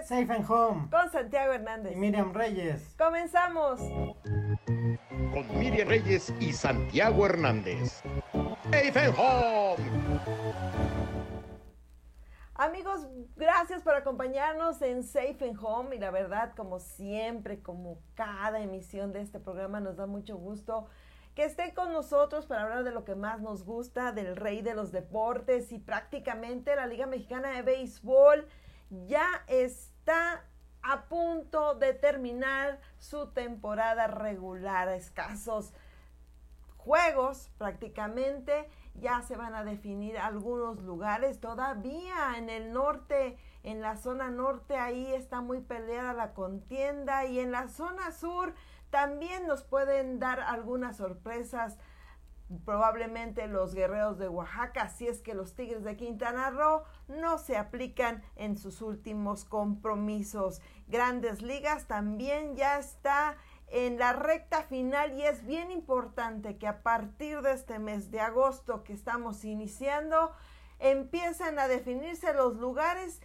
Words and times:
es 0.00 0.08
Safe 0.08 0.32
and 0.32 0.50
Home 0.50 0.88
con 0.90 1.10
Santiago 1.10 1.52
Hernández. 1.52 1.92
y 1.92 1.96
Miriam 1.96 2.32
Reyes. 2.32 2.94
Comenzamos. 2.98 3.80
con 3.80 5.58
Miriam 5.58 5.88
Reyes 5.88 6.32
y 6.40 6.52
Santiago 6.52 7.26
Hernández. 7.26 8.02
Safe 8.70 8.98
and 8.98 9.14
Home. 9.18 10.20
Amigos, 12.54 13.06
gracias 13.36 13.82
por 13.82 13.94
acompañarnos 13.94 14.82
en 14.82 15.02
Safe 15.02 15.36
and 15.40 15.58
Home 15.62 15.96
y 15.96 15.98
la 15.98 16.10
verdad, 16.10 16.52
como 16.56 16.78
siempre, 16.78 17.62
como 17.62 17.98
cada 18.14 18.60
emisión 18.60 19.12
de 19.12 19.22
este 19.22 19.38
programa, 19.38 19.80
nos 19.80 19.96
da 19.96 20.06
mucho 20.06 20.36
gusto 20.36 20.86
que 21.34 21.44
esté 21.44 21.74
con 21.74 21.92
nosotros 21.92 22.46
para 22.46 22.62
hablar 22.64 22.84
de 22.84 22.90
lo 22.90 23.04
que 23.04 23.14
más 23.14 23.40
nos 23.40 23.64
gusta, 23.64 24.12
del 24.12 24.36
rey 24.36 24.62
de 24.62 24.74
los 24.74 24.92
deportes 24.92 25.72
y 25.72 25.78
prácticamente 25.78 26.74
la 26.74 26.86
Liga 26.86 27.06
Mexicana 27.06 27.50
de 27.52 27.62
Béisbol 27.62 28.46
ya 29.06 29.44
está 30.00 30.42
a 30.82 31.02
punto 31.04 31.74
de 31.74 31.92
terminar 31.92 32.80
su 32.98 33.28
temporada 33.28 34.06
regular, 34.06 34.88
escasos 34.88 35.74
juegos 36.78 37.50
prácticamente. 37.58 38.70
Ya 38.94 39.20
se 39.22 39.36
van 39.36 39.54
a 39.54 39.62
definir 39.62 40.18
algunos 40.18 40.82
lugares. 40.82 41.38
Todavía 41.38 42.38
en 42.38 42.48
el 42.48 42.72
norte 42.72 43.36
en 43.62 43.82
la 43.82 43.96
zona 43.98 44.30
norte 44.30 44.76
ahí 44.76 45.12
está 45.12 45.42
muy 45.42 45.60
peleada 45.60 46.14
la 46.14 46.32
contienda. 46.32 47.26
Y 47.26 47.40
en 47.40 47.52
la 47.52 47.68
zona 47.68 48.10
sur 48.10 48.54
también 48.88 49.46
nos 49.46 49.62
pueden 49.64 50.18
dar 50.18 50.40
algunas 50.40 50.96
sorpresas 50.96 51.76
probablemente 52.64 53.46
los 53.46 53.74
guerreros 53.74 54.18
de 54.18 54.28
Oaxaca, 54.28 54.88
si 54.88 55.06
es 55.06 55.22
que 55.22 55.34
los 55.34 55.54
Tigres 55.54 55.84
de 55.84 55.96
Quintana 55.96 56.50
Roo 56.50 56.82
no 57.08 57.38
se 57.38 57.56
aplican 57.56 58.22
en 58.36 58.56
sus 58.56 58.82
últimos 58.82 59.44
compromisos. 59.44 60.60
Grandes 60.88 61.42
Ligas 61.42 61.86
también 61.86 62.56
ya 62.56 62.78
está 62.78 63.36
en 63.68 63.98
la 63.98 64.12
recta 64.12 64.62
final 64.64 65.16
y 65.16 65.22
es 65.22 65.46
bien 65.46 65.70
importante 65.70 66.58
que 66.58 66.66
a 66.66 66.82
partir 66.82 67.40
de 67.42 67.52
este 67.52 67.78
mes 67.78 68.10
de 68.10 68.20
agosto 68.20 68.82
que 68.82 68.92
estamos 68.92 69.44
iniciando 69.44 70.32
empiecen 70.80 71.58
a 71.58 71.68
definirse 71.68 72.32
los 72.32 72.56
lugares 72.56 73.20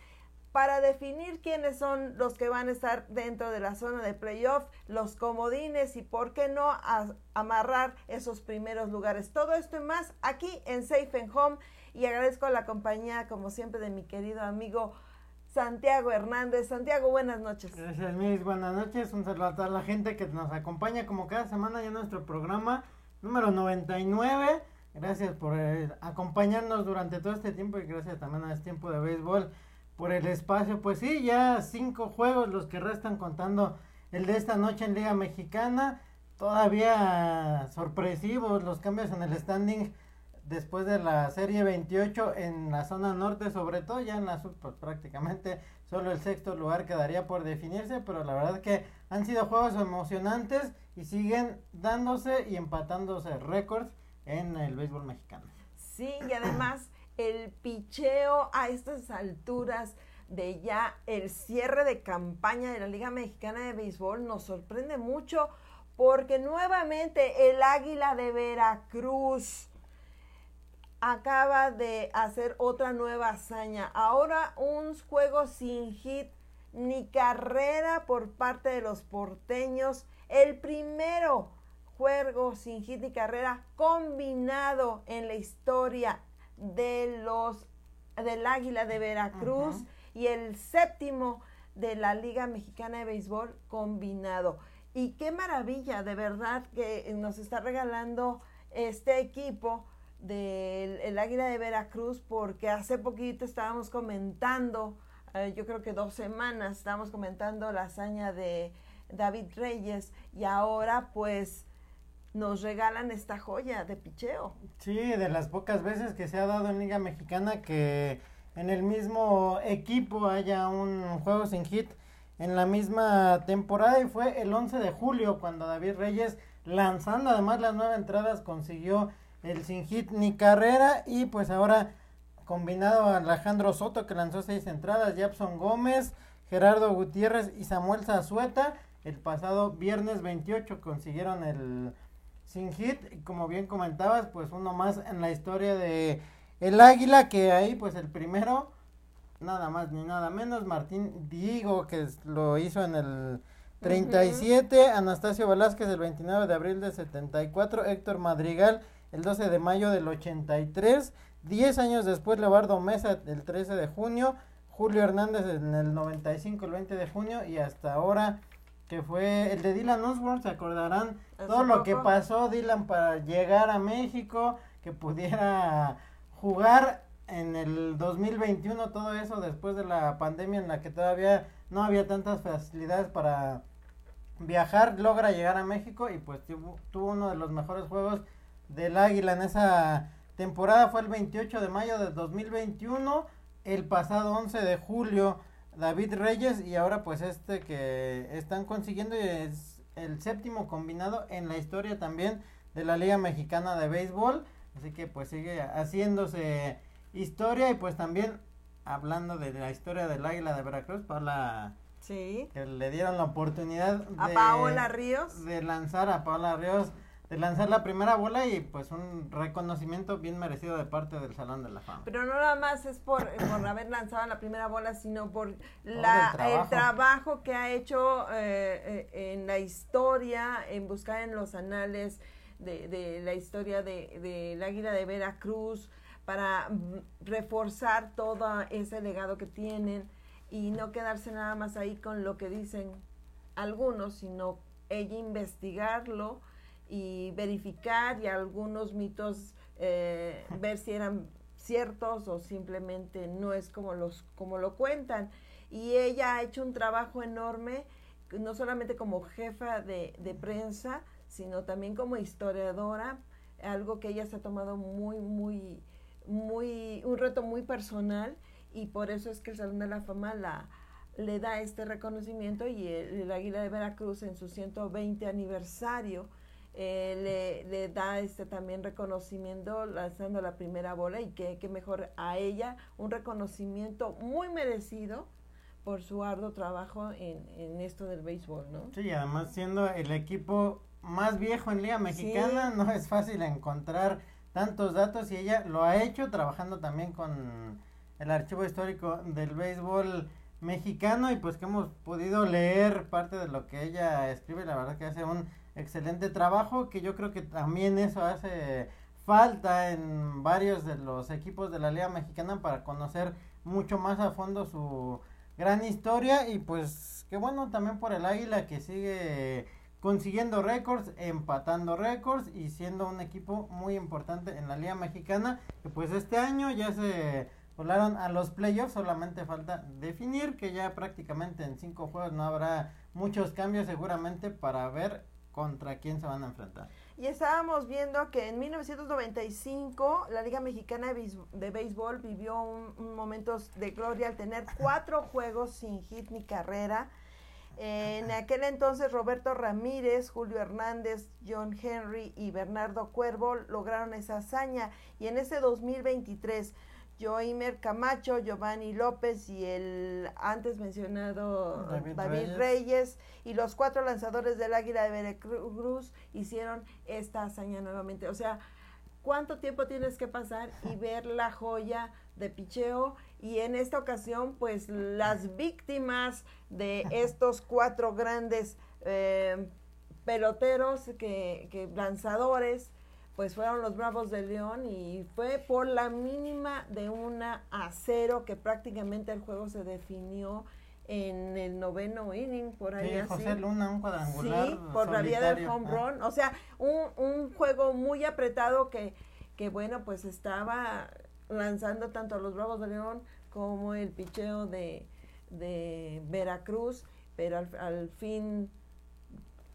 para 0.56 0.80
definir 0.80 1.42
quiénes 1.42 1.78
son 1.78 2.18
los 2.18 2.36
que 2.36 2.48
van 2.48 2.70
a 2.70 2.72
estar 2.72 3.06
dentro 3.10 3.52
de 3.52 3.60
la 3.60 3.76
zona 3.76 4.02
de 4.02 4.14
playoff, 4.14 4.64
los 4.88 5.18
comodines 5.18 5.98
y 5.98 6.02
por 6.02 6.32
qué 6.32 6.48
no 6.48 6.72
amarrar 7.34 7.96
esos 8.08 8.40
primeros 8.40 8.90
lugares. 8.90 9.34
Todo 9.34 9.52
esto 9.52 9.76
y 9.76 9.82
más 9.82 10.14
aquí 10.22 10.62
en 10.66 10.88
Safe 10.88 11.10
and 11.20 11.36
Home 11.36 11.58
y 11.94 12.06
agradezco 12.06 12.48
la 12.48 12.64
compañía 12.64 13.28
como 13.28 13.50
siempre 13.50 13.82
de 13.82 13.90
mi 13.90 14.04
querido 14.04 14.40
amigo 14.40 14.94
Santiago 15.54 16.14
Hernández. 16.14 16.70
Santiago, 16.70 17.10
buenas 17.10 17.42
noches. 17.42 17.76
Gracias, 17.76 18.14
Miss. 18.14 18.42
Buenas 18.42 18.74
noches. 18.76 19.12
Un 19.12 19.26
saludo 19.26 19.48
a 19.48 19.56
toda 19.58 19.68
la 19.68 19.82
gente 19.82 20.16
que 20.16 20.26
nos 20.30 20.54
acompaña 20.54 21.06
como 21.06 21.28
cada 21.28 21.50
semana 21.50 21.82
ya 21.82 21.88
en 21.88 21.96
nuestro 21.96 22.26
programa 22.26 22.86
número 23.22 23.52
99. 23.52 24.64
Gracias 24.94 25.34
por 25.34 25.60
eh, 25.60 25.92
acompañarnos 26.00 26.86
durante 26.86 27.20
todo 27.20 27.34
este 27.34 27.52
tiempo 27.52 27.78
y 27.78 27.86
gracias 27.88 28.18
también 28.22 28.46
a 28.46 28.54
este 28.54 28.64
tiempo 28.64 28.90
de 28.90 29.02
béisbol 29.02 29.52
por 29.96 30.12
el 30.12 30.28
espacio. 30.28 30.82
Pues 30.82 31.00
sí, 31.00 31.24
ya 31.24 31.62
cinco 31.62 32.10
juegos 32.10 32.50
los 32.50 32.68
que 32.68 32.80
restan 32.80 33.18
contando 33.18 33.78
el 34.12 34.26
de 34.26 34.38
esta 34.38 34.56
noche 34.56 34.86
en 34.86 34.94
Liga 34.96 35.14
Mexicana. 35.14 36.02
Todavía 36.38 37.70
sorpresivos 37.74 38.64
los 38.64 38.80
cambios 38.80 39.12
en 39.12 39.24
el 39.24 39.38
standing 39.38 39.94
después 40.44 40.86
de 40.86 41.00
la 41.00 41.32
serie 41.32 41.64
28 41.64 42.36
en 42.36 42.72
la 42.72 42.86
zona 42.86 43.14
norte, 43.14 43.52
sobre 43.52 43.82
todo 43.82 44.02
ya 44.02 44.18
en 44.18 44.26
la 44.26 44.42
sur, 44.42 44.54
pues 44.62 44.76
prácticamente 44.76 45.60
solo 45.90 46.12
el 46.12 46.20
sexto 46.20 46.56
lugar 46.56 46.86
quedaría 46.86 47.26
por 47.26 47.44
definirse, 47.44 48.00
pero 48.02 48.24
la 48.24 48.34
verdad 48.34 48.62
que 48.62 48.86
han 49.10 49.26
sido 49.26 49.46
juegos 49.46 49.74
emocionantes 49.76 50.74
y 50.96 51.06
siguen 51.06 51.60
dándose 51.74 52.48
y 52.50 52.58
empatándose 52.58 53.38
récords 53.38 53.92
en 54.26 54.58
el 54.58 54.76
béisbol 54.76 55.04
mexicano. 55.04 55.46
Sí, 55.78 56.14
y 56.28 56.34
además 56.34 56.90
el 57.18 57.52
picheo 57.52 58.50
a 58.54 58.70
estas 58.70 59.10
alturas 59.10 59.96
de 60.28 60.60
ya 60.62 60.98
el 61.06 61.30
cierre 61.30 61.84
de 61.84 62.02
campaña 62.02 62.72
de 62.72 62.80
la 62.80 62.88
Liga 62.88 63.12
Mexicana 63.12 63.60
de 63.62 63.74
Béisbol 63.74 64.26
nos 64.26 64.44
sorprende 64.44 64.98
mucho 64.98 65.50
porque 65.96 66.40
nuevamente 66.40 67.50
el 67.50 67.62
Águila 67.64 68.16
de 68.16 68.32
Veracruz 68.32 69.70
acaba 71.00 71.72
de 71.72 72.10
hacer 72.14 72.56
otra 72.58 72.92
nueva 72.92 73.30
hazaña. 73.30 73.92
Ahora 73.94 74.54
un 74.58 75.00
juego 75.08 75.48
sin 75.48 75.94
hit 75.94 76.32
ni 76.74 77.08
carrera 77.08 78.06
por 78.06 78.32
parte 78.32 78.70
de 78.70 78.82
los 78.82 79.02
porteños. 79.02 80.06
El 80.28 80.60
primero 80.60 81.52
juego 81.98 82.56
sin 82.56 82.84
hit 82.84 83.00
ni 83.00 83.14
carrera 83.14 83.64
combinado 83.76 85.04
en 85.06 85.28
la 85.28 85.36
historia 85.36 86.20
de 86.58 87.22
los 87.24 87.68
del 88.16 88.46
Águila 88.46 88.86
de 88.86 89.00
Veracruz 89.00 89.84
y 90.14 90.28
el 90.28 90.56
séptimo 90.56 91.42
de 91.76 91.96
la 91.96 92.16
Liga 92.16 92.48
Mexicana 92.48 93.00
de 93.00 93.06
Béisbol 93.06 93.60
combinado. 93.68 94.58
Y 94.94 95.12
qué 95.14 95.32
maravilla, 95.32 96.04
de 96.04 96.16
verdad, 96.16 96.66
que 96.74 97.14
nos 97.14 97.38
está 97.38 97.60
regalando 97.60 98.42
este 98.72 99.20
equipo 99.20 99.86
del 100.20 101.02
el 101.02 101.20
Águila 101.20 101.48
de 101.48 101.58
Veracruz, 101.58 102.22
porque 102.22 102.70
hace 102.70 102.98
poquito 102.98 103.44
estábamos 103.44 103.90
comentando, 103.90 104.98
eh, 105.34 105.54
yo 105.56 105.66
creo 105.66 105.82
que 105.82 105.92
dos 105.92 106.14
semanas, 106.14 106.78
estábamos 106.78 107.12
comentando 107.12 107.72
la 107.74 107.84
hazaña 107.84 108.32
de 108.32 108.74
David 109.10 109.48
Reyes 109.56 110.14
y 110.34 110.46
ahora 110.46 111.12
pues 111.14 111.66
nos 112.36 112.62
regalan 112.62 113.12
esta 113.12 113.40
joya 113.40 113.86
de 113.86 113.96
picheo. 113.96 114.54
Sí, 114.80 114.98
de 114.98 115.30
las 115.30 115.48
pocas 115.48 115.84
veces 115.84 116.14
que 116.14 116.28
se 116.28 116.38
ha 116.38 116.46
dado 116.46 116.70
en 116.70 116.80
Liga 116.80 117.00
Mexicana 117.00 117.62
que 117.62 118.20
en 118.56 118.70
el 118.70 118.84
mismo 118.84 119.60
equipo 119.64 120.28
haya 120.28 120.68
un 120.68 121.20
juego 121.20 121.46
sin 121.48 121.66
hit 121.66 121.90
en 122.38 122.56
la 122.56 122.66
misma 122.66 123.46
temporada 123.46 124.02
y 124.02 124.08
fue 124.08 124.42
el 124.42 124.54
11 124.54 124.80
de 124.80 124.92
julio 124.92 125.40
cuando 125.40 125.66
David 125.66 125.96
Reyes 125.98 126.38
lanzando 126.66 127.30
además 127.30 127.62
las 127.62 127.74
nueve 127.74 127.96
entradas 127.96 128.42
consiguió 128.42 129.12
el 129.44 129.64
sin 129.64 129.86
hit 129.88 130.12
ni 130.12 130.36
carrera 130.36 131.04
y 131.06 131.26
pues 131.26 131.50
ahora 131.50 131.94
combinado 132.44 133.06
a 133.06 133.18
Alejandro 133.18 133.72
Soto 133.72 134.06
que 134.06 134.14
lanzó 134.14 134.42
seis 134.42 134.68
entradas, 134.68 135.16
Japson 135.18 135.58
Gómez, 135.58 136.14
Gerardo 136.50 136.94
Gutiérrez 136.94 137.54
y 137.58 137.64
Samuel 137.64 138.04
Zazueta 138.04 138.74
el 139.06 139.20
pasado 139.20 139.72
viernes 139.72 140.22
28 140.22 140.82
consiguieron 140.82 141.44
el 141.44 141.94
sin 142.46 142.72
hit 142.74 143.24
como 143.24 143.48
bien 143.48 143.68
comentabas 143.68 144.28
pues 144.28 144.52
uno 144.52 144.74
más 144.74 145.00
en 145.10 145.22
la 145.22 145.32
historia 145.32 145.76
de 145.76 146.22
el 146.60 146.80
Águila 146.80 147.30
que 147.30 147.52
ahí 147.52 147.76
pues 147.76 147.96
el 147.96 148.08
primero 148.08 148.72
nada 149.40 149.70
más 149.70 149.92
ni 149.92 150.04
nada 150.04 150.30
menos 150.30 150.66
Martín 150.66 151.28
Diego 151.30 151.88
que 151.88 152.08
lo 152.24 152.58
hizo 152.58 152.84
en 152.84 152.96
el 152.96 153.42
37 153.82 154.76
uh 154.76 154.80
-huh. 154.80 154.98
Anastasio 154.98 155.48
Velázquez 155.48 155.88
el 155.90 156.00
29 156.00 156.48
de 156.48 156.54
abril 156.54 156.80
del 156.80 156.94
74 156.94 157.86
Héctor 157.86 158.18
Madrigal 158.20 158.82
el 159.12 159.22
12 159.22 159.50
de 159.50 159.60
mayo 159.60 159.90
del 159.90 160.08
83 160.08 161.14
10 161.44 161.78
años 161.80 162.06
después 162.06 162.40
Leobardo 162.40 162.80
Mesa 162.80 163.20
el 163.26 163.44
13 163.44 163.76
de 163.76 163.88
junio 163.88 164.36
Julio 164.70 165.04
Hernández 165.04 165.46
en 165.46 165.74
el 165.74 165.94
95 165.94 166.66
el 166.66 166.72
20 166.72 166.96
de 166.96 167.08
junio 167.08 167.46
y 167.46 167.58
hasta 167.58 167.94
ahora 167.94 168.40
que 168.88 169.02
fue 169.02 169.52
el 169.52 169.62
de 169.62 169.74
Dylan 169.74 170.04
Osborne, 170.04 170.42
se 170.42 170.50
acordarán 170.50 171.20
todo 171.38 171.64
lo 171.64 171.84
que 171.84 171.96
pasó 171.96 172.50
Dylan 172.50 172.86
para 172.86 173.18
llegar 173.18 173.70
a 173.70 173.80
México, 173.80 174.60
que 174.84 174.92
pudiera 174.92 175.98
jugar 176.36 177.04
en 177.28 177.56
el 177.56 177.98
2021, 177.98 178.92
todo 178.92 179.16
eso 179.16 179.42
después 179.42 179.76
de 179.76 179.84
la 179.84 180.18
pandemia 180.20 180.60
en 180.60 180.68
la 180.68 180.82
que 180.82 180.92
todavía 180.92 181.48
no 181.70 181.84
había 181.84 182.08
tantas 182.08 182.42
facilidades 182.42 183.08
para 183.08 183.64
viajar, 184.38 185.00
logra 185.00 185.32
llegar 185.32 185.58
a 185.58 185.64
México 185.64 186.10
y 186.10 186.20
pues 186.20 186.46
tuvo, 186.46 186.78
tuvo 186.92 187.12
uno 187.12 187.30
de 187.30 187.36
los 187.36 187.52
mejores 187.52 187.86
juegos 187.88 188.22
del 188.70 188.98
Águila 188.98 189.34
en 189.34 189.42
esa 189.42 190.12
temporada, 190.36 190.90
fue 190.90 191.02
el 191.02 191.08
28 191.08 191.62
de 191.62 191.70
mayo 191.70 191.98
del 191.98 192.14
2021, 192.14 193.26
el 193.64 193.86
pasado 193.86 194.34
11 194.34 194.62
de 194.62 194.78
julio 194.78 195.40
David 195.78 196.14
Reyes 196.16 196.66
y 196.66 196.76
ahora 196.76 197.04
pues 197.04 197.22
este 197.22 197.60
que 197.60 198.28
están 198.32 198.66
consiguiendo 198.66 199.16
es 199.16 199.82
el 199.96 200.22
séptimo 200.22 200.68
combinado 200.68 201.26
en 201.30 201.48
la 201.48 201.58
historia 201.58 202.00
también 202.00 202.44
de 202.74 202.86
la 202.86 202.98
Liga 202.98 203.18
Mexicana 203.18 203.76
de 203.76 203.88
Béisbol. 203.88 204.46
Así 204.78 204.92
que 204.92 205.08
pues 205.08 205.30
sigue 205.30 205.62
haciéndose 205.62 206.80
historia 207.14 207.70
y 207.70 207.76
pues 207.76 207.96
también 207.96 208.40
hablando 208.84 209.38
de 209.38 209.54
la 209.54 209.72
historia 209.72 210.08
del 210.08 210.26
Águila 210.26 210.56
de 210.56 210.62
Veracruz, 210.62 211.02
Paula 211.04 211.76
sí. 212.00 212.50
que 212.54 212.66
le 212.66 212.92
dieron 212.92 213.18
la 213.18 213.24
oportunidad 213.24 214.06
a 214.18 214.28
de, 214.28 214.34
Paola 214.34 214.88
Ríos 214.88 215.46
de 215.46 215.62
lanzar 215.64 216.10
a 216.10 216.24
Paola 216.24 216.56
Ríos 216.58 216.92
de 217.30 217.38
lanzar 217.38 217.70
la 217.70 217.84
primera 217.84 218.16
bola 218.16 218.46
y 218.46 218.60
pues 218.60 218.92
un 218.92 219.32
reconocimiento 219.32 220.20
bien 220.20 220.38
merecido 220.38 220.78
de 220.78 220.86
parte 220.86 221.20
del 221.20 221.34
Salón 221.36 221.64
de 221.64 221.70
la 221.70 221.80
Fama. 221.82 222.02
Pero 222.06 222.26
no 222.26 222.34
nada 222.34 222.56
más 222.56 222.86
es 222.86 223.00
por, 223.00 223.28
por 223.30 223.66
haber 223.66 223.90
lanzado 223.90 224.26
la 224.28 224.40
primera 224.40 224.68
bola, 224.68 224.94
sino 224.94 225.32
por 225.32 225.56
la, 225.84 226.30
el, 226.32 226.36
trabajo. 226.38 226.64
el, 226.64 226.70
trabajo. 226.70 227.44
que 227.44 227.54
ha 227.56 227.72
hecho 227.72 228.28
eh, 228.32 229.10
eh, 229.12 229.34
en 229.34 229.48
la 229.48 229.58
historia, 229.58 230.60
en 230.70 230.88
buscar 230.88 231.22
en 231.22 231.36
los 231.36 231.56
anales 231.56 232.20
de, 232.60 232.88
de 232.88 233.22
la 233.22 233.34
historia 233.34 233.82
del 233.82 234.22
de, 234.22 234.58
de 234.58 234.66
Águila 234.66 234.92
de 234.92 235.06
Veracruz, 235.06 235.90
para 236.26 236.70
reforzar 237.22 238.14
todo 238.16 238.62
ese 238.72 239.02
legado 239.02 239.38
que 239.38 239.46
tienen 239.46 240.10
y 240.50 240.72
no 240.72 240.92
quedarse 240.92 241.32
nada 241.32 241.56
más 241.56 241.78
ahí 241.78 241.96
con 241.96 242.24
lo 242.24 242.38
que 242.38 242.50
dicen 242.50 242.92
algunos, 243.56 244.16
sino 244.16 244.60
ella 244.90 245.18
investigarlo 245.18 246.42
y 246.88 247.32
verificar 247.32 248.22
y 248.22 248.28
algunos 248.28 248.94
mitos 248.94 249.56
eh, 249.78 250.46
ver 250.60 250.78
si 250.78 250.92
eran 250.92 251.28
ciertos 251.56 252.28
o 252.28 252.40
simplemente 252.40 253.28
no 253.28 253.54
es 253.54 253.70
como 253.70 253.94
los 253.94 254.24
como 254.36 254.58
lo 254.58 254.76
cuentan. 254.76 255.30
Y 255.70 255.96
ella 255.96 256.36
ha 256.36 256.44
hecho 256.44 256.62
un 256.62 256.74
trabajo 256.74 257.24
enorme 257.24 257.86
no 258.40 258.54
solamente 258.54 258.96
como 258.96 259.22
jefa 259.22 259.82
de, 259.82 260.16
de 260.20 260.34
prensa 260.34 261.04
sino 261.28 261.64
también 261.64 261.96
como 261.96 262.18
historiadora 262.18 263.20
algo 263.62 264.00
que 264.00 264.10
ella 264.10 264.26
se 264.26 264.38
ha 264.38 264.42
tomado 264.42 264.78
muy 264.78 265.20
muy 265.20 265.84
muy 266.28 267.02
un 267.06 267.18
reto 267.18 267.44
muy 267.44 267.62
personal 267.62 268.36
y 268.74 268.88
por 268.88 269.12
eso 269.12 269.30
es 269.30 269.42
que 269.42 269.52
el 269.52 269.58
Salón 269.58 269.80
de 269.80 269.88
la 269.88 270.02
Fama 270.02 270.34
la 270.34 270.70
le 271.18 271.40
da 271.40 271.62
este 271.62 271.86
reconocimiento 271.86 272.68
y 272.68 272.88
el, 272.88 273.22
el 273.22 273.32
Águila 273.32 273.62
de 273.62 273.70
Veracruz 273.70 274.22
en 274.24 274.36
su 274.36 274.50
120 274.50 275.26
aniversario 275.28 276.28
eh, 276.78 277.64
le, 277.64 277.70
le, 277.70 277.88
da 277.90 278.20
este 278.20 278.46
también 278.46 278.84
reconocimiento 278.84 279.86
lanzando 279.86 280.42
la 280.42 280.58
primera 280.58 280.94
bola 280.94 281.22
y 281.22 281.32
que, 281.32 281.58
que, 281.58 281.70
mejor 281.70 282.12
a 282.18 282.38
ella 282.38 282.76
un 282.98 283.12
reconocimiento 283.12 284.12
muy 284.22 284.50
merecido 284.50 285.28
por 285.84 286.02
su 286.02 286.24
arduo 286.24 286.52
trabajo 286.52 287.12
en, 287.12 287.48
en 287.54 287.80
esto 287.80 288.06
del 288.06 288.22
béisbol, 288.22 288.72
¿no? 288.72 288.92
Sí, 288.94 289.10
además 289.12 289.54
siendo 289.54 289.88
el 289.90 290.12
equipo 290.12 290.82
más 291.02 291.40
viejo 291.40 291.72
en 291.72 291.82
Liga 291.82 292.00
Mexicana, 292.00 292.72
sí. 292.72 292.78
no 292.78 292.92
es 292.92 293.08
fácil 293.08 293.42
encontrar 293.42 294.20
tantos 294.52 294.94
datos 294.94 295.32
y 295.32 295.38
ella 295.38 295.64
lo 295.66 295.84
ha 295.84 296.04
hecho 296.04 296.30
trabajando 296.30 296.80
también 296.80 297.12
con 297.12 297.80
el 298.20 298.32
archivo 298.32 298.66
histórico 298.66 299.18
del 299.26 299.52
béisbol 299.52 300.28
mexicano 300.62 301.32
y 301.32 301.38
pues 301.38 301.58
que 301.58 301.66
hemos 301.66 301.88
podido 302.04 302.46
leer 302.46 303.10
parte 303.10 303.38
de 303.38 303.48
lo 303.48 303.68
que 303.68 303.84
ella 303.84 304.32
escribe, 304.32 304.66
la 304.66 304.76
verdad 304.76 304.98
que 304.98 305.06
hace 305.06 305.24
un 305.24 305.48
excelente 305.76 306.30
trabajo 306.30 306.90
que 306.90 307.02
yo 307.02 307.16
creo 307.16 307.32
que 307.32 307.42
también 307.42 307.98
eso 307.98 308.24
hace 308.24 308.90
falta 309.26 309.92
en 309.92 310.44
varios 310.44 310.86
de 310.86 310.96
los 310.96 311.30
equipos 311.30 311.72
de 311.72 311.80
la 311.80 311.92
Liga 311.92 312.10
Mexicana 312.10 312.62
para 312.62 312.84
conocer 312.84 313.34
mucho 313.64 313.98
más 313.98 314.20
a 314.20 314.32
fondo 314.32 314.66
su 314.66 315.20
gran 315.58 315.84
historia. 315.84 316.48
Y 316.48 316.60
pues 316.60 317.26
que 317.30 317.38
bueno 317.38 317.70
también 317.72 318.00
por 318.00 318.14
el 318.14 318.26
Águila 318.26 318.68
que 318.68 318.80
sigue 318.80 319.68
consiguiendo 320.00 320.62
récords, 320.62 321.12
empatando 321.18 321.96
récords 321.96 322.50
y 322.54 322.70
siendo 322.70 323.08
un 323.08 323.22
equipo 323.22 323.68
muy 323.72 323.96
importante 323.96 324.56
en 324.56 324.68
la 324.68 324.78
Liga 324.78 324.94
Mexicana 324.94 325.60
que 325.82 325.90
pues 325.90 326.12
este 326.12 326.38
año 326.38 326.70
ya 326.72 326.94
se 326.94 327.50
volaron 327.76 328.16
a 328.16 328.30
los 328.30 328.52
playoffs, 328.52 328.94
solamente 328.94 329.46
falta 329.46 329.84
definir 330.00 330.56
que 330.56 330.72
ya 330.72 330.94
prácticamente 330.94 331.64
en 331.64 331.78
cinco 331.78 332.08
juegos 332.08 332.32
no 332.32 332.44
habrá 332.44 332.94
muchos 333.14 333.52
cambios 333.52 333.88
seguramente 333.88 334.52
para 334.52 334.88
ver 334.90 335.26
contra 335.56 336.00
quién 336.00 336.20
se 336.20 336.28
van 336.28 336.44
a 336.44 336.48
enfrentar. 336.48 336.90
Y 337.18 337.28
estábamos 337.28 337.88
viendo 337.88 338.30
que 338.30 338.50
en 338.50 338.60
1995 338.60 340.28
la 340.30 340.42
Liga 340.42 340.60
Mexicana 340.60 341.14
de 341.14 341.72
Béisbol 341.72 342.20
vivió 342.20 342.62
un, 342.62 342.94
un 342.98 343.16
momentos 343.16 343.74
de 343.76 343.92
gloria 343.92 344.28
al 344.28 344.36
tener 344.36 344.66
cuatro 344.78 345.24
juegos 345.32 345.72
sin 345.72 346.04
hit 346.08 346.30
ni 346.30 346.44
carrera. 346.44 347.10
En 347.78 348.32
aquel 348.32 348.64
entonces 348.64 349.12
Roberto 349.14 349.54
Ramírez, 349.54 350.30
Julio 350.30 350.60
Hernández, 350.60 351.30
John 351.48 351.78
Henry 351.82 352.34
y 352.36 352.52
Bernardo 352.52 353.12
Cuervo 353.12 353.56
lograron 353.56 354.14
esa 354.14 354.38
hazaña 354.38 354.92
y 355.20 355.28
en 355.28 355.38
ese 355.38 355.62
2023 355.62 356.74
Joimer 357.20 357.80
Camacho, 357.80 358.40
Giovanni 358.40 358.94
López 358.94 359.50
y 359.50 359.66
el 359.66 360.30
antes 360.36 360.78
mencionado 360.78 361.84
David, 361.86 362.16
David 362.16 362.38
Reyes. 362.38 362.58
Reyes. 362.58 363.20
y 363.44 363.54
los 363.54 363.76
cuatro 363.76 364.04
lanzadores 364.04 364.58
del 364.58 364.74
Águila 364.74 365.04
de 365.04 365.12
Veracruz 365.12 366.12
hicieron 366.34 366.84
esta 367.06 367.44
hazaña 367.44 367.82
nuevamente. 367.82 368.28
O 368.28 368.34
sea, 368.34 368.60
¿cuánto 369.22 369.60
tiempo 369.60 369.88
tienes 369.88 370.18
que 370.18 370.28
pasar 370.28 370.70
y 370.92 370.96
ver 370.98 371.26
la 371.26 371.52
joya 371.52 372.12
de 372.36 372.50
picheo? 372.50 373.16
Y 373.40 373.60
en 373.60 373.76
esta 373.76 373.98
ocasión, 373.98 374.56
pues 374.56 374.90
las 374.90 375.56
víctimas 375.56 376.44
de 376.70 377.06
estos 377.12 377.62
cuatro 377.62 378.14
grandes 378.14 378.78
eh, 379.06 379.70
peloteros, 380.26 381.12
que, 381.18 381.70
que 381.72 381.88
lanzadores, 381.96 382.92
pues 383.36 383.56
fueron 383.56 383.82
los 383.82 383.98
Bravos 383.98 384.32
de 384.32 384.44
León 384.44 384.86
y 384.86 385.28
fue 385.36 385.60
por 385.60 385.88
la 385.88 386.10
mínima 386.10 386.86
de 386.90 387.10
una 387.10 387.64
a 387.70 387.92
cero 387.92 388.46
que 388.46 388.56
prácticamente 388.56 389.32
el 389.32 389.42
juego 389.42 389.68
se 389.70 389.84
definió 389.84 390.66
en 391.08 391.58
el 391.58 391.80
noveno 391.80 392.34
inning, 392.34 392.72
por 392.72 392.96
ahí 392.96 393.10
sí, 393.10 393.16
así. 393.18 393.28
José 393.28 393.56
Luna, 393.56 393.92
un 393.92 394.02
cuadrangular 394.02 394.68
Sí, 394.68 394.80
por 394.92 395.12
la 395.12 395.22
vía 395.22 395.40
del 395.42 395.68
home 395.68 395.88
run. 395.90 396.22
O 396.24 396.32
sea, 396.32 396.54
un, 396.80 397.12
un 397.18 397.54
juego 397.54 397.94
muy 397.94 398.24
apretado 398.24 398.90
que, 398.90 399.14
que, 399.56 399.70
bueno, 399.70 400.04
pues 400.04 400.26
estaba 400.26 401.10
lanzando 401.50 402.10
tanto 402.10 402.36
a 402.36 402.40
los 402.40 402.56
Bravos 402.56 402.80
de 402.80 402.88
León 402.88 403.22
como 403.52 403.94
el 403.94 404.10
picheo 404.10 404.66
de, 404.66 405.06
de 405.52 406.24
Veracruz, 406.28 407.04
pero 407.36 407.60
al, 407.60 407.76
al 407.80 408.10
fin 408.10 408.72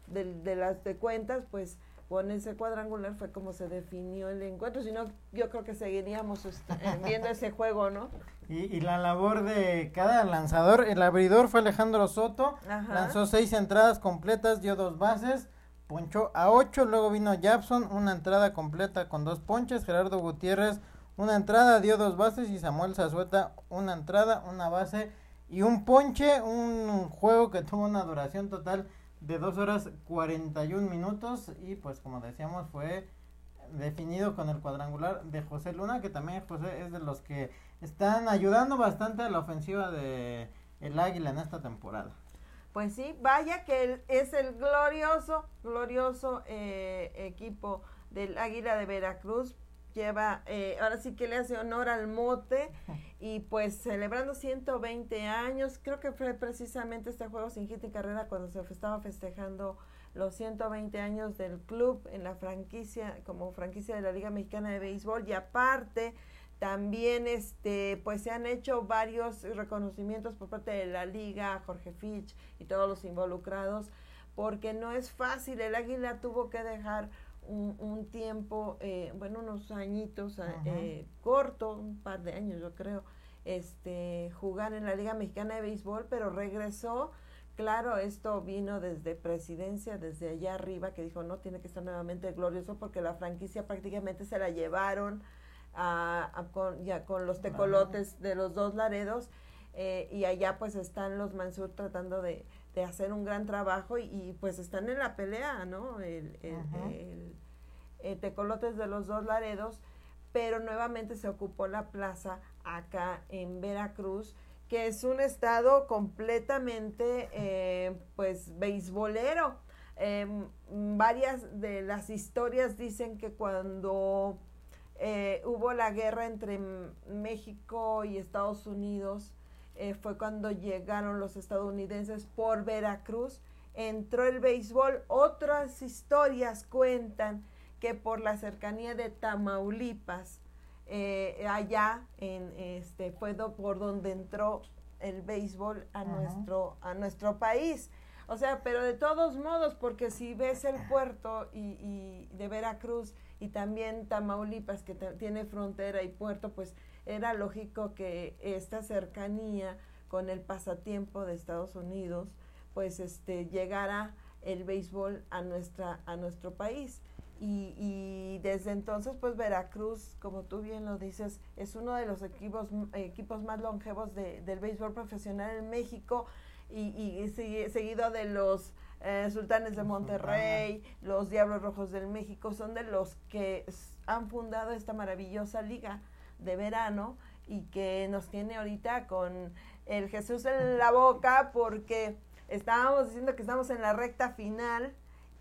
de, 0.07 0.25
de 0.25 0.55
las 0.57 0.83
de 0.83 0.97
cuentas, 0.97 1.45
pues 1.49 1.77
con 2.11 2.29
ese 2.29 2.57
cuadrangular 2.57 3.15
fue 3.15 3.31
como 3.31 3.53
se 3.53 3.69
definió 3.69 4.27
el 4.27 4.41
encuentro, 4.41 4.83
si 4.83 4.91
no 4.91 5.05
yo 5.31 5.49
creo 5.49 5.63
que 5.63 5.73
seguiríamos 5.73 6.43
este, 6.43 6.73
viendo 7.05 7.29
ese 7.29 7.51
juego, 7.51 7.89
¿no? 7.89 8.09
Y, 8.49 8.65
y, 8.65 8.81
la 8.81 8.97
labor 8.97 9.43
de 9.43 9.93
cada 9.95 10.25
lanzador, 10.25 10.83
el 10.83 11.01
abridor 11.01 11.47
fue 11.47 11.61
Alejandro 11.61 12.09
Soto, 12.09 12.57
Ajá. 12.67 12.93
lanzó 12.93 13.25
seis 13.27 13.53
entradas 13.53 13.97
completas, 13.97 14.61
dio 14.61 14.75
dos 14.75 14.99
bases, 14.99 15.47
ponchó 15.87 16.31
a 16.33 16.51
ocho, 16.51 16.83
luego 16.83 17.11
vino 17.11 17.31
Japson, 17.41 17.87
una 17.89 18.11
entrada 18.11 18.51
completa 18.51 19.07
con 19.07 19.23
dos 19.23 19.39
ponches, 19.39 19.85
Gerardo 19.85 20.19
Gutiérrez, 20.19 20.81
una 21.15 21.37
entrada, 21.37 21.79
dio 21.79 21.95
dos 21.95 22.17
bases 22.17 22.49
y 22.49 22.59
Samuel 22.59 22.93
Zazueta, 22.93 23.53
una 23.69 23.93
entrada, 23.93 24.43
una 24.49 24.67
base 24.67 25.13
y 25.47 25.61
un 25.61 25.85
ponche, 25.85 26.41
un 26.41 27.07
juego 27.07 27.51
que 27.51 27.61
tuvo 27.61 27.85
una 27.85 28.03
duración 28.03 28.49
total 28.49 28.89
de 29.21 29.37
2 29.39 29.57
horas 29.57 29.89
41 30.05 30.89
minutos 30.89 31.51
y 31.61 31.75
pues 31.75 31.99
como 31.99 32.19
decíamos 32.19 32.67
fue 32.71 33.07
definido 33.73 34.35
con 34.35 34.49
el 34.49 34.59
cuadrangular 34.59 35.23
de 35.23 35.41
José 35.43 35.73
Luna 35.73 36.01
que 36.01 36.09
también 36.09 36.43
José 36.47 36.83
es 36.83 36.91
de 36.91 36.99
los 36.99 37.21
que 37.21 37.51
están 37.81 38.27
ayudando 38.27 38.77
bastante 38.77 39.23
a 39.23 39.29
la 39.29 39.39
ofensiva 39.39 39.91
de 39.91 40.49
el 40.81 40.99
Águila 40.99 41.29
en 41.29 41.37
esta 41.37 41.61
temporada. 41.61 42.11
Pues 42.73 42.95
sí, 42.95 43.15
vaya 43.21 43.65
que 43.65 44.01
es 44.07 44.33
el 44.33 44.55
glorioso, 44.55 45.45
glorioso 45.61 46.41
eh, 46.47 47.11
equipo 47.15 47.83
del 48.09 48.37
Águila 48.37 48.75
de 48.77 48.85
Veracruz 48.85 49.55
lleva, 49.93 50.43
eh, 50.45 50.77
ahora 50.81 50.97
sí 50.97 51.15
que 51.15 51.27
le 51.27 51.37
hace 51.37 51.57
honor 51.57 51.89
al 51.89 52.07
mote 52.07 52.69
y 53.19 53.41
pues 53.41 53.77
celebrando 53.77 54.33
120 54.33 55.21
años, 55.27 55.79
creo 55.81 55.99
que 55.99 56.11
fue 56.11 56.33
precisamente 56.33 57.09
este 57.09 57.27
juego 57.27 57.49
sin 57.49 57.67
hit 57.67 57.83
y 57.83 57.89
carrera 57.89 58.27
cuando 58.27 58.49
se 58.49 58.61
estaba 58.73 58.99
festejando 58.99 59.77
los 60.13 60.35
120 60.35 60.99
años 60.99 61.37
del 61.37 61.59
club 61.59 62.07
en 62.11 62.23
la 62.23 62.35
franquicia, 62.35 63.19
como 63.25 63.51
franquicia 63.53 63.95
de 63.95 64.01
la 64.01 64.11
Liga 64.11 64.29
Mexicana 64.29 64.69
de 64.69 64.79
Béisbol. 64.79 65.27
Y 65.27 65.33
aparte 65.33 66.13
también 66.59 67.27
este 67.27 67.99
pues 68.03 68.21
se 68.21 68.29
han 68.29 68.45
hecho 68.45 68.83
varios 68.83 69.43
reconocimientos 69.43 70.35
por 70.35 70.49
parte 70.49 70.71
de 70.71 70.85
la 70.85 71.05
liga, 71.05 71.61
Jorge 71.65 71.91
Fitch 71.91 72.35
y 72.59 72.65
todos 72.65 72.87
los 72.87 73.03
involucrados, 73.03 73.89
porque 74.35 74.73
no 74.73 74.91
es 74.91 75.11
fácil, 75.11 75.59
el 75.59 75.75
Águila 75.75 76.21
tuvo 76.21 76.49
que 76.49 76.63
dejar 76.63 77.09
un, 77.43 77.75
un 77.79 78.05
tiempo, 78.09 78.77
eh, 78.79 79.13
bueno, 79.17 79.39
unos 79.39 79.71
añitos 79.71 80.39
eh, 80.65 81.07
corto, 81.21 81.77
un 81.77 82.01
par 82.01 82.21
de 82.23 82.33
años 82.33 82.59
yo 82.61 82.73
creo, 82.75 83.03
este, 83.45 84.31
jugar 84.39 84.73
en 84.73 84.85
la 84.85 84.95
Liga 84.95 85.13
Mexicana 85.13 85.55
de 85.55 85.61
Béisbol, 85.61 86.07
pero 86.09 86.29
regresó. 86.29 87.11
Claro, 87.55 87.97
esto 87.97 88.41
vino 88.41 88.79
desde 88.79 89.13
presidencia, 89.13 89.97
desde 89.97 90.29
allá 90.29 90.55
arriba, 90.55 90.93
que 90.93 91.03
dijo, 91.03 91.21
no, 91.21 91.37
tiene 91.39 91.59
que 91.59 91.67
estar 91.67 91.83
nuevamente 91.83 92.31
glorioso 92.31 92.77
porque 92.77 93.01
la 93.01 93.13
franquicia 93.15 93.67
prácticamente 93.67 94.25
se 94.25 94.39
la 94.39 94.49
llevaron 94.49 95.21
a, 95.73 96.31
a 96.33 96.45
con, 96.51 96.83
ya 96.85 97.05
con 97.05 97.25
los 97.25 97.41
tecolotes 97.41 98.19
de 98.21 98.35
los 98.35 98.53
dos 98.53 98.73
Laredos. 98.75 99.29
eh, 99.73 100.07
y 100.11 100.25
allá 100.25 100.57
pues 100.57 100.75
están 100.75 101.17
los 101.17 101.33
Mansur 101.33 101.69
tratando 101.71 102.21
de, 102.21 102.45
de 102.73 102.83
hacer 102.83 103.11
un 103.11 103.25
gran 103.25 103.45
trabajo 103.45 103.97
y, 103.97 104.35
pues 104.39 104.59
están 104.59 104.89
en 104.89 104.99
la 104.99 105.15
pelea, 105.15 105.65
¿no? 105.65 105.99
El, 105.99 106.37
el, 106.41 107.35
el, 107.99 108.19
Tecolotes 108.19 108.77
de 108.77 108.87
los 108.87 109.07
dos 109.07 109.25
Laredos, 109.25 109.81
pero 110.31 110.59
nuevamente 110.59 111.15
se 111.15 111.27
ocupó 111.27 111.67
la 111.67 111.91
plaza 111.91 112.39
acá 112.63 113.21
en 113.29 113.61
Veracruz, 113.61 114.35
que 114.69 114.87
es 114.87 115.03
un 115.03 115.19
estado 115.19 115.85
completamente, 115.87 117.29
eh, 117.33 117.97
pues, 118.15 118.57
beisbolero. 118.57 119.55
Em, 119.97 120.47
varias 120.97 121.59
de 121.59 121.81
las 121.81 122.09
historias 122.09 122.77
dicen 122.77 123.17
que 123.17 123.33
cuando 123.33 124.39
eh, 124.95 125.41
hubo 125.45 125.73
la 125.73 125.91
guerra 125.91 126.25
entre 126.25 126.59
México 127.07 128.05
y 128.05 128.17
Estados 128.17 128.65
Unidos, 128.65 129.33
eh, 129.81 129.95
fue 129.95 130.15
cuando 130.15 130.51
llegaron 130.51 131.19
los 131.19 131.35
estadounidenses 131.35 132.27
por 132.35 132.65
Veracruz, 132.65 133.41
entró 133.73 134.27
el 134.27 134.39
béisbol. 134.39 135.01
Otras 135.07 135.81
historias 135.81 136.67
cuentan 136.67 137.43
que 137.79 137.95
por 137.95 138.21
la 138.21 138.37
cercanía 138.37 138.93
de 138.93 139.09
Tamaulipas, 139.09 140.39
eh, 140.85 141.47
allá 141.49 142.05
en 142.19 142.53
este 142.59 143.11
fue 143.11 143.33
por 143.33 143.79
donde 143.79 144.11
entró 144.11 144.61
el 144.99 145.23
béisbol 145.23 145.87
a 145.93 146.03
nuestro 146.03 146.77
a 146.81 146.93
nuestro 146.93 147.39
país. 147.39 147.89
O 148.27 148.37
sea, 148.37 148.61
pero 148.61 148.83
de 148.83 148.93
todos 148.93 149.35
modos, 149.35 149.73
porque 149.73 150.11
si 150.11 150.35
ves 150.35 150.63
el 150.63 150.75
puerto 150.89 151.49
y, 151.53 151.71
y 151.79 152.29
de 152.37 152.47
Veracruz 152.47 153.15
y 153.39 153.47
también 153.47 154.05
Tamaulipas 154.05 154.83
que 154.83 154.93
tiene 154.93 155.43
frontera 155.45 156.03
y 156.03 156.09
puerto, 156.09 156.49
pues 156.49 156.75
era 157.05 157.33
lógico 157.33 157.93
que 157.93 158.35
esta 158.41 158.83
cercanía 158.83 159.77
con 160.07 160.29
el 160.29 160.41
pasatiempo 160.41 161.25
de 161.25 161.35
Estados 161.35 161.75
Unidos, 161.75 162.29
pues 162.73 162.99
este 162.99 163.45
llegara 163.47 164.13
el 164.41 164.63
béisbol 164.63 165.23
a 165.29 165.41
nuestra 165.41 166.01
a 166.05 166.15
nuestro 166.15 166.53
país. 166.53 167.01
Y, 167.39 167.73
y, 167.75 168.39
desde 168.43 168.69
entonces, 168.69 169.15
pues 169.19 169.35
Veracruz, 169.35 170.15
como 170.19 170.43
tú 170.43 170.61
bien 170.61 170.85
lo 170.85 170.99
dices, 170.99 171.39
es 171.57 171.75
uno 171.75 171.95
de 171.95 172.05
los 172.05 172.21
equipos, 172.21 172.67
equipos 172.93 173.41
más 173.41 173.59
longevos 173.59 174.13
de, 174.13 174.41
del 174.41 174.59
béisbol 174.59 174.93
profesional 174.93 175.57
en 175.57 175.71
México 175.71 176.27
y, 176.69 176.89
y, 176.89 177.27
seguido 177.69 178.11
de 178.11 178.25
los 178.25 178.73
eh, 179.01 179.27
Sultanes 179.31 179.75
de 179.75 179.83
Monterrey, 179.83 180.83
los 181.01 181.31
Diablos 181.31 181.63
Rojos 181.63 181.89
del 181.89 182.05
México, 182.05 182.53
son 182.53 182.75
de 182.75 182.83
los 182.83 183.15
que 183.29 183.65
han 184.05 184.29
fundado 184.29 184.71
esta 184.71 184.93
maravillosa 184.93 185.63
liga 185.63 185.99
de 186.41 186.55
verano 186.55 187.17
y 187.47 187.63
que 187.65 188.07
nos 188.09 188.29
tiene 188.29 188.57
ahorita 188.57 189.07
con 189.07 189.53
el 189.85 190.09
Jesús 190.09 190.45
en 190.45 190.77
la 190.77 190.91
boca 190.91 191.51
porque 191.53 192.17
estábamos 192.47 193.07
diciendo 193.07 193.35
que 193.35 193.41
estamos 193.41 193.69
en 193.69 193.81
la 193.81 193.93
recta 193.93 194.31
final 194.31 194.93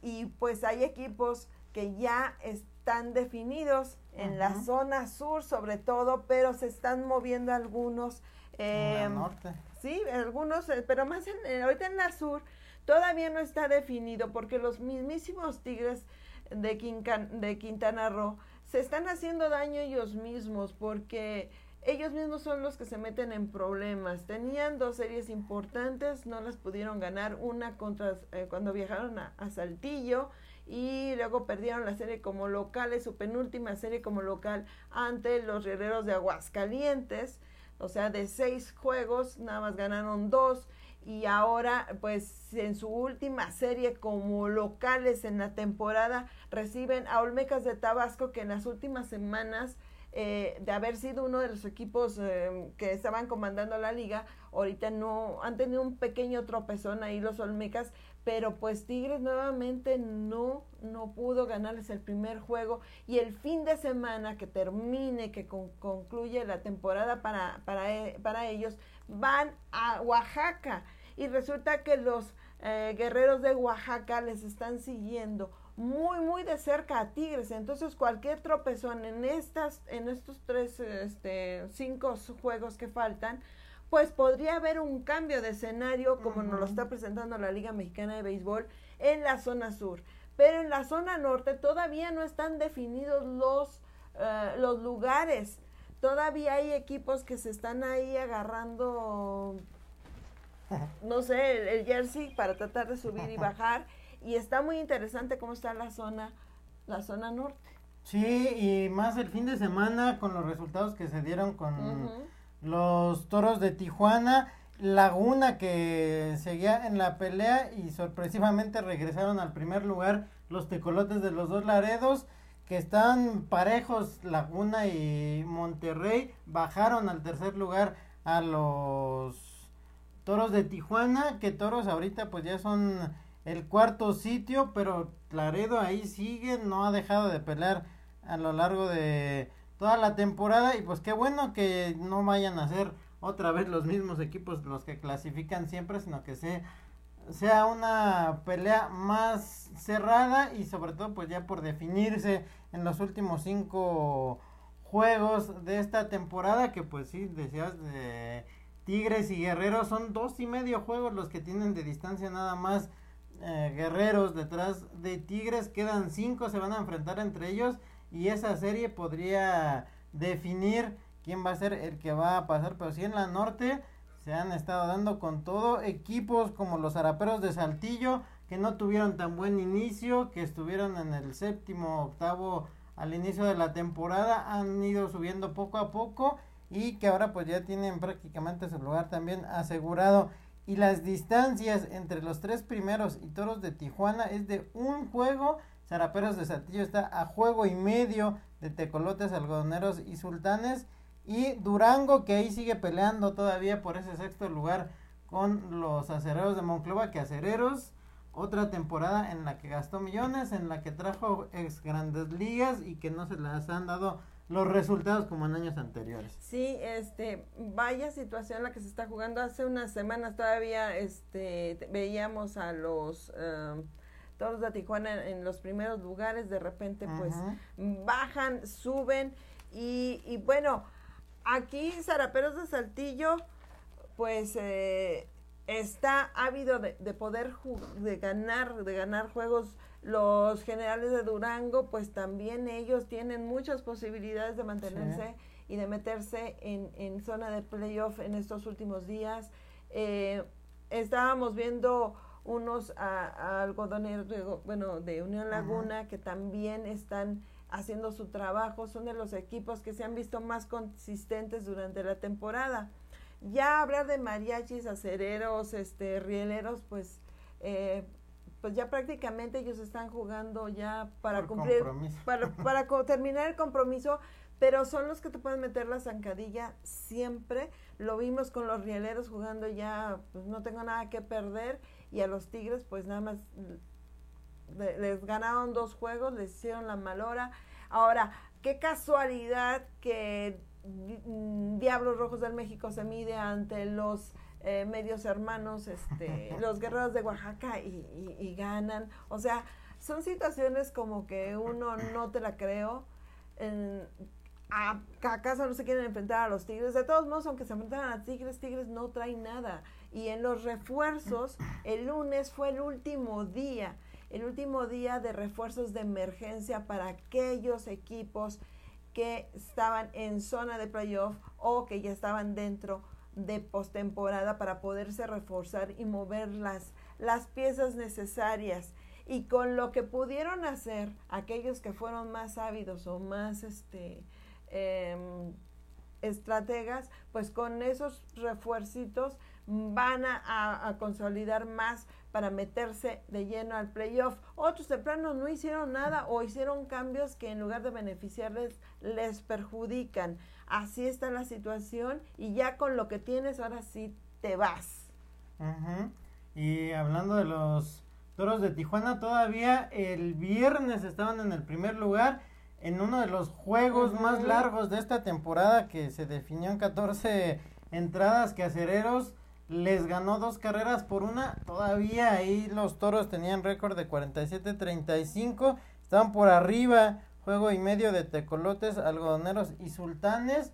y 0.03 0.27
pues 0.27 0.65
hay 0.65 0.85
equipos 0.85 1.49
que 1.73 1.95
ya 1.97 2.37
están 2.43 3.13
definidos 3.13 3.99
en 4.15 4.39
la 4.39 4.55
zona 4.63 5.07
sur 5.07 5.43
sobre 5.43 5.79
todo, 5.79 6.25
pero 6.27 6.55
se 6.55 6.67
están 6.67 7.07
moviendo 7.07 7.53
algunos. 7.53 8.23
Eh, 8.59 9.09
norte. 9.11 9.55
Sí, 9.81 10.03
algunos, 10.13 10.69
eh, 10.69 10.83
pero 10.87 11.07
más 11.07 11.27
en, 11.27 11.63
ahorita 11.63 11.87
en 11.87 11.97
la 11.97 12.13
sur 12.13 12.43
todavía 12.85 13.31
no 13.31 13.41
está 13.41 13.69
definido 13.69 14.33
porque 14.33 14.59
los 14.59 14.81
mismísimos 14.81 15.63
Tigres 15.63 16.05
de, 16.51 17.29
de 17.33 17.59
Quintana 17.59 18.09
Roo 18.09 18.37
se 18.71 18.79
están 18.79 19.09
haciendo 19.09 19.49
daño 19.49 19.81
ellos 19.81 20.15
mismos 20.15 20.73
porque 20.73 21.51
ellos 21.83 22.13
mismos 22.13 22.43
son 22.43 22.63
los 22.63 22.77
que 22.77 22.85
se 22.85 22.99
meten 22.99 23.33
en 23.33 23.51
problemas. 23.51 24.27
Tenían 24.27 24.79
dos 24.79 24.97
series 24.97 25.29
importantes, 25.29 26.25
no 26.25 26.41
las 26.41 26.57
pudieron 26.57 27.01
ganar, 27.01 27.35
una 27.41 27.77
contra 27.77 28.21
eh, 28.31 28.47
cuando 28.49 28.73
viajaron 28.73 29.19
a, 29.19 29.51
Saltillo 29.51 30.31
y 30.69 31.17
luego 31.17 31.47
perdieron 31.47 31.85
la 31.85 31.97
serie 31.97 32.21
como 32.21 32.47
locales, 32.47 33.03
su 33.03 33.17
penúltima 33.17 33.75
serie 33.75 34.03
como 34.03 34.23
local 34.23 34.67
ante 34.93 35.43
los 35.43 35.65
Guerreros 35.65 36.07
de 36.07 36.13
Aguascalientes. 36.13 37.41
O 37.79 37.89
sea, 37.89 38.11
de 38.11 38.29
seis 38.29 38.73
juegos, 38.73 39.39
nada 39.39 39.61
más 39.61 39.75
ganaron 39.75 40.31
dos 40.31 40.69
y 41.11 41.27
ahora 41.27 41.89
pues 42.01 42.55
en 42.55 42.77
su 42.77 42.87
última 42.87 43.51
serie 43.51 43.95
como 43.95 44.49
locales 44.49 45.25
en 45.25 45.39
la 45.39 45.57
temporada 45.57 46.29
reciben 46.53 47.09
a 47.09 47.21
Olmecas 47.21 47.65
de 47.65 47.75
Tabasco 47.75 48.31
que 48.31 48.43
en 48.43 48.49
las 48.49 48.65
últimas 48.65 49.09
semanas 49.09 49.77
eh, 50.13 50.57
de 50.61 50.71
haber 50.71 50.97
sido 50.97 51.25
uno 51.25 51.41
de 51.41 51.49
los 51.49 51.65
equipos 51.65 52.17
eh, 52.21 52.73
que 52.77 52.93
estaban 52.93 53.27
comandando 53.27 53.77
la 53.79 53.93
liga, 53.93 54.27
ahorita 54.53 54.91
no 54.91 55.43
han 55.43 55.57
tenido 55.57 55.83
un 55.83 55.97
pequeño 55.97 56.47
tropezón 56.47 57.03
ahí 57.03 57.21
los 57.21 57.39
Olmecas, 57.41 57.93
pero 58.23 58.57
pues 58.57 58.87
Tigres 58.87 59.21
nuevamente 59.21 59.99
no 59.99 60.65
no 60.83 61.13
pudo 61.13 61.47
ganarles 61.47 61.91
el 61.91 62.01
primer 62.01 62.41
juego 62.41 62.81
y 63.07 63.19
el 63.19 63.35
fin 63.35 63.65
de 63.65 63.77
semana 63.77 64.37
que 64.37 64.47
termine, 64.47 65.31
que 65.33 65.47
concluye 65.47 66.45
la 66.45 66.63
temporada 66.63 67.23
para, 67.23 67.63
para, 67.65 67.95
eh, 67.95 68.19
para 68.23 68.49
ellos, 68.49 68.79
van 69.09 69.51
a 69.73 70.01
Oaxaca 70.03 70.85
y 71.21 71.29
resulta 71.29 71.83
que 71.83 71.99
los 71.99 72.33
eh, 72.63 72.95
guerreros 72.97 73.43
de 73.43 73.55
Oaxaca 73.55 74.23
les 74.23 74.43
están 74.43 74.79
siguiendo 74.81 75.51
muy 75.77 76.19
muy 76.21 76.45
de 76.45 76.57
cerca 76.57 76.99
a 76.99 77.11
Tigres. 77.11 77.51
Entonces 77.51 77.95
cualquier 77.95 78.41
tropezón 78.41 79.05
en 79.05 79.27
estas 79.27 79.83
en 79.87 80.09
estos 80.09 80.41
tres 80.47 80.81
este 80.81 81.69
cinco 81.73 82.15
juegos 82.41 82.79
que 82.79 82.89
faltan 82.89 83.43
pues 83.91 84.13
podría 84.13 84.57
haber 84.57 84.81
un 84.81 85.03
cambio 85.03 85.43
de 85.43 85.51
escenario 85.51 86.21
como 86.23 86.43
nos 86.43 86.59
lo 86.59 86.65
está 86.65 86.89
presentando 86.89 87.37
la 87.37 87.53
Liga 87.53 87.73
Mexicana 87.73 88.17
de 88.17 88.23
Béisbol 88.23 88.67
en 88.99 89.23
la 89.23 89.39
zona 89.39 89.73
sur. 89.73 90.03
Pero 90.37 90.63
en 90.63 90.71
la 90.71 90.85
zona 90.85 91.19
norte 91.19 91.53
todavía 91.53 92.13
no 92.13 92.23
están 92.23 92.59
definidos 92.59 93.27
los 93.27 93.83
eh, 94.15 94.55
los 94.57 94.81
lugares. 94.83 95.59
Todavía 96.01 96.55
hay 96.55 96.73
equipos 96.73 97.25
que 97.25 97.37
se 97.37 97.51
están 97.51 97.85
ahí 97.85 98.17
agarrando, 98.17 99.57
no 101.03 101.23
sé, 101.23 101.79
el, 101.79 101.87
jersey 101.87 102.35
para 102.35 102.57
tratar 102.57 102.89
de 102.89 102.97
subir 102.97 103.29
y 103.31 103.37
bajar. 103.37 103.87
Y 104.23 104.35
está 104.35 104.63
muy 104.63 104.79
interesante 104.79 105.39
cómo 105.39 105.53
está 105.53 105.75
la 105.75 105.91
zona, 105.91 106.33
la 106.87 107.03
zona 107.03 107.31
norte. 107.31 107.71
Sí, 108.05 108.49
y 108.49 108.89
más 108.89 109.17
el 109.17 109.29
fin 109.29 109.47
de 109.47 109.57
semana 109.57 110.19
con 110.19 110.35
los 110.35 110.45
resultados 110.45 110.95
que 110.95 111.09
se 111.09 111.23
dieron 111.23 111.55
con 111.55 112.11
los 112.63 113.29
toros 113.29 113.61
de 113.61 113.71
Tijuana. 113.71 114.53
Laguna 114.79 115.59
que 115.59 116.37
seguía 116.39 116.87
en 116.87 116.97
la 116.97 117.19
pelea 117.19 117.71
y 117.73 117.91
sorpresivamente 117.91 118.81
regresaron 118.81 119.39
al 119.39 119.53
primer 119.53 119.85
lugar 119.85 120.29
los 120.49 120.69
tecolotes 120.69 121.21
de 121.21 121.31
los 121.31 121.51
dos 121.51 121.67
Laredos 121.67 122.27
que 122.71 122.77
están 122.77 123.47
parejos 123.49 124.23
Laguna 124.23 124.87
y 124.87 125.43
Monterrey, 125.45 126.33
bajaron 126.47 127.09
al 127.09 127.21
tercer 127.21 127.57
lugar 127.57 127.97
a 128.23 128.41
los 128.41 129.50
Toros 130.25 130.53
de 130.53 130.65
Tijuana, 130.65 131.39
que 131.39 131.53
Toros 131.53 131.87
ahorita 131.87 132.31
pues 132.31 132.45
ya 132.45 132.59
son 132.59 133.15
el 133.45 133.67
cuarto 133.67 134.13
sitio, 134.13 134.73
pero 134.75 135.13
Laredo 135.31 135.81
ahí 135.81 136.07
sigue, 136.07 136.59
no 136.59 136.85
ha 136.85 136.93
dejado 136.93 137.29
de 137.29 137.41
pelear 137.41 137.87
a 138.23 138.37
lo 138.37 138.53
largo 138.53 138.89
de 138.89 139.51
toda 139.79 139.97
la 139.97 140.15
temporada 140.15 140.77
y 140.77 140.83
pues 140.83 141.01
qué 141.01 141.13
bueno 141.13 141.53
que 141.53 141.97
no 141.99 142.25
vayan 142.25 142.59
a 142.59 142.69
ser 142.69 142.93
otra 143.21 143.53
vez 143.53 143.69
los 143.69 143.87
mismos 143.87 144.21
equipos 144.21 144.65
los 144.65 144.85
que 144.85 145.01
clasifican 145.01 145.69
siempre, 145.69 146.01
sino 146.01 146.23
que 146.23 146.37
se 146.37 146.63
sea 147.31 147.67
una 147.67 148.43
pelea 148.45 148.89
más 148.89 149.71
cerrada 149.77 150.53
y 150.55 150.65
sobre 150.65 150.93
todo 150.93 151.15
pues 151.15 151.29
ya 151.29 151.47
por 151.47 151.61
definirse 151.61 152.45
en 152.73 152.85
los 152.85 153.01
últimos 153.01 153.43
cinco 153.43 154.41
juegos 154.83 155.65
de 155.65 155.79
esta 155.79 156.09
temporada 156.09 156.73
que 156.73 156.83
pues 156.83 157.09
sí 157.09 157.27
decías 157.27 157.81
de 157.81 158.45
Tigres 158.85 159.31
y 159.31 159.37
Guerreros 159.37 159.89
son 159.89 160.13
dos 160.13 160.39
y 160.41 160.47
medio 160.47 160.81
juegos 160.81 161.13
los 161.13 161.29
que 161.29 161.41
tienen 161.41 161.75
de 161.75 161.85
distancia 161.85 162.31
nada 162.31 162.55
más 162.55 162.91
eh, 163.43 163.73
Guerreros 163.75 164.35
detrás 164.35 164.85
de 165.03 165.19
Tigres 165.19 165.69
quedan 165.69 166.11
cinco 166.11 166.51
se 166.51 166.59
van 166.59 166.73
a 166.73 166.79
enfrentar 166.79 167.19
entre 167.19 167.49
ellos 167.49 167.77
y 168.11 168.29
esa 168.29 168.57
serie 168.57 168.89
podría 168.89 169.87
definir 170.13 170.97
quién 171.23 171.45
va 171.45 171.51
a 171.51 171.57
ser 171.57 171.73
el 171.73 171.99
que 171.99 172.13
va 172.13 172.37
a 172.37 172.47
pasar 172.47 172.77
pero 172.77 172.93
si 172.93 173.05
en 173.05 173.15
la 173.15 173.27
norte 173.27 173.83
se 174.25 174.35
han 174.35 174.53
estado 174.53 174.87
dando 174.87 175.19
con 175.19 175.45
todo. 175.45 175.81
Equipos 175.81 176.51
como 176.53 176.79
los 176.79 176.97
Araperos 176.97 177.41
de 177.41 177.53
Saltillo, 177.53 178.23
que 178.49 178.59
no 178.59 178.75
tuvieron 178.75 179.17
tan 179.17 179.37
buen 179.37 179.59
inicio, 179.59 180.31
que 180.31 180.43
estuvieron 180.43 180.97
en 180.99 181.15
el 181.15 181.35
séptimo, 181.35 182.03
octavo 182.03 182.69
al 182.97 183.15
inicio 183.15 183.45
de 183.45 183.55
la 183.55 183.73
temporada, 183.73 184.53
han 184.53 184.83
ido 184.85 185.09
subiendo 185.09 185.55
poco 185.55 185.79
a 185.79 185.91
poco 185.91 186.39
y 186.71 186.99
que 186.99 187.09
ahora 187.09 187.33
pues 187.33 187.47
ya 187.49 187.65
tienen 187.65 187.99
prácticamente 187.99 188.69
su 188.69 188.79
lugar 188.79 189.11
también 189.11 189.45
asegurado. 189.45 190.31
Y 190.67 190.77
las 190.77 191.03
distancias 191.03 191.89
entre 191.91 192.23
los 192.23 192.41
tres 192.41 192.63
primeros 192.63 193.19
y 193.21 193.27
Toros 193.31 193.61
de 193.61 193.73
Tijuana 193.73 194.25
es 194.25 194.47
de 194.47 194.71
un 194.73 195.11
juego. 195.11 195.59
Zaraperos 195.89 196.37
de 196.37 196.47
Saltillo 196.47 196.83
está 196.83 197.11
a 197.13 197.27
juego 197.27 197.67
y 197.67 197.75
medio 197.75 198.39
de 198.61 198.71
Tecolotes, 198.71 199.33
Algodoneros 199.33 200.01
y 200.07 200.17
Sultanes 200.17 200.87
Y 201.25 201.55
Durango, 201.55 202.25
que 202.25 202.37
ahí 202.37 202.53
sigue 202.53 202.77
peleando 202.77 203.35
todavía 203.35 203.83
por 203.83 203.97
ese 203.97 204.17
sexto 204.17 204.49
lugar 204.49 204.91
con 205.27 205.81
los 205.81 206.11
acereros 206.11 206.57
de 206.57 206.63
Monclova, 206.63 207.11
que 207.11 207.21
acereros, 207.21 207.93
otra 208.33 208.71
temporada 208.71 209.31
en 209.31 209.45
la 209.45 209.59
que 209.59 209.69
gastó 209.69 210.01
millones, 210.01 210.53
en 210.53 210.69
la 210.69 210.83
que 210.83 210.93
trajo 210.93 211.49
ex 211.53 211.83
grandes 211.83 212.33
ligas 212.33 212.81
y 212.85 212.97
que 212.97 213.11
no 213.11 213.27
se 213.27 213.37
les 213.37 213.69
han 213.69 213.87
dado 213.87 214.21
los 214.51 214.67
resultados 214.67 215.27
como 215.27 215.47
en 215.47 215.55
años 215.55 215.79
anteriores. 215.79 216.37
Sí, 216.41 216.77
este, 216.81 217.47
vaya 217.57 218.11
situación 218.11 218.65
la 218.65 218.73
que 218.73 218.81
se 218.81 218.89
está 218.89 219.07
jugando. 219.07 219.41
Hace 219.41 219.65
unas 219.65 219.93
semanas 219.93 220.37
todavía 220.37 220.97
este, 220.97 221.79
veíamos 221.93 222.57
a 222.57 222.73
los 222.73 223.31
um, 223.31 223.85
toros 224.39 224.61
de 224.61 224.73
Tijuana 224.73 225.29
en, 225.29 225.45
los 225.45 225.59
primeros 225.59 226.01
lugares, 226.01 226.51
de 226.51 226.59
repente 226.59 227.07
pues 227.17 227.35
bajan, 227.77 228.67
suben 228.67 229.33
y, 229.71 230.21
y 230.27 230.39
bueno, 230.39 230.83
aquí 231.45 231.93
Zaraperos 232.03 232.57
de 232.57 232.67
Saltillo 232.67 233.37
pues 234.17 234.57
eh, 234.57 235.29
está 235.69 236.31
ávido 236.35 236.81
de, 236.81 236.97
de 236.99 237.15
poder 237.15 237.53
de 237.99 238.17
ganar, 238.17 238.83
de 238.83 238.97
ganar 238.97 239.29
juegos 239.29 239.77
los 240.03 240.63
generales 240.63 241.11
de 241.11 241.23
Durango, 241.23 241.91
pues 241.91 242.13
también 242.13 242.69
ellos 242.69 243.07
tienen 243.07 243.47
muchas 243.47 243.83
posibilidades 243.83 244.57
de 244.57 244.65
mantenerse 244.65 245.35
y 245.69 245.77
de 245.77 245.87
meterse 245.87 246.57
en, 246.61 246.91
en, 246.97 247.21
zona 247.21 247.51
de 247.51 247.63
playoff 247.63 248.19
en 248.19 248.35
estos 248.35 248.67
últimos 248.67 249.07
días. 249.07 249.51
Eh, 249.91 250.43
estábamos 250.89 251.55
viendo 251.55 252.15
unos 252.45 252.93
algodoneros, 252.97 254.29
de, 254.29 254.43
bueno, 254.43 255.01
de 255.01 255.23
Unión 255.23 255.51
Laguna, 255.51 256.09
que 256.09 256.19
también 256.19 256.87
están 256.87 257.45
haciendo 257.69 258.11
su 258.11 258.29
trabajo, 258.29 258.89
son 258.89 259.05
de 259.05 259.13
los 259.13 259.33
equipos 259.33 259.81
que 259.81 259.93
se 259.93 260.03
han 260.03 260.15
visto 260.15 260.41
más 260.41 260.67
consistentes 260.67 261.65
durante 261.65 262.03
la 262.03 262.17
temporada. 262.17 262.91
Ya 263.41 263.81
hablar 263.81 264.07
de 264.07 264.19
mariachis, 264.19 264.87
acereros, 264.87 265.73
este, 265.75 266.21
rieleros, 266.21 266.83
pues 266.89 267.21
eh, 267.61 268.05
pues 268.61 268.75
ya 268.75 268.91
prácticamente 268.91 269.59
ellos 269.59 269.79
están 269.79 270.09
jugando 270.11 270.69
ya 270.69 271.11
para 271.21 271.47
cumplir, 271.47 271.85
para, 272.25 272.49
para 272.63 272.87
terminar 273.05 273.49
el 273.49 273.57
compromiso, 273.57 274.21
pero 274.59 274.85
son 274.85 275.09
los 275.09 275.21
que 275.21 275.31
te 275.31 275.39
pueden 275.39 275.61
meter 275.61 275.87
la 275.87 276.01
zancadilla 276.01 276.75
siempre. 276.83 277.71
Lo 277.99 278.19
vimos 278.19 278.51
con 278.51 278.67
los 278.67 278.85
rieleros 278.85 279.29
jugando 279.29 279.69
ya, 279.69 280.21
pues 280.33 280.47
no 280.47 280.63
tengo 280.63 280.83
nada 280.83 281.09
que 281.09 281.23
perder, 281.23 281.81
y 282.11 282.21
a 282.21 282.27
los 282.27 282.49
Tigres, 282.49 282.85
pues 282.85 283.07
nada 283.07 283.21
más 283.21 283.39
les 284.77 285.25
ganaron 285.25 285.73
dos 285.73 285.95
juegos, 285.95 286.33
les 286.35 286.51
hicieron 286.51 286.87
la 286.87 286.97
malora. 286.97 287.51
Ahora, 287.89 288.33
qué 288.63 288.79
casualidad 288.79 289.87
que 290.01 290.63
Diablos 290.85 292.17
Rojos 292.17 292.41
del 292.41 292.55
México 292.55 292.91
se 292.91 293.05
mide 293.05 293.35
ante 293.35 293.85
los 293.87 294.35
eh, 294.63 294.85
medios 294.85 295.25
hermanos, 295.25 295.89
este, 295.89 296.57
los 296.61 296.79
guerreros 296.81 297.13
de 297.15 297.23
Oaxaca 297.23 297.81
y, 297.81 298.55
ganan. 298.57 299.09
O 299.29 299.39
sea, 299.39 299.65
son 299.99 300.23
situaciones 300.23 300.93
como 300.93 301.27
que 301.27 301.57
uno 301.57 301.97
no 301.97 302.31
te 302.31 302.41
la 302.41 302.57
creo. 302.57 303.05
En, 303.57 304.07
¿Acaso 305.23 305.67
no 305.67 305.75
se 305.75 305.85
quieren 305.85 306.05
enfrentar 306.05 306.47
a 306.47 306.49
los 306.49 306.65
Tigres? 306.65 306.95
De 306.95 307.05
todos 307.05 307.27
modos, 307.27 307.47
aunque 307.47 307.65
se 307.65 307.73
enfrentaran 307.73 308.13
a 308.13 308.25
Tigres, 308.25 308.61
Tigres 308.61 308.87
no 308.87 309.09
traen 309.09 309.43
nada. 309.43 309.83
Y 310.13 310.29
en 310.29 310.43
los 310.43 310.63
refuerzos, 310.63 311.57
el 311.85 312.07
lunes 312.07 312.53
fue 312.53 312.69
el 312.71 312.81
último 312.81 313.45
día, 313.45 313.97
el 314.31 314.45
último 314.45 314.87
día 314.87 315.19
de 315.19 315.33
refuerzos 315.33 315.93
de 315.93 316.01
emergencia 316.01 316.87
para 316.87 317.09
aquellos 317.09 317.89
equipos 317.89 318.61
que 319.13 319.49
estaban 319.55 320.09
en 320.13 320.41
zona 320.41 320.79
de 320.79 320.87
playoff 320.87 321.37
o 321.59 321.85
que 321.85 322.01
ya 322.01 322.13
estaban 322.13 322.55
dentro 322.55 323.03
de 323.47 323.61
postemporada 323.61 324.59
para 324.59 324.81
poderse 324.81 325.27
reforzar 325.27 325.93
y 325.99 326.05
mover 326.05 326.49
las, 326.49 326.93
las 327.19 327.47
piezas 327.47 327.95
necesarias. 327.95 328.95
Y 329.27 329.45
con 329.45 329.77
lo 329.77 329.93
que 329.93 330.03
pudieron 330.03 330.65
hacer 330.65 331.11
aquellos 331.29 331.81
que 331.81 331.93
fueron 331.93 332.33
más 332.33 332.59
ávidos 332.59 333.07
o 333.07 333.19
más 333.21 333.63
este, 333.63 334.25
em, 334.69 335.55
estrategas, 336.23 337.11
pues 337.33 337.51
con 337.51 337.83
esos 337.83 338.25
refuercitos 338.37 339.39
van 339.67 340.25
a, 340.25 340.89
a, 340.89 340.99
consolidar 340.99 341.67
más 341.67 342.09
para 342.33 342.51
meterse 342.51 343.23
de 343.29 343.47
lleno 343.47 343.77
al 343.77 343.93
playoff. 343.93 344.37
Otros 344.57 344.89
de 344.89 344.99
plano 344.99 345.35
no 345.35 345.49
hicieron 345.49 345.93
nada 345.93 346.27
o 346.29 346.43
hicieron 346.43 346.87
cambios 346.87 347.37
que 347.37 347.51
en 347.51 347.61
lugar 347.61 347.83
de 347.83 347.91
beneficiarles 347.91 348.81
les 349.01 349.43
perjudican 349.43 350.39
así 350.71 351.07
está 351.07 351.31
la 351.31 351.45
situación 351.45 352.23
y 352.39 352.55
ya 352.55 352.77
con 352.77 352.97
lo 352.97 353.09
que 353.09 353.19
tienes 353.19 353.61
ahora 353.61 353.83
sí 353.83 354.17
te 354.41 354.57
vas. 354.57 355.11
Y 356.55 356.93
hablando 356.93 357.35
de 357.35 357.45
los 357.45 358.03
toros 358.37 358.63
de 358.63 358.71
Tijuana, 358.71 359.21
todavía 359.21 359.89
el 359.93 360.35
viernes 360.35 361.05
estaban 361.05 361.41
en 361.41 361.53
el 361.53 361.63
primer 361.63 361.97
lugar 361.97 362.41
en 362.81 363.01
uno 363.01 363.21
de 363.21 363.27
los 363.27 363.51
juegos 363.51 364.19
más 364.19 364.43
largos 364.43 364.89
de 364.89 364.99
esta 364.99 365.23
temporada 365.23 365.89
que 365.89 366.11
se 366.11 366.25
definió 366.25 366.71
en 366.71 366.79
14 366.79 367.61
entradas 367.91 368.55
que 368.55 368.63
Acereros 368.63 369.35
les 369.71 370.07
ganó 370.07 370.41
dos 370.41 370.59
carreras 370.59 371.05
por 371.05 371.23
una. 371.23 371.55
Todavía 371.65 372.33
ahí 372.33 372.69
los 372.75 372.99
toros 372.99 373.29
tenían 373.29 373.63
récord 373.63 373.97
de 373.97 374.09
47-35. 374.09 375.77
Estaban 376.03 376.33
por 376.33 376.49
arriba 376.49 377.21
juego 377.45 377.71
y 377.71 377.79
medio 377.79 378.11
de 378.13 378.25
tecolotes, 378.25 378.99
algodoneros 378.99 379.69
y 379.79 379.91
sultanes. 379.91 380.73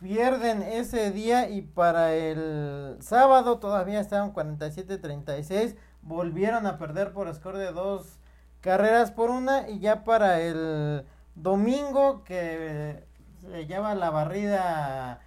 Pierden 0.00 0.62
ese 0.62 1.10
día 1.10 1.48
y 1.48 1.62
para 1.62 2.14
el 2.14 2.98
sábado 3.00 3.58
todavía 3.58 4.00
estaban 4.00 4.34
47-36. 4.34 5.76
Volvieron 6.02 6.66
a 6.66 6.78
perder 6.78 7.12
por 7.12 7.34
score 7.34 7.56
de 7.56 7.72
dos 7.72 8.18
carreras 8.60 9.10
por 9.10 9.30
una. 9.30 9.70
Y 9.70 9.80
ya 9.80 10.04
para 10.04 10.40
el 10.40 11.06
domingo 11.34 12.22
que 12.24 13.02
se 13.50 13.66
lleva 13.66 13.94
la 13.94 14.10
barrida 14.10 15.20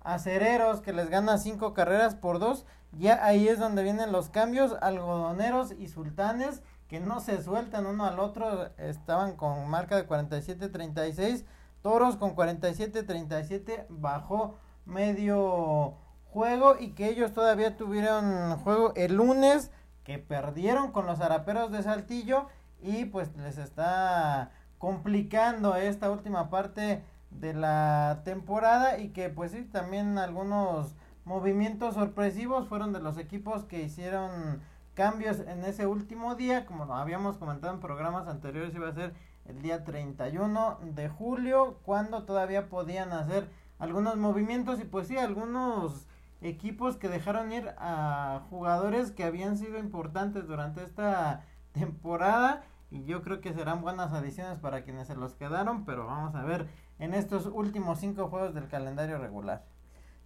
a 0.00 0.18
Cereros 0.18 0.80
que 0.80 0.92
les 0.92 1.10
gana 1.10 1.38
cinco 1.38 1.74
carreras 1.74 2.14
por 2.14 2.38
dos. 2.38 2.66
Ya 2.92 3.24
ahí 3.24 3.48
es 3.48 3.58
donde 3.58 3.82
vienen 3.82 4.12
los 4.12 4.30
cambios. 4.30 4.76
Algodoneros 4.80 5.72
y 5.72 5.88
sultanes 5.88 6.62
que 6.90 6.98
no 6.98 7.20
se 7.20 7.40
sueltan 7.40 7.86
uno 7.86 8.04
al 8.04 8.18
otro, 8.18 8.68
estaban 8.76 9.36
con 9.36 9.68
marca 9.68 9.94
de 9.94 10.08
47-36, 10.08 11.44
Toros 11.82 12.16
con 12.16 12.34
47-37 12.34 13.86
bajó 13.88 14.58
medio 14.86 15.94
juego 16.32 16.74
y 16.80 16.90
que 16.94 17.08
ellos 17.08 17.32
todavía 17.32 17.76
tuvieron 17.76 18.58
juego 18.58 18.92
el 18.96 19.14
lunes 19.14 19.70
que 20.02 20.18
perdieron 20.18 20.90
con 20.90 21.06
los 21.06 21.20
araperos 21.20 21.70
de 21.70 21.84
Saltillo 21.84 22.48
y 22.82 23.04
pues 23.04 23.36
les 23.36 23.56
está 23.56 24.50
complicando 24.78 25.76
esta 25.76 26.10
última 26.10 26.50
parte 26.50 27.04
de 27.30 27.54
la 27.54 28.22
temporada 28.24 28.98
y 28.98 29.10
que 29.10 29.30
pues 29.30 29.52
sí 29.52 29.62
también 29.62 30.18
algunos 30.18 30.94
movimientos 31.24 31.94
sorpresivos 31.94 32.68
fueron 32.68 32.92
de 32.92 33.00
los 33.00 33.18
equipos 33.18 33.64
que 33.64 33.82
hicieron 33.82 34.60
cambios 34.94 35.40
en 35.40 35.64
ese 35.64 35.86
último 35.86 36.34
día, 36.34 36.66
como 36.66 36.92
habíamos 36.94 37.38
comentado 37.38 37.72
en 37.72 37.80
programas 37.80 38.28
anteriores, 38.28 38.74
iba 38.74 38.88
a 38.88 38.94
ser 38.94 39.14
el 39.46 39.62
día 39.62 39.84
31 39.84 40.78
de 40.82 41.08
julio, 41.08 41.78
cuando 41.84 42.24
todavía 42.24 42.68
podían 42.68 43.12
hacer 43.12 43.48
algunos 43.78 44.16
movimientos 44.16 44.80
y 44.80 44.84
pues 44.84 45.08
sí, 45.08 45.16
algunos 45.16 46.06
equipos 46.42 46.96
que 46.96 47.08
dejaron 47.08 47.52
ir 47.52 47.70
a 47.78 48.42
jugadores 48.50 49.10
que 49.10 49.24
habían 49.24 49.56
sido 49.56 49.78
importantes 49.78 50.46
durante 50.46 50.82
esta 50.82 51.44
temporada. 51.72 52.62
Y 52.90 53.04
yo 53.04 53.22
creo 53.22 53.40
que 53.40 53.54
serán 53.54 53.82
buenas 53.82 54.12
adiciones 54.12 54.58
para 54.58 54.82
quienes 54.82 55.06
se 55.06 55.14
los 55.14 55.34
quedaron, 55.34 55.84
pero 55.84 56.06
vamos 56.06 56.34
a 56.34 56.42
ver 56.42 56.66
en 57.00 57.14
estos 57.14 57.46
últimos 57.46 57.98
cinco 57.98 58.28
juegos 58.28 58.54
del 58.54 58.68
calendario 58.68 59.18
regular. 59.18 59.64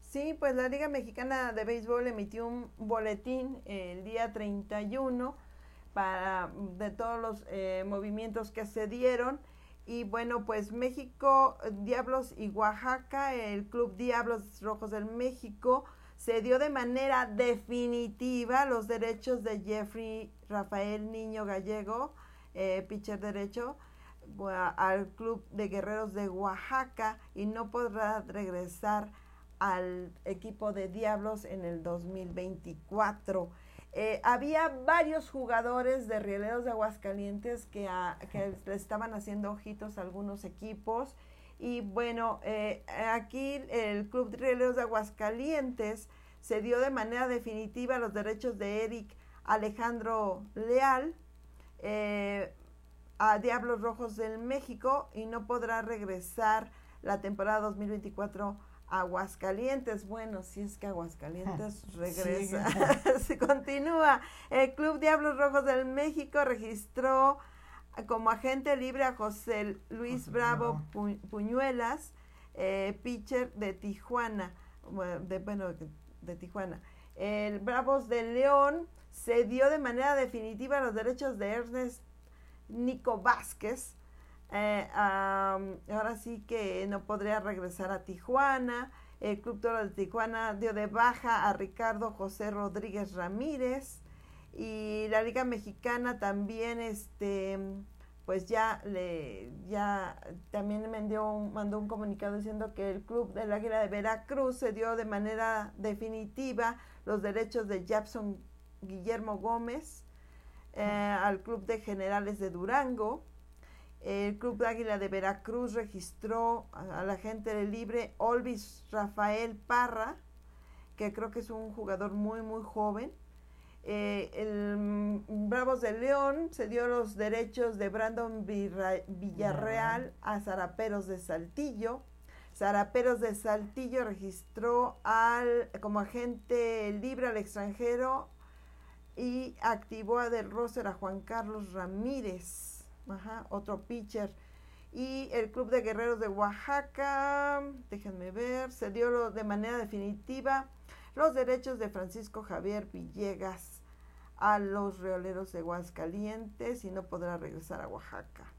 Sí, 0.01 0.37
pues 0.39 0.55
la 0.55 0.69
Liga 0.69 0.89
Mexicana 0.89 1.53
de 1.53 1.65
Béisbol 1.65 2.07
emitió 2.07 2.47
un 2.47 2.71
boletín 2.77 3.63
el 3.65 4.05
día 4.05 4.33
31 4.33 5.35
para 5.93 6.53
de 6.77 6.91
todos 6.91 7.21
los 7.21 7.45
eh, 7.49 7.85
movimientos 7.87 8.51
que 8.51 8.67
se 8.67 8.87
dieron 8.87 9.41
y 9.87 10.05
bueno, 10.05 10.45
pues 10.45 10.73
México, 10.73 11.59
Diablos 11.83 12.35
y 12.37 12.49
Oaxaca, 12.49 13.35
el 13.35 13.67
Club 13.67 13.97
Diablos 13.97 14.61
Rojos 14.63 14.91
del 14.91 15.05
México 15.05 15.85
se 16.17 16.41
dio 16.41 16.59
de 16.59 16.71
manera 16.71 17.27
definitiva 17.27 18.65
los 18.65 18.89
derechos 18.89 19.43
de 19.43 19.61
Jeffrey 19.61 20.33
Rafael 20.49 21.11
Niño 21.11 21.45
Gallego, 21.45 22.15
eh, 22.55 22.85
pitcher 22.89 23.21
derecho, 23.21 23.77
al 24.77 25.09
Club 25.11 25.45
de 25.51 25.69
Guerreros 25.69 26.15
de 26.15 26.29
Oaxaca 26.29 27.19
y 27.35 27.47
no 27.47 27.71
podrá 27.71 28.23
regresar 28.23 29.11
al 29.59 30.13
equipo 30.25 30.73
de 30.73 30.89
Diablos 30.89 31.45
en 31.45 31.65
el 31.65 31.83
2024. 31.83 33.51
Eh, 33.93 34.21
había 34.25 34.69
varios 34.85 35.31
jugadores 35.31 36.09
de 36.09 36.19
Rieleros 36.19 36.65
de 36.65 36.73
Aguascalientes 36.73 37.67
que, 37.67 37.89
que 38.33 38.57
le 38.67 38.75
estaban 38.75 39.15
haciendo 39.15 39.53
ojitos 39.53 39.99
a 39.99 40.01
algunos 40.01 40.45
equipos 40.45 41.15
Y 41.61 41.81
bueno, 41.81 42.41
eh, 42.43 42.83
aquí 43.13 43.63
el 43.71 44.11
Club 44.11 44.31
de 44.31 44.39
Rieleros 44.39 44.75
de 44.75 44.83
Aguascalientes 44.83 46.09
se 46.41 46.61
dio 46.61 46.81
de 46.81 46.91
manera 46.91 47.29
definitiva 47.29 47.99
los 47.99 48.13
derechos 48.13 48.59
de 48.59 48.85
Eric 48.85 49.17
Alejandro 49.45 50.43
Leal 50.55 51.15
eh, 51.87 52.53
a 53.31 53.39
Diablos 53.39 53.81
Rojos 53.81 54.17
del 54.17 54.39
México 54.39 55.09
y 55.15 55.27
no 55.27 55.47
podrá 55.47 55.83
regresar 55.83 56.71
la 57.03 57.21
temporada 57.21 57.61
2024 57.61 58.57
a 58.89 59.01
Aguascalientes. 59.01 60.07
Bueno, 60.07 60.43
si 60.43 60.61
es 60.61 60.77
que 60.77 60.87
Aguascalientes 60.89 61.85
regresa. 61.97 63.19
se 63.19 63.39
continúa. 63.47 64.21
El 64.51 64.75
Club 64.75 65.01
Diablos 65.01 65.39
Rojos 65.39 65.65
del 65.65 65.87
México 65.87 66.45
registró 66.45 67.39
como 68.07 68.31
agente 68.31 68.77
libre 68.77 69.05
a 69.05 69.15
José 69.15 69.79
Luis 69.89 70.29
Bravo 70.31 70.83
Puñuelas, 71.31 72.13
eh, 72.55 72.99
pitcher 73.03 73.53
de 73.55 73.73
Tijuana, 73.73 74.53
de, 75.23 75.39
bueno, 75.39 75.73
de, 75.73 76.37
Tijuana. 76.37 76.81
El 77.15 77.61
Bravos 77.61 78.09
de 78.09 78.23
León 78.23 78.89
cedió 79.13 79.71
de 79.71 79.79
manera 79.79 80.17
definitiva 80.17 80.81
los 80.81 80.95
derechos 80.95 81.39
de 81.39 81.53
Ernest 81.53 82.03
Nico 82.69 83.19
Vázquez. 83.23 83.97
Eh, 84.53 84.89
ahora 84.95 86.17
sí 86.17 86.45
que 86.47 86.87
no 86.87 87.05
podría 87.07 87.41
regresar 87.41 87.91
a 87.91 88.05
Tijuana. 88.05 88.93
El 89.21 89.41
Club 89.41 89.61
Toro 89.61 89.83
de 89.83 89.91
Tijuana 89.91 90.55
dio 90.55 90.73
de 90.75 90.87
baja 90.87 91.49
a 91.49 91.53
Ricardo 91.55 92.13
José 92.13 92.51
Rodríguez 92.51 93.15
Ramírez 93.15 94.03
y 94.53 95.07
la 95.09 95.23
Liga 95.23 95.45
Mexicana 95.45 96.19
también 96.19 96.81
este 96.81 97.59
pues 98.25 98.47
ya 98.47 98.81
le 98.85 99.53
ya 99.69 100.19
también 100.51 100.91
me 100.91 101.01
mandó 101.01 101.79
un 101.79 101.89
comunicado 101.89 102.37
diciendo 102.37 102.75
que 102.75 102.91
el 102.91 103.03
club 103.03 103.35
del 103.35 103.53
Águila 103.53 103.81
de 103.81 103.89
Veracruz 103.89 104.59
se 104.59 104.73
dio 104.73 104.97
de 104.97 105.05
manera 105.05 105.75
definitiva 105.77 106.79
los 107.05 107.21
derechos 107.21 107.69
de 107.69 107.85
Jackson 107.85 108.39
Guillermo 108.81 109.39
Gómez 109.39 110.04
eh, 110.75 110.83
al 110.83 111.43
club 111.43 111.67
de 111.67 111.81
generales 111.81 112.39
de 112.39 112.51
Durango. 112.51 113.25
El 114.01 114.39
club 114.39 114.59
de 114.59 114.67
Águila 114.67 114.99
de 114.99 115.09
Veracruz 115.09 115.73
registró 115.73 116.67
a, 116.73 117.05
la 117.05 117.17
gente 117.17 117.65
libre 117.65 118.15
Olvis 118.19 118.85
Rafael 118.91 119.57
Parra 119.57 120.17
que 120.97 121.13
creo 121.13 121.31
que 121.31 121.41
es 121.41 121.51
un 121.51 121.73
jugador 121.73 122.13
muy 122.13 122.43
muy 122.43 122.63
joven. 122.63 123.13
Eh, 123.83 124.31
el 124.35 125.23
Bravos 125.29 125.83
de 125.83 125.93
León 125.93 126.49
se 126.53 126.69
dio 126.69 126.87
los 126.87 127.17
derechos 127.17 127.77
de 127.77 127.91
Brandon 127.91 128.47
Villarreal 128.47 130.15
a 130.23 130.41
Zaraperos 130.41 131.07
de 131.07 131.19
Saltillo. 131.19 132.03
Zaraperos 132.55 133.21
de 133.21 133.35
Saltillo 133.35 134.05
registró 134.05 135.01
al 135.03 135.71
como 135.81 136.01
agente 136.01 136.93
libre 136.93 137.27
al 137.27 137.37
extranjero 137.37 138.31
y 139.17 139.57
activó 139.61 140.19
a 140.19 140.31
del 140.31 140.51
roster 140.51 140.87
a 140.87 140.95
Juan 140.95 141.21
Carlos 141.21 141.73
Ramírez, 141.73 142.85
otro 143.49 143.83
pitcher. 143.83 144.35
Y 144.93 145.29
el 145.33 145.51
Club 145.51 145.71
de 145.71 145.81
Guerreros 145.81 146.21
de 146.21 146.29
Oaxaca, 146.29 147.63
déjenme 147.91 148.31
ver, 148.31 148.71
se 148.71 148.91
dio 148.91 149.31
de 149.31 149.45
manera 149.45 149.77
definitiva 149.77 150.69
los 151.15 151.35
derechos 151.35 151.79
de 151.79 151.89
Francisco 151.89 152.43
Javier 152.43 152.87
Villegas 152.93 153.83
a 154.37 154.59
los 154.59 154.99
reoleros 154.99 155.53
de 155.53 155.61
Aguascalientes 155.61 156.85
y 156.85 156.91
no 156.91 157.05
podrá 157.05 157.37
regresar 157.37 157.81
a 157.81 157.89
Oaxaca. 157.89 158.53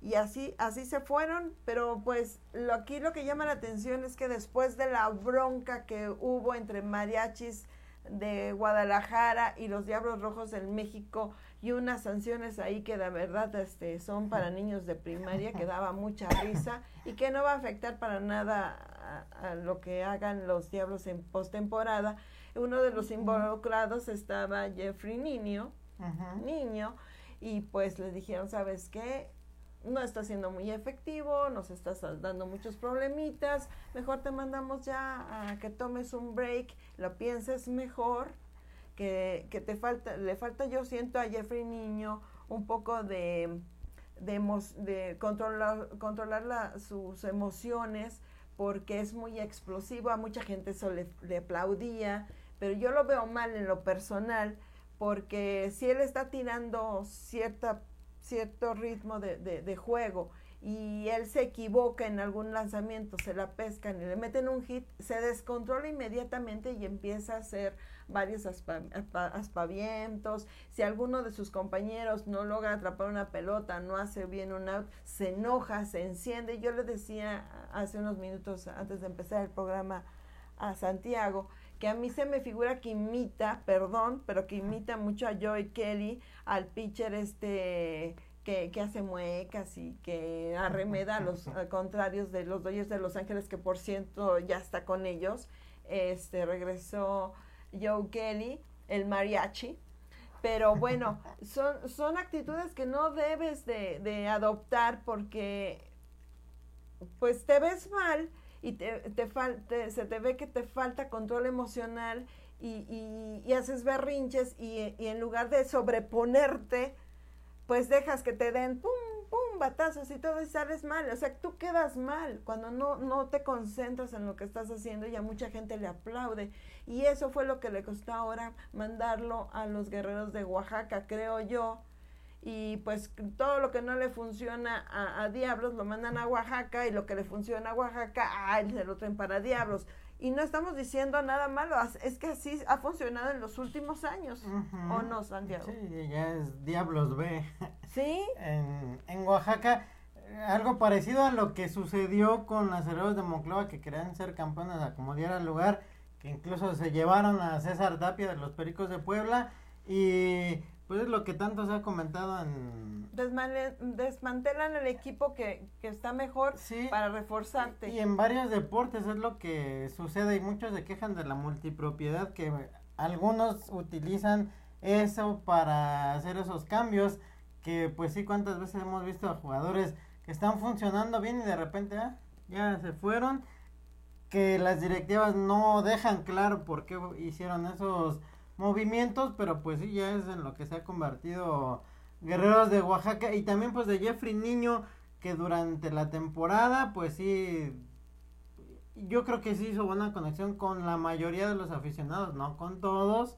Y 0.00 0.14
así, 0.14 0.54
así 0.58 0.86
se 0.86 1.00
fueron, 1.00 1.54
pero 1.64 2.02
pues 2.04 2.40
lo, 2.52 2.72
aquí 2.72 3.00
lo 3.00 3.12
que 3.12 3.24
llama 3.24 3.46
la 3.46 3.52
atención 3.52 4.04
es 4.04 4.16
que 4.16 4.28
después 4.28 4.76
de 4.76 4.90
la 4.90 5.08
bronca 5.08 5.86
que 5.86 6.08
hubo 6.08 6.54
entre 6.54 6.82
mariachis 6.82 7.66
de 8.10 8.52
Guadalajara 8.52 9.54
y 9.56 9.68
los 9.68 9.86
Diablos 9.86 10.20
Rojos 10.20 10.50
del 10.50 10.66
México 10.68 11.34
y 11.60 11.72
unas 11.72 12.02
sanciones 12.02 12.58
ahí 12.58 12.82
que 12.82 12.96
de 12.96 13.10
verdad 13.10 13.54
este, 13.56 13.98
son 14.00 14.28
para 14.28 14.50
niños 14.50 14.86
de 14.86 14.94
primaria, 14.94 15.52
que 15.52 15.66
daba 15.66 15.92
mucha 15.92 16.28
risa 16.28 16.82
y 17.04 17.12
que 17.14 17.30
no 17.30 17.42
va 17.42 17.52
a 17.52 17.56
afectar 17.56 17.98
para 17.98 18.20
nada 18.20 19.28
a, 19.42 19.54
lo 19.54 19.80
que 19.80 20.04
hagan 20.04 20.46
los 20.46 20.70
Diablos 20.70 21.06
en 21.06 21.22
postemporada. 21.22 22.16
Uno 22.54 22.82
de 22.82 22.90
los 22.90 23.10
involucrados 23.10 24.08
estaba 24.08 24.70
Jeffrey 24.70 25.16
Niño, 25.16 25.72
niño, 26.44 26.96
y 27.40 27.60
pues 27.60 27.98
le 27.98 28.10
dijeron, 28.10 28.48
¿sabes 28.48 28.88
qué? 28.88 29.30
No 29.88 30.00
está 30.00 30.24
siendo 30.24 30.50
muy 30.50 30.70
efectivo, 30.70 31.48
nos 31.50 31.70
estás 31.70 32.00
dando 32.20 32.46
muchos 32.46 32.76
problemitas, 32.76 33.68
mejor 33.94 34.22
te 34.22 34.30
mandamos 34.30 34.84
ya 34.84 35.50
a 35.50 35.58
que 35.58 35.70
tomes 35.70 36.12
un 36.12 36.34
break, 36.34 36.74
lo 36.96 37.16
pienses 37.16 37.68
mejor, 37.68 38.28
que, 38.96 39.46
que 39.50 39.60
te 39.60 39.76
falta, 39.76 40.16
le 40.16 40.36
falta 40.36 40.66
yo 40.66 40.84
siento 40.84 41.18
a 41.18 41.24
Jeffrey 41.24 41.64
Niño 41.64 42.20
un 42.48 42.66
poco 42.66 43.02
de, 43.02 43.60
de, 44.20 44.40
de 44.76 45.16
controlar, 45.18 45.88
controlar 45.98 46.78
sus 46.80 47.24
emociones, 47.24 48.20
porque 48.56 49.00
es 49.00 49.14
muy 49.14 49.38
explosivo, 49.38 50.10
a 50.10 50.16
mucha 50.16 50.42
gente 50.42 50.72
eso 50.72 50.90
le 50.90 51.36
aplaudía, 51.36 52.26
pero 52.58 52.72
yo 52.72 52.90
lo 52.90 53.04
veo 53.04 53.26
mal 53.26 53.54
en 53.54 53.66
lo 53.68 53.84
personal, 53.84 54.58
porque 54.98 55.70
si 55.72 55.88
él 55.88 56.00
está 56.00 56.28
tirando 56.28 57.04
cierta 57.04 57.82
cierto 58.28 58.74
ritmo 58.74 59.20
de, 59.20 59.38
de, 59.38 59.76
juego 59.76 60.30
y 60.60 61.08
él 61.08 61.26
se 61.26 61.40
equivoca 61.40 62.06
en 62.06 62.20
algún 62.20 62.52
lanzamiento, 62.52 63.16
se 63.22 63.32
la 63.32 63.52
pescan 63.52 64.02
y 64.02 64.04
le 64.04 64.16
meten 64.16 64.48
un 64.48 64.62
hit, 64.62 64.86
se 64.98 65.20
descontrola 65.20 65.88
inmediatamente 65.88 66.72
y 66.72 66.84
empieza 66.84 67.34
a 67.34 67.38
hacer 67.38 67.76
varios 68.06 68.44
aspavientos. 68.44 70.46
Si 70.70 70.82
alguno 70.82 71.22
de 71.22 71.30
sus 71.30 71.50
compañeros 71.50 72.26
no 72.26 72.44
logra 72.44 72.74
atrapar 72.74 73.08
una 73.08 73.30
pelota, 73.30 73.80
no 73.80 73.96
hace 73.96 74.26
bien 74.26 74.52
un 74.52 74.68
out, 74.68 74.88
se 75.04 75.30
enoja, 75.30 75.84
se 75.84 76.04
enciende. 76.04 76.60
Yo 76.60 76.72
le 76.72 76.82
decía 76.82 77.46
hace 77.72 77.98
unos 77.98 78.18
minutos 78.18 78.66
antes 78.66 79.00
de 79.00 79.06
empezar 79.06 79.42
el 79.42 79.50
programa 79.50 80.04
a 80.56 80.74
Santiago 80.74 81.48
que 81.78 81.88
a 81.88 81.94
mí 81.94 82.10
se 82.10 82.24
me 82.24 82.40
figura 82.40 82.80
que 82.80 82.90
imita, 82.90 83.62
perdón, 83.64 84.22
pero 84.26 84.46
que 84.46 84.56
imita 84.56 84.96
mucho 84.96 85.26
a 85.26 85.36
Joey 85.40 85.70
Kelly, 85.70 86.20
al 86.44 86.66
pitcher 86.66 87.14
este 87.14 88.16
que, 88.44 88.70
que 88.70 88.80
hace 88.80 89.02
muecas 89.02 89.76
y 89.76 89.94
que 90.02 90.56
arremeda 90.56 91.16
a 91.16 91.20
los 91.20 91.48
contrarios 91.68 92.32
de 92.32 92.44
los 92.44 92.62
Dodgers 92.62 92.88
de 92.88 92.98
Los 92.98 93.16
Ángeles, 93.16 93.48
que 93.48 93.58
por 93.58 93.78
cierto 93.78 94.38
ya 94.38 94.58
está 94.58 94.84
con 94.84 95.06
ellos. 95.06 95.48
Este 95.84 96.46
regresó 96.46 97.34
Joe 97.78 98.08
Kelly, 98.10 98.60
el 98.88 99.06
mariachi. 99.06 99.78
Pero 100.40 100.76
bueno, 100.76 101.20
son, 101.42 101.88
son 101.88 102.16
actitudes 102.16 102.74
que 102.74 102.86
no 102.86 103.10
debes 103.10 103.66
de, 103.66 104.00
de 104.00 104.28
adoptar 104.28 105.02
porque 105.04 105.84
pues 107.18 107.44
te 107.46 107.60
ves 107.60 107.90
mal 107.90 108.30
y 108.62 108.72
te, 108.72 109.00
te, 109.10 109.90
se 109.90 110.04
te 110.04 110.18
ve 110.18 110.36
que 110.36 110.46
te 110.46 110.62
falta 110.62 111.08
control 111.08 111.46
emocional 111.46 112.26
y, 112.60 113.42
y, 113.44 113.52
haces 113.52 113.84
berrinches 113.84 114.56
y, 114.58 114.94
y, 114.98 115.06
en 115.06 115.20
lugar 115.20 115.48
de 115.48 115.64
sobreponerte, 115.64 116.94
pues 117.66 117.88
dejas 117.88 118.22
que 118.22 118.32
te 118.32 118.50
den 118.50 118.80
pum, 118.80 118.90
pum, 119.30 119.58
batazos 119.58 120.10
y 120.10 120.18
todo 120.18 120.42
y 120.42 120.46
sales 120.46 120.82
mal. 120.82 121.08
O 121.10 121.16
sea, 121.16 121.36
tú 121.38 121.56
quedas 121.56 121.96
mal 121.96 122.40
cuando 122.44 122.70
no, 122.70 122.96
no 122.96 123.26
te 123.26 123.44
concentras 123.44 124.12
en 124.12 124.26
lo 124.26 124.34
que 124.34 124.44
estás 124.44 124.70
haciendo 124.70 125.06
y 125.06 125.14
a 125.14 125.22
mucha 125.22 125.50
gente 125.50 125.76
le 125.76 125.86
aplaude. 125.86 126.50
Y 126.86 127.04
eso 127.04 127.30
fue 127.30 127.44
lo 127.44 127.60
que 127.60 127.70
le 127.70 127.84
costó 127.84 128.12
ahora 128.12 128.54
mandarlo 128.72 129.48
a 129.52 129.66
los 129.66 129.90
guerreros 129.90 130.32
de 130.32 130.44
Oaxaca, 130.44 131.06
creo 131.06 131.40
yo 131.40 131.78
y 132.50 132.78
pues 132.78 133.12
todo 133.36 133.60
lo 133.60 133.70
que 133.70 133.82
no 133.82 133.94
le 133.94 134.08
funciona 134.08 134.86
a, 134.90 135.28
Diablos 135.28 135.74
lo 135.74 135.84
mandan 135.84 136.16
a 136.16 136.26
Oaxaca 136.26 136.86
y 136.86 136.90
lo 136.90 137.04
que 137.04 137.14
le 137.14 137.22
funciona 137.22 137.70
a 137.70 137.74
Oaxaca, 137.74 138.26
ah, 138.26 138.62
se 138.66 138.84
lo 138.84 138.96
traen 138.96 139.18
para 139.18 139.40
Diablos. 139.40 139.86
Y 140.18 140.30
no 140.30 140.40
estamos 140.40 140.74
diciendo 140.74 141.20
nada 141.20 141.48
malo, 141.48 141.76
es 142.02 142.18
que 142.18 142.28
así 142.28 142.58
ha 142.66 142.78
funcionado 142.78 143.32
en 143.32 143.40
los 143.40 143.58
últimos 143.58 144.02
años, 144.04 144.42
¿o 144.90 145.02
no, 145.02 145.24
Santiago? 145.24 145.66
Sí, 145.66 146.08
ya 146.08 146.36
es 146.36 146.64
Diablos 146.64 147.18
B. 147.18 147.44
¿Sí? 147.88 148.26
en, 148.38 148.98
en 149.08 149.28
Oaxaca, 149.28 149.86
algo 150.46 150.78
parecido 150.78 151.26
a 151.26 151.30
lo 151.30 151.52
que 151.52 151.68
sucedió 151.68 152.46
con 152.46 152.70
las 152.70 152.86
Heroes 152.86 153.14
de 153.14 153.24
Monclova 153.24 153.68
que 153.68 153.82
querían 153.82 154.14
ser 154.16 154.34
campeones 154.34 154.80
a 154.80 154.94
como 154.94 155.14
diera 155.14 155.38
lugar, 155.38 155.82
que 156.18 156.30
incluso 156.30 156.74
se 156.74 156.92
llevaron 156.92 157.42
a 157.42 157.60
César 157.60 157.98
Tapia 157.98 158.28
de 158.28 158.36
los 158.36 158.52
Pericos 158.52 158.88
de 158.88 159.00
Puebla 159.00 159.52
y 159.86 160.62
pues 160.88 161.02
es 161.02 161.08
lo 161.08 161.22
que 161.22 161.34
tanto 161.34 161.66
se 161.66 161.74
ha 161.74 161.82
comentado 161.82 162.40
en... 162.40 163.08
desmantelan 163.12 164.74
el 164.74 164.86
equipo 164.86 165.34
que, 165.34 165.68
que 165.80 165.88
está 165.88 166.14
mejor 166.14 166.54
para 166.90 167.10
reforzarte. 167.10 167.90
Y 167.90 168.00
en 168.00 168.16
varios 168.16 168.50
deportes 168.50 169.06
es 169.06 169.16
lo 169.16 169.38
que 169.38 169.90
sucede 169.94 170.36
y 170.36 170.40
muchos 170.40 170.74
se 170.74 170.84
quejan 170.84 171.14
de 171.14 171.24
la 171.24 171.34
multipropiedad 171.34 172.32
que 172.32 172.50
algunos 172.96 173.68
utilizan 173.70 174.50
eso 174.80 175.42
para 175.44 176.14
hacer 176.14 176.38
esos 176.38 176.64
cambios 176.64 177.18
que 177.62 177.92
pues 177.94 178.14
sí 178.14 178.24
cuántas 178.24 178.58
veces 178.58 178.80
hemos 178.80 179.04
visto 179.04 179.28
a 179.28 179.34
jugadores 179.34 179.94
que 180.22 180.32
están 180.32 180.58
funcionando 180.58 181.20
bien 181.20 181.40
y 181.40 181.44
de 181.44 181.56
repente 181.56 181.98
ah, 181.98 182.16
ya 182.48 182.78
se 182.80 182.92
fueron. 182.94 183.44
Que 184.30 184.58
las 184.58 184.80
directivas 184.82 185.34
no 185.34 185.82
dejan 185.82 186.22
claro 186.22 186.64
por 186.64 186.84
qué 186.84 186.98
hicieron 187.18 187.66
esos 187.66 188.20
movimientos, 188.58 189.32
pero 189.38 189.62
pues 189.62 189.80
sí, 189.80 189.92
ya 189.92 190.10
es 190.10 190.26
en 190.28 190.44
lo 190.44 190.54
que 190.54 190.66
se 190.66 190.76
ha 190.76 190.84
convertido 190.84 191.82
Guerreros 192.20 192.70
de 192.70 192.82
Oaxaca 192.82 193.34
y 193.34 193.42
también 193.42 193.72
pues 193.72 193.86
de 193.86 193.98
Jeffrey 193.98 194.34
Niño, 194.34 194.84
que 195.20 195.34
durante 195.34 195.90
la 195.90 196.10
temporada 196.10 196.92
pues 196.92 197.14
sí, 197.14 197.72
yo 198.94 199.24
creo 199.24 199.40
que 199.40 199.54
sí 199.54 199.68
hizo 199.68 199.86
buena 199.86 200.12
conexión 200.12 200.56
con 200.56 200.84
la 200.84 200.96
mayoría 200.96 201.48
de 201.48 201.54
los 201.54 201.70
aficionados, 201.70 202.34
no 202.34 202.56
con 202.56 202.80
todos, 202.80 203.36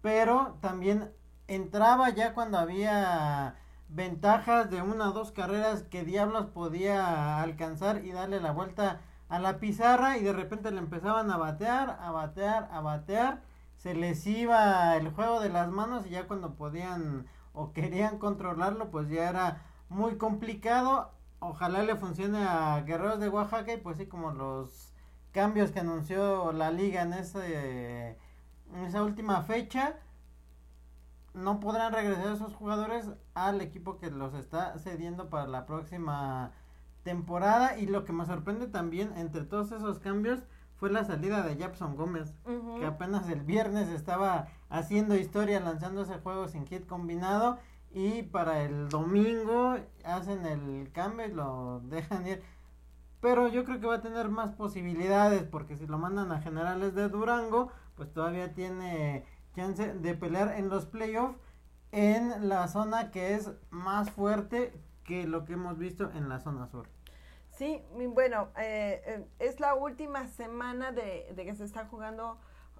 pero 0.00 0.56
también 0.60 1.12
entraba 1.46 2.10
ya 2.10 2.34
cuando 2.34 2.58
había 2.58 3.56
ventajas 3.88 4.70
de 4.70 4.82
una 4.82 5.10
o 5.10 5.12
dos 5.12 5.30
carreras 5.30 5.82
que 5.82 6.04
Diablos 6.04 6.46
podía 6.46 7.42
alcanzar 7.42 8.04
y 8.04 8.12
darle 8.12 8.40
la 8.40 8.52
vuelta 8.52 9.00
a 9.28 9.38
la 9.38 9.58
pizarra 9.58 10.16
y 10.16 10.22
de 10.22 10.32
repente 10.32 10.70
le 10.70 10.78
empezaban 10.78 11.30
a 11.30 11.36
batear, 11.36 11.98
a 12.00 12.10
batear, 12.10 12.68
a 12.72 12.80
batear, 12.80 13.42
se 13.84 13.94
les 13.94 14.26
iba 14.26 14.96
el 14.96 15.10
juego 15.10 15.40
de 15.40 15.50
las 15.50 15.70
manos 15.70 16.06
y 16.06 16.10
ya 16.10 16.26
cuando 16.26 16.54
podían 16.54 17.26
o 17.52 17.74
querían 17.74 18.18
controlarlo 18.18 18.90
pues 18.90 19.10
ya 19.10 19.28
era 19.28 19.62
muy 19.90 20.16
complicado. 20.16 21.12
Ojalá 21.38 21.82
le 21.82 21.94
funcione 21.94 22.38
a 22.44 22.80
Guerreros 22.80 23.20
de 23.20 23.28
Oaxaca 23.28 23.74
y 23.74 23.76
pues 23.76 23.98
sí 23.98 24.06
como 24.06 24.32
los 24.32 24.94
cambios 25.32 25.70
que 25.70 25.80
anunció 25.80 26.52
la 26.52 26.70
liga 26.70 27.02
en 27.02 27.12
ese 27.12 28.18
en 28.72 28.84
esa 28.86 29.02
última 29.02 29.42
fecha 29.42 29.96
no 31.34 31.60
podrán 31.60 31.92
regresar 31.92 32.28
esos 32.28 32.54
jugadores 32.54 33.10
al 33.34 33.60
equipo 33.60 33.98
que 33.98 34.10
los 34.10 34.32
está 34.32 34.78
cediendo 34.78 35.28
para 35.28 35.46
la 35.46 35.66
próxima 35.66 36.52
temporada. 37.02 37.76
Y 37.76 37.84
lo 37.86 38.06
que 38.06 38.14
me 38.14 38.24
sorprende 38.24 38.66
también 38.66 39.12
entre 39.18 39.42
todos 39.44 39.72
esos 39.72 39.98
cambios 39.98 40.40
fue 40.76 40.90
la 40.90 41.04
salida 41.04 41.42
de 41.42 41.56
Japson 41.56 41.96
Gómez, 41.96 42.34
que 42.78 42.86
apenas 42.86 43.28
el 43.28 43.42
viernes 43.42 43.88
estaba 43.88 44.48
haciendo 44.68 45.16
historia 45.16 45.60
lanzando 45.60 46.02
ese 46.02 46.18
juego 46.18 46.48
sin 46.48 46.64
kit 46.64 46.86
combinado. 46.86 47.58
Y 47.92 48.24
para 48.24 48.62
el 48.62 48.88
domingo 48.88 49.76
hacen 50.04 50.44
el 50.46 50.90
cambio 50.92 51.26
y 51.26 51.32
lo 51.32 51.80
dejan 51.84 52.26
ir. 52.26 52.42
Pero 53.20 53.48
yo 53.48 53.64
creo 53.64 53.80
que 53.80 53.86
va 53.86 53.96
a 53.96 54.02
tener 54.02 54.28
más 54.28 54.52
posibilidades 54.52 55.44
porque 55.44 55.76
si 55.76 55.86
lo 55.86 55.96
mandan 55.96 56.32
a 56.32 56.40
generales 56.40 56.94
de 56.94 57.08
Durango, 57.08 57.70
pues 57.94 58.12
todavía 58.12 58.52
tiene 58.52 59.24
chance 59.54 59.94
de 59.94 60.14
pelear 60.14 60.52
en 60.58 60.68
los 60.68 60.86
playoffs 60.86 61.38
en 61.92 62.48
la 62.48 62.66
zona 62.66 63.12
que 63.12 63.34
es 63.34 63.52
más 63.70 64.10
fuerte 64.10 64.78
que 65.04 65.28
lo 65.28 65.44
que 65.44 65.52
hemos 65.52 65.78
visto 65.78 66.10
en 66.10 66.28
la 66.28 66.40
zona 66.40 66.66
sur. 66.66 66.88
Sí, 67.56 67.80
bueno, 68.08 68.48
eh, 68.58 69.00
eh, 69.06 69.24
es 69.38 69.60
la 69.60 69.74
última 69.74 70.26
semana 70.26 70.90
de, 70.90 71.32
que 71.36 71.54
se 71.54 71.64
está 71.64 71.86
jugando 71.86 72.36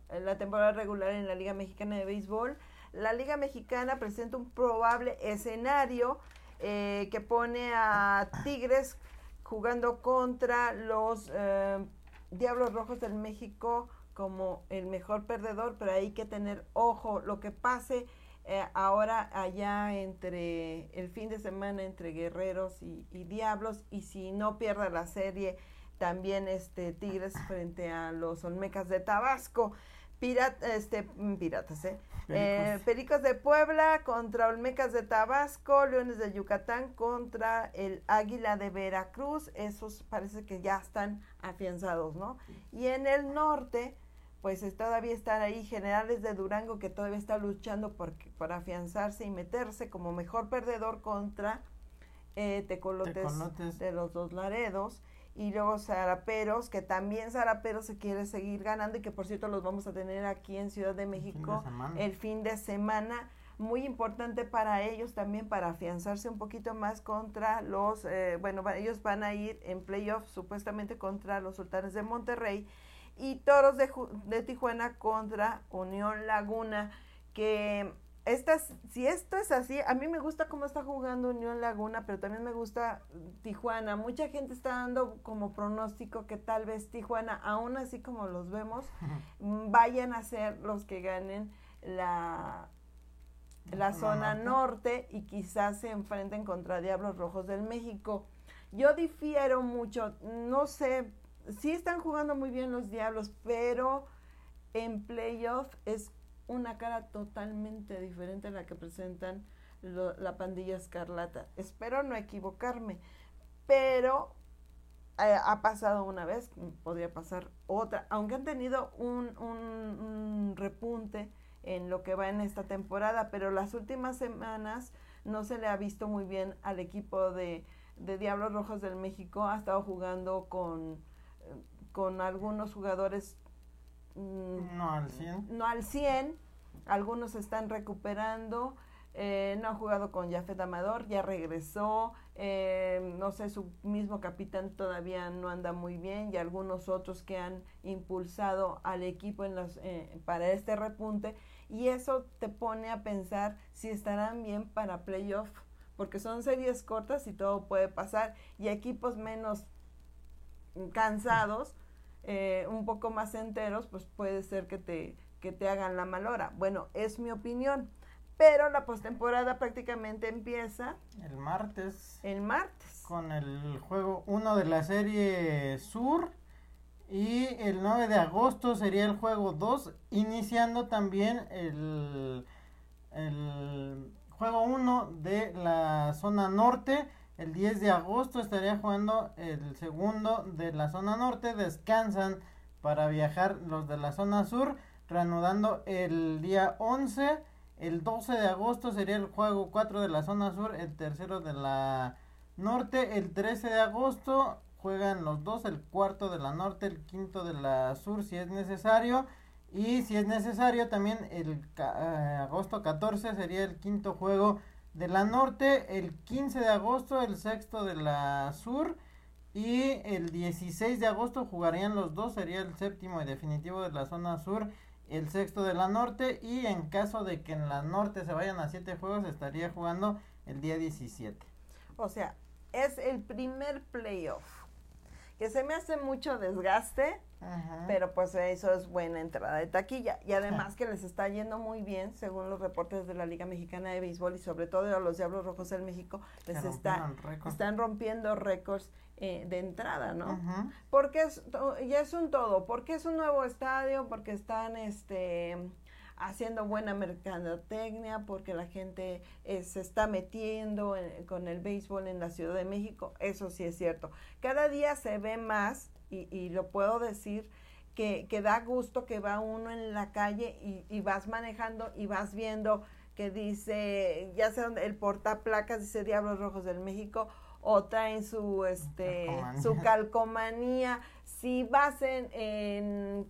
eh, 0.09 0.19
la 0.19 0.37
temporada 0.37 0.73
regular 0.73 1.11
en 1.11 1.29
la 1.29 1.37
Liga 1.37 1.55
Mexicana 1.55 1.97
de 1.97 2.05
Béisbol. 2.05 2.59
La 2.93 3.13
Liga 3.13 3.37
Mexicana 3.37 4.01
presenta 4.01 4.37
un 4.37 4.51
probable 4.51 5.17
escenario 5.21 6.19
que 6.61 7.27
pone 7.29 7.75
a 7.75 8.31
Tigres 8.43 8.97
jugando 9.43 10.01
contra 10.01 10.73
los 10.73 11.31
Diablos 12.31 12.73
Rojos 12.73 13.01
del 13.01 13.13
México 13.13 13.91
como 14.15 14.63
el 14.71 14.87
mejor 14.87 15.27
perdedor, 15.27 15.77
pero 15.79 15.93
hay 15.93 16.13
que 16.13 16.25
tener 16.25 16.65
ojo 16.73 17.21
lo 17.21 17.39
que 17.41 17.51
pase 17.51 18.07
eh, 18.47 18.65
ahora 18.75 19.31
allá 19.33 19.95
entre 19.95 20.91
el 20.93 21.09
fin 21.09 21.31
de 21.31 21.39
semana 21.39 21.83
entre 21.83 22.13
guerreros 22.13 22.83
y, 22.83 23.07
diablos 23.25 23.85
y 23.91 24.03
si 24.03 24.33
no 24.33 24.59
pierda 24.59 24.91
la 24.91 25.07
serie 25.07 25.57
también 25.97 26.47
este 26.47 26.93
Tigres 26.93 27.33
frente 27.49 27.91
a 27.91 28.13
los 28.13 28.45
Olmecas 28.45 28.89
de 28.89 29.01
Tabasco. 29.01 29.73
Pirata, 30.21 30.75
este, 30.75 31.03
mm, 31.03 31.37
piratas, 31.37 31.85
¿eh? 31.85 31.99
¿eh? 32.29 32.79
Pericos. 32.85 33.23
de 33.23 33.35
Puebla 33.35 34.03
contra 34.05 34.49
Olmecas 34.49 34.93
de 34.93 35.03
Tabasco, 35.03 35.87
Leones 35.87 36.19
de 36.19 36.33
Yucatán 36.33 36.95
contra 36.95 37.71
el 37.75 38.03
Águila 38.07 38.57
de 38.57 38.71
Veracruz, 38.71 39.51
esos 39.55 40.03
parece 40.05 40.47
que 40.47 40.61
ya 40.61 40.79
están 40.79 41.21
afianzados, 41.41 42.15
¿no? 42.15 42.39
Y 42.73 42.87
en 42.87 43.07
el 43.07 43.35
norte, 43.35 43.97
pues 44.45 44.77
todavía 44.77 45.15
están 45.15 45.41
ahí 45.41 45.65
generales 45.65 46.21
de 46.21 46.35
Durango 46.35 46.79
que 46.79 46.91
todavía 46.91 47.17
está 47.17 47.39
luchando 47.39 47.95
por, 47.95 48.13
por 48.37 48.53
afianzarse 48.53 49.25
y 49.25 49.31
meterse 49.31 49.89
como 49.89 50.13
mejor 50.13 50.51
perdedor 50.51 51.01
contra 51.01 51.63
eh, 52.37 52.63
tecolotes, 52.69 53.79
de 53.79 53.91
los 53.91 54.13
dos 54.13 54.35
Laredos. 54.35 55.03
Y 55.35 55.51
luego 55.51 55.79
Zaraperos, 55.79 56.69
que 56.69 56.83
también 56.83 57.31
Zaraperos 57.31 57.87
se 57.87 57.97
quiere 57.97 58.27
seguir 58.27 58.63
ganando 58.63 58.99
y 58.99 59.01
que 59.01 59.11
por 59.11 59.27
cierto 59.27 59.49
los 59.49 59.63
vamos 59.63 59.87
a 59.87 59.95
tener 59.95 60.27
aquí 60.27 60.59
en 60.59 60.71
Ciudad 60.71 60.95
de 60.95 61.07
México 61.07 61.65
el 61.97 62.15
fin 62.15 62.43
de 62.43 62.59
semana. 62.59 63.31
Muy 63.57 63.87
importante 63.87 64.45
para 64.45 64.83
ellos 64.83 65.15
también 65.15 65.49
para 65.49 65.71
afianzarse 65.71 66.29
un 66.29 66.37
poquito 66.37 66.75
más 66.75 67.01
contra 67.01 67.63
los, 67.63 68.05
eh, 68.05 68.37
bueno, 68.43 68.63
ellos 68.77 69.03
van 69.03 69.23
a 69.23 69.33
ir 69.33 69.59
en 69.63 69.83
playoffs 69.83 70.29
supuestamente 70.33 70.99
contra 70.99 71.41
los 71.41 71.57
sultanes 71.57 71.95
de 71.95 72.03
Monterrey 72.03 72.69
y 73.17 73.37
Toros 73.37 73.77
de, 73.77 73.91
de 74.27 74.43
Tijuana 74.43 74.99
contra 74.99 75.63
Unión 75.71 76.27
Laguna, 76.27 76.91
que 77.33 77.93
estas, 78.25 78.73
si 78.91 79.07
esto 79.07 79.37
es 79.37 79.53
así, 79.53 79.79
a 79.87 79.95
mí 79.95 80.09
me 80.09 80.19
gusta 80.19 80.49
cómo 80.49 80.65
está 80.65 80.83
jugando 80.83 81.29
Unión 81.29 81.61
Laguna, 81.61 82.07
pero 82.07 82.19
también 82.19 82.43
me 82.43 82.53
gusta 82.53 83.03
Tijuana. 83.43 83.97
Mucha 83.97 84.29
gente 84.29 84.55
está 84.55 84.71
dando 84.71 85.19
como 85.23 85.53
pronóstico 85.53 86.27
que 86.27 86.39
tal 86.39 86.65
vez 86.65 86.91
Tijuana, 86.91 87.35
aún 87.35 87.77
así 87.77 88.01
como 88.01 88.27
los 88.27 88.51
vemos, 88.51 88.87
vayan 89.39 90.15
a 90.15 90.23
ser 90.23 90.59
los 90.61 90.85
que 90.85 91.03
ganen 91.03 91.53
la, 91.83 92.69
la 93.73 93.93
zona 93.93 94.35
norte 94.35 95.07
y 95.11 95.27
quizás 95.27 95.81
se 95.81 95.91
enfrenten 95.91 96.45
contra 96.45 96.81
Diablos 96.81 97.17
Rojos 97.19 97.47
del 97.47 97.63
México. 97.63 98.27
Yo 98.73 98.95
difiero 98.95 99.63
mucho, 99.63 100.15
no 100.23 100.67
sé 100.67 101.13
sí 101.61 101.73
están 101.73 102.01
jugando 102.01 102.35
muy 102.35 102.51
bien 102.51 102.73
los 102.73 102.91
Diablos, 102.91 103.33
pero 103.43 104.07
en 104.73 105.07
playoff 105.07 105.75
es 105.85 106.11
una 106.47 106.79
cara 106.79 107.09
totalmente 107.09 108.01
diferente 108.01 108.49
a 108.49 108.51
la 108.51 108.67
que 108.67 108.75
presentan 108.75 109.45
la 109.83 110.37
pandilla 110.37 110.77
escarlata. 110.77 111.47
Espero 111.57 112.03
no 112.03 112.17
equivocarme, 112.17 112.99
pero 113.67 114.35
eh, 115.19 115.37
ha 115.45 115.63
pasado 115.63 116.05
una 116.05 116.25
vez, 116.25 116.51
podría 116.83 117.13
pasar 117.13 117.51
otra, 117.67 118.07
aunque 118.11 118.35
han 118.35 118.45
tenido 118.45 118.91
un, 118.97 119.37
un, 119.39 120.55
repunte 120.57 121.31
en 121.63 121.91
lo 121.91 122.03
que 122.03 122.15
va 122.15 122.29
en 122.29 122.41
esta 122.41 122.65
temporada, 122.65 123.31
pero 123.31 123.51
las 123.51 123.75
últimas 123.75 124.17
semanas 124.17 124.93
no 125.25 125.45
se 125.45 125.59
le 125.59 125.67
ha 125.67 125.77
visto 125.77 126.09
muy 126.09 126.25
bien 126.25 126.57
al 126.63 126.81
equipo 126.81 127.31
de, 127.31 127.65
de 127.97 128.19
Diablos 128.19 128.53
Rojos 128.53 128.81
del 128.81 128.97
México, 128.97 129.45
ha 129.45 129.57
estado 129.57 129.83
jugando 129.83 130.47
con 130.49 130.99
con 131.95 132.21
algunos 132.21 132.75
jugadores 132.75 133.39
mm, 134.17 134.77
no 134.77 134.91
al 134.91 135.09
100. 135.09 135.57
No 135.57 135.65
al 135.65 135.85
100, 135.85 136.37
algunos 136.87 137.37
están 137.37 137.71
recuperando. 137.71 138.77
Eh, 139.17 139.57
no 139.63 139.69
ha 139.69 139.75
jugado 139.75 140.11
con 140.11 140.33
Jafet 140.33 140.61
Amador, 140.61 141.07
ya 141.07 141.23
regresó, 141.23 142.15
eh, 142.35 143.15
no 143.17 143.31
sé, 143.31 143.49
su 143.49 143.71
mismo 143.85 144.21
capitán 144.21 144.71
todavía 144.71 145.31
no 145.31 145.51
anda 145.51 145.73
muy 145.73 145.99
bien 145.99 146.33
y 146.33 146.37
algunos 146.37 146.89
otros 146.89 147.23
que 147.23 147.39
han 147.39 147.63
impulsado 147.85 148.81
al 148.83 149.05
equipo 149.05 149.45
en 149.45 149.55
los, 149.55 149.77
eh, 149.85 150.21
para 150.25 150.49
este 150.49 150.75
repunte 150.75 151.37
y 151.69 151.91
eso 151.91 152.27
te 152.41 152.49
pone 152.49 152.91
a 152.91 153.05
pensar 153.05 153.57
si 153.73 153.89
estarán 153.89 154.43
bien 154.43 154.69
para 154.69 155.05
playoff, 155.05 155.49
porque 155.97 156.19
son 156.19 156.43
series 156.43 156.83
cortas 156.83 157.29
y 157.29 157.33
todo 157.33 157.69
puede 157.69 157.87
pasar 157.87 158.35
y 158.59 158.67
equipos 158.67 159.17
menos 159.17 159.69
cansados, 160.93 161.77
eh, 162.27 162.67
un 162.69 162.85
poco 162.85 163.11
más 163.11 163.35
enteros, 163.35 163.87
pues 163.87 164.07
puede 164.07 164.43
ser 164.43 164.67
que 164.67 164.79
te, 164.79 165.17
que 165.41 165.53
te 165.53 165.69
hagan 165.69 165.97
la 165.97 166.05
malora. 166.05 166.53
Bueno, 166.57 166.89
es 166.95 167.19
mi 167.19 167.31
opinión. 167.31 167.91
Pero 168.37 168.69
la 168.71 168.85
postemporada 168.85 169.59
prácticamente 169.59 170.29
empieza. 170.29 170.97
El 171.23 171.37
martes. 171.37 172.19
El 172.23 172.41
martes. 172.41 173.05
Con 173.07 173.31
el 173.31 173.79
juego 173.79 174.25
1 174.27 174.57
de 174.57 174.65
la 174.65 174.83
serie 174.83 175.79
Sur. 175.79 176.33
Y 177.09 177.47
el 177.61 177.83
9 177.83 178.09
de 178.09 178.17
agosto 178.17 178.75
sería 178.75 179.05
el 179.05 179.17
juego 179.17 179.53
2. 179.53 179.93
Iniciando 180.11 180.89
también 180.89 181.47
el, 181.51 182.45
el 183.13 184.13
juego 184.31 184.63
1 184.63 185.13
de 185.21 185.53
la 185.55 186.15
zona 186.15 186.49
norte 186.49 187.09
el 187.37 187.53
10 187.53 187.81
de 187.81 187.91
agosto 187.91 188.41
estaría 188.41 188.79
jugando 188.79 189.31
el 189.37 189.77
segundo 189.77 190.45
de 190.55 190.73
la 190.73 190.91
zona 190.91 191.17
norte. 191.17 191.55
Descansan 191.55 192.41
para 192.81 193.09
viajar 193.09 193.57
los 193.67 193.89
de 193.89 193.97
la 193.97 194.13
zona 194.13 194.45
sur. 194.45 194.77
Reanudando 195.09 195.83
el 195.87 196.41
día 196.41 196.77
11. 196.79 197.39
El 197.79 198.05
12 198.05 198.33
de 198.33 198.47
agosto 198.47 198.93
sería 198.93 199.17
el 199.17 199.27
juego 199.27 199.71
4 199.71 200.01
de 200.01 200.09
la 200.09 200.23
zona 200.23 200.53
sur. 200.53 200.75
El 200.77 200.95
tercero 200.97 201.41
de 201.41 201.53
la 201.53 202.17
Norte 202.57 203.19
el 203.19 203.33
13 203.33 203.69
de 203.69 203.81
agosto 203.81 204.59
juegan 204.79 205.25
los 205.25 205.43
dos, 205.43 205.65
el 205.65 205.81
cuarto 205.81 206.29
de 206.29 206.39
la 206.39 206.53
Norte, 206.53 206.87
el 206.87 207.01
quinto 207.01 207.43
de 207.43 207.55
la 207.55 207.97
Sur 207.97 208.23
si 208.23 208.37
es 208.37 208.49
necesario. 208.49 209.27
Y 209.73 210.03
si 210.03 210.17
es 210.17 210.29
necesario 210.29 210.89
también 210.89 211.19
el 211.33 211.61
eh, 211.79 212.39
agosto 212.41 212.81
14 212.81 213.35
sería 213.35 213.65
el 213.65 213.77
quinto 213.77 214.15
juego 214.15 214.61
de 214.95 215.09
la 215.09 215.25
Norte, 215.25 215.99
el 215.99 216.15
15 216.25 216.61
de 216.61 216.69
agosto 216.69 217.21
el 217.21 217.37
sexto 217.37 217.85
de 217.85 217.97
la 217.97 218.53
Sur 218.53 218.97
y 219.53 220.01
el 220.05 220.31
16 220.31 220.99
de 220.99 221.07
agosto 221.07 221.47
jugarían 221.47 221.95
los 221.95 222.15
dos, 222.15 222.35
sería 222.35 222.61
el 222.61 222.75
séptimo 222.77 223.23
y 223.23 223.25
definitivo 223.25 223.83
de 223.83 223.93
la 223.93 224.07
zona 224.07 224.39
sur, 224.39 224.69
el 225.09 225.31
sexto 225.31 225.63
de 225.63 225.75
la 225.75 225.87
norte. 225.87 226.41
Y 226.43 226.67
en 226.67 226.89
caso 226.89 227.23
de 227.23 227.43
que 227.43 227.53
en 227.53 227.69
la 227.69 227.83
norte 227.83 228.25
se 228.25 228.33
vayan 228.33 228.59
a 228.59 228.69
siete 228.69 228.97
juegos, 228.97 229.25
estaría 229.27 229.71
jugando 229.71 230.19
el 230.47 230.61
día 230.61 230.77
17. 230.77 231.47
O 231.97 232.09
sea, 232.09 232.35
es 232.73 232.99
el 232.99 233.21
primer 233.21 233.83
playoff 233.93 234.64
que 235.39 235.51
se 235.51 235.65
me 235.65 235.75
hace 235.75 235.97
mucho 235.97 236.39
desgaste, 236.39 237.21
pero 237.87 238.15
pues 238.15 238.35
eso 238.35 238.73
es 238.73 238.89
buena 238.89 239.21
entrada 239.21 239.57
de 239.59 239.67
taquilla. 239.67 240.19
Y 240.25 240.33
además 240.33 240.77
que 240.77 240.87
les 240.87 241.05
está 241.05 241.29
yendo 241.29 241.59
muy 241.59 241.83
bien, 241.83 242.17
según 242.17 242.49
los 242.49 242.61
reportes 242.61 243.07
de 243.07 243.15
la 243.15 243.27
Liga 243.27 243.45
Mexicana 243.45 243.91
de 243.91 244.01
Béisbol 244.01 244.37
y 244.37 244.39
sobre 244.39 244.67
todo 244.67 244.85
de 244.85 244.99
los 245.01 245.17
Diablos 245.17 245.45
Rojos 245.45 245.69
del 245.71 245.83
México, 245.83 246.21
les 246.47 246.65
está, 246.65 247.13
están 247.47 247.77
rompiendo 247.77 248.35
récords 248.35 248.91
eh, 249.17 249.45
de 249.49 249.59
entrada, 249.59 250.15
¿no? 250.15 250.41
Porque 250.91 251.23
es, 251.23 251.43
ya 251.87 252.01
es 252.01 252.13
un 252.15 252.31
todo, 252.31 252.65
porque 252.67 252.95
es 252.95 253.05
un 253.05 253.17
nuevo 253.17 253.45
estadio, 253.45 254.09
porque 254.09 254.33
están, 254.33 254.77
este 254.77 255.57
haciendo 256.17 256.65
buena 256.65 256.95
mercadotecnia 256.95 258.25
porque 258.27 258.55
la 258.55 258.67
gente 258.67 259.23
eh, 259.45 259.63
se 259.65 259.81
está 259.81 260.07
metiendo 260.07 260.97
con 261.27 261.49
el 261.49 261.61
béisbol 261.61 262.09
en 262.09 262.21
la 262.21 262.31
Ciudad 262.31 262.55
de 262.55 262.65
México, 262.65 263.15
eso 263.19 263.51
sí 263.51 263.65
es 263.65 263.77
cierto. 263.77 264.11
Cada 264.41 264.69
día 264.69 264.97
se 264.97 265.19
ve 265.19 265.37
más, 265.37 265.91
y, 266.11 266.51
lo 266.51 266.69
puedo 266.69 267.01
decir, 267.01 267.49
que, 267.97 268.27
que, 268.29 268.41
da 268.41 268.61
gusto 268.61 269.05
que 269.05 269.19
va 269.19 269.41
uno 269.41 269.71
en 269.71 269.95
la 269.95 270.13
calle 270.13 270.59
y, 270.63 270.85
y 270.89 271.01
vas 271.01 271.27
manejando 271.27 271.93
y 271.97 272.07
vas 272.07 272.35
viendo 272.35 272.85
que 273.15 273.31
dice, 273.31 274.33
ya 274.37 274.53
sea 274.53 274.67
el 274.67 274.97
portaplacas 274.97 275.81
dice 275.81 276.05
Diablos 276.05 276.39
Rojos 276.39 276.65
del 276.65 276.81
México, 276.81 277.29
o 277.61 277.85
traen 277.85 278.23
su 278.23 278.65
este 278.67 279.27
su 279.63 279.77
calcomanía. 279.81 281.01
Si 281.25 281.65
vas 281.65 282.03
en 282.03 282.29
en, 282.33 283.27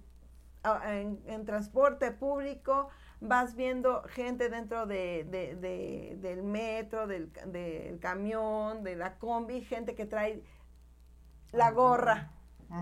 transporte 1.45 2.11
público, 2.11 2.89
vas 3.21 3.55
viendo 3.55 4.03
gente 4.05 4.49
dentro 4.49 4.87
de, 4.87 5.25
del 6.21 6.43
metro, 6.43 7.07
del, 7.07 7.31
camión, 8.01 8.83
de 8.83 8.97
la 8.97 9.19
combi, 9.19 9.63
gente 9.63 9.95
que 9.95 10.07
trae 10.07 10.43
la 11.53 11.71
gorra, 11.71 12.31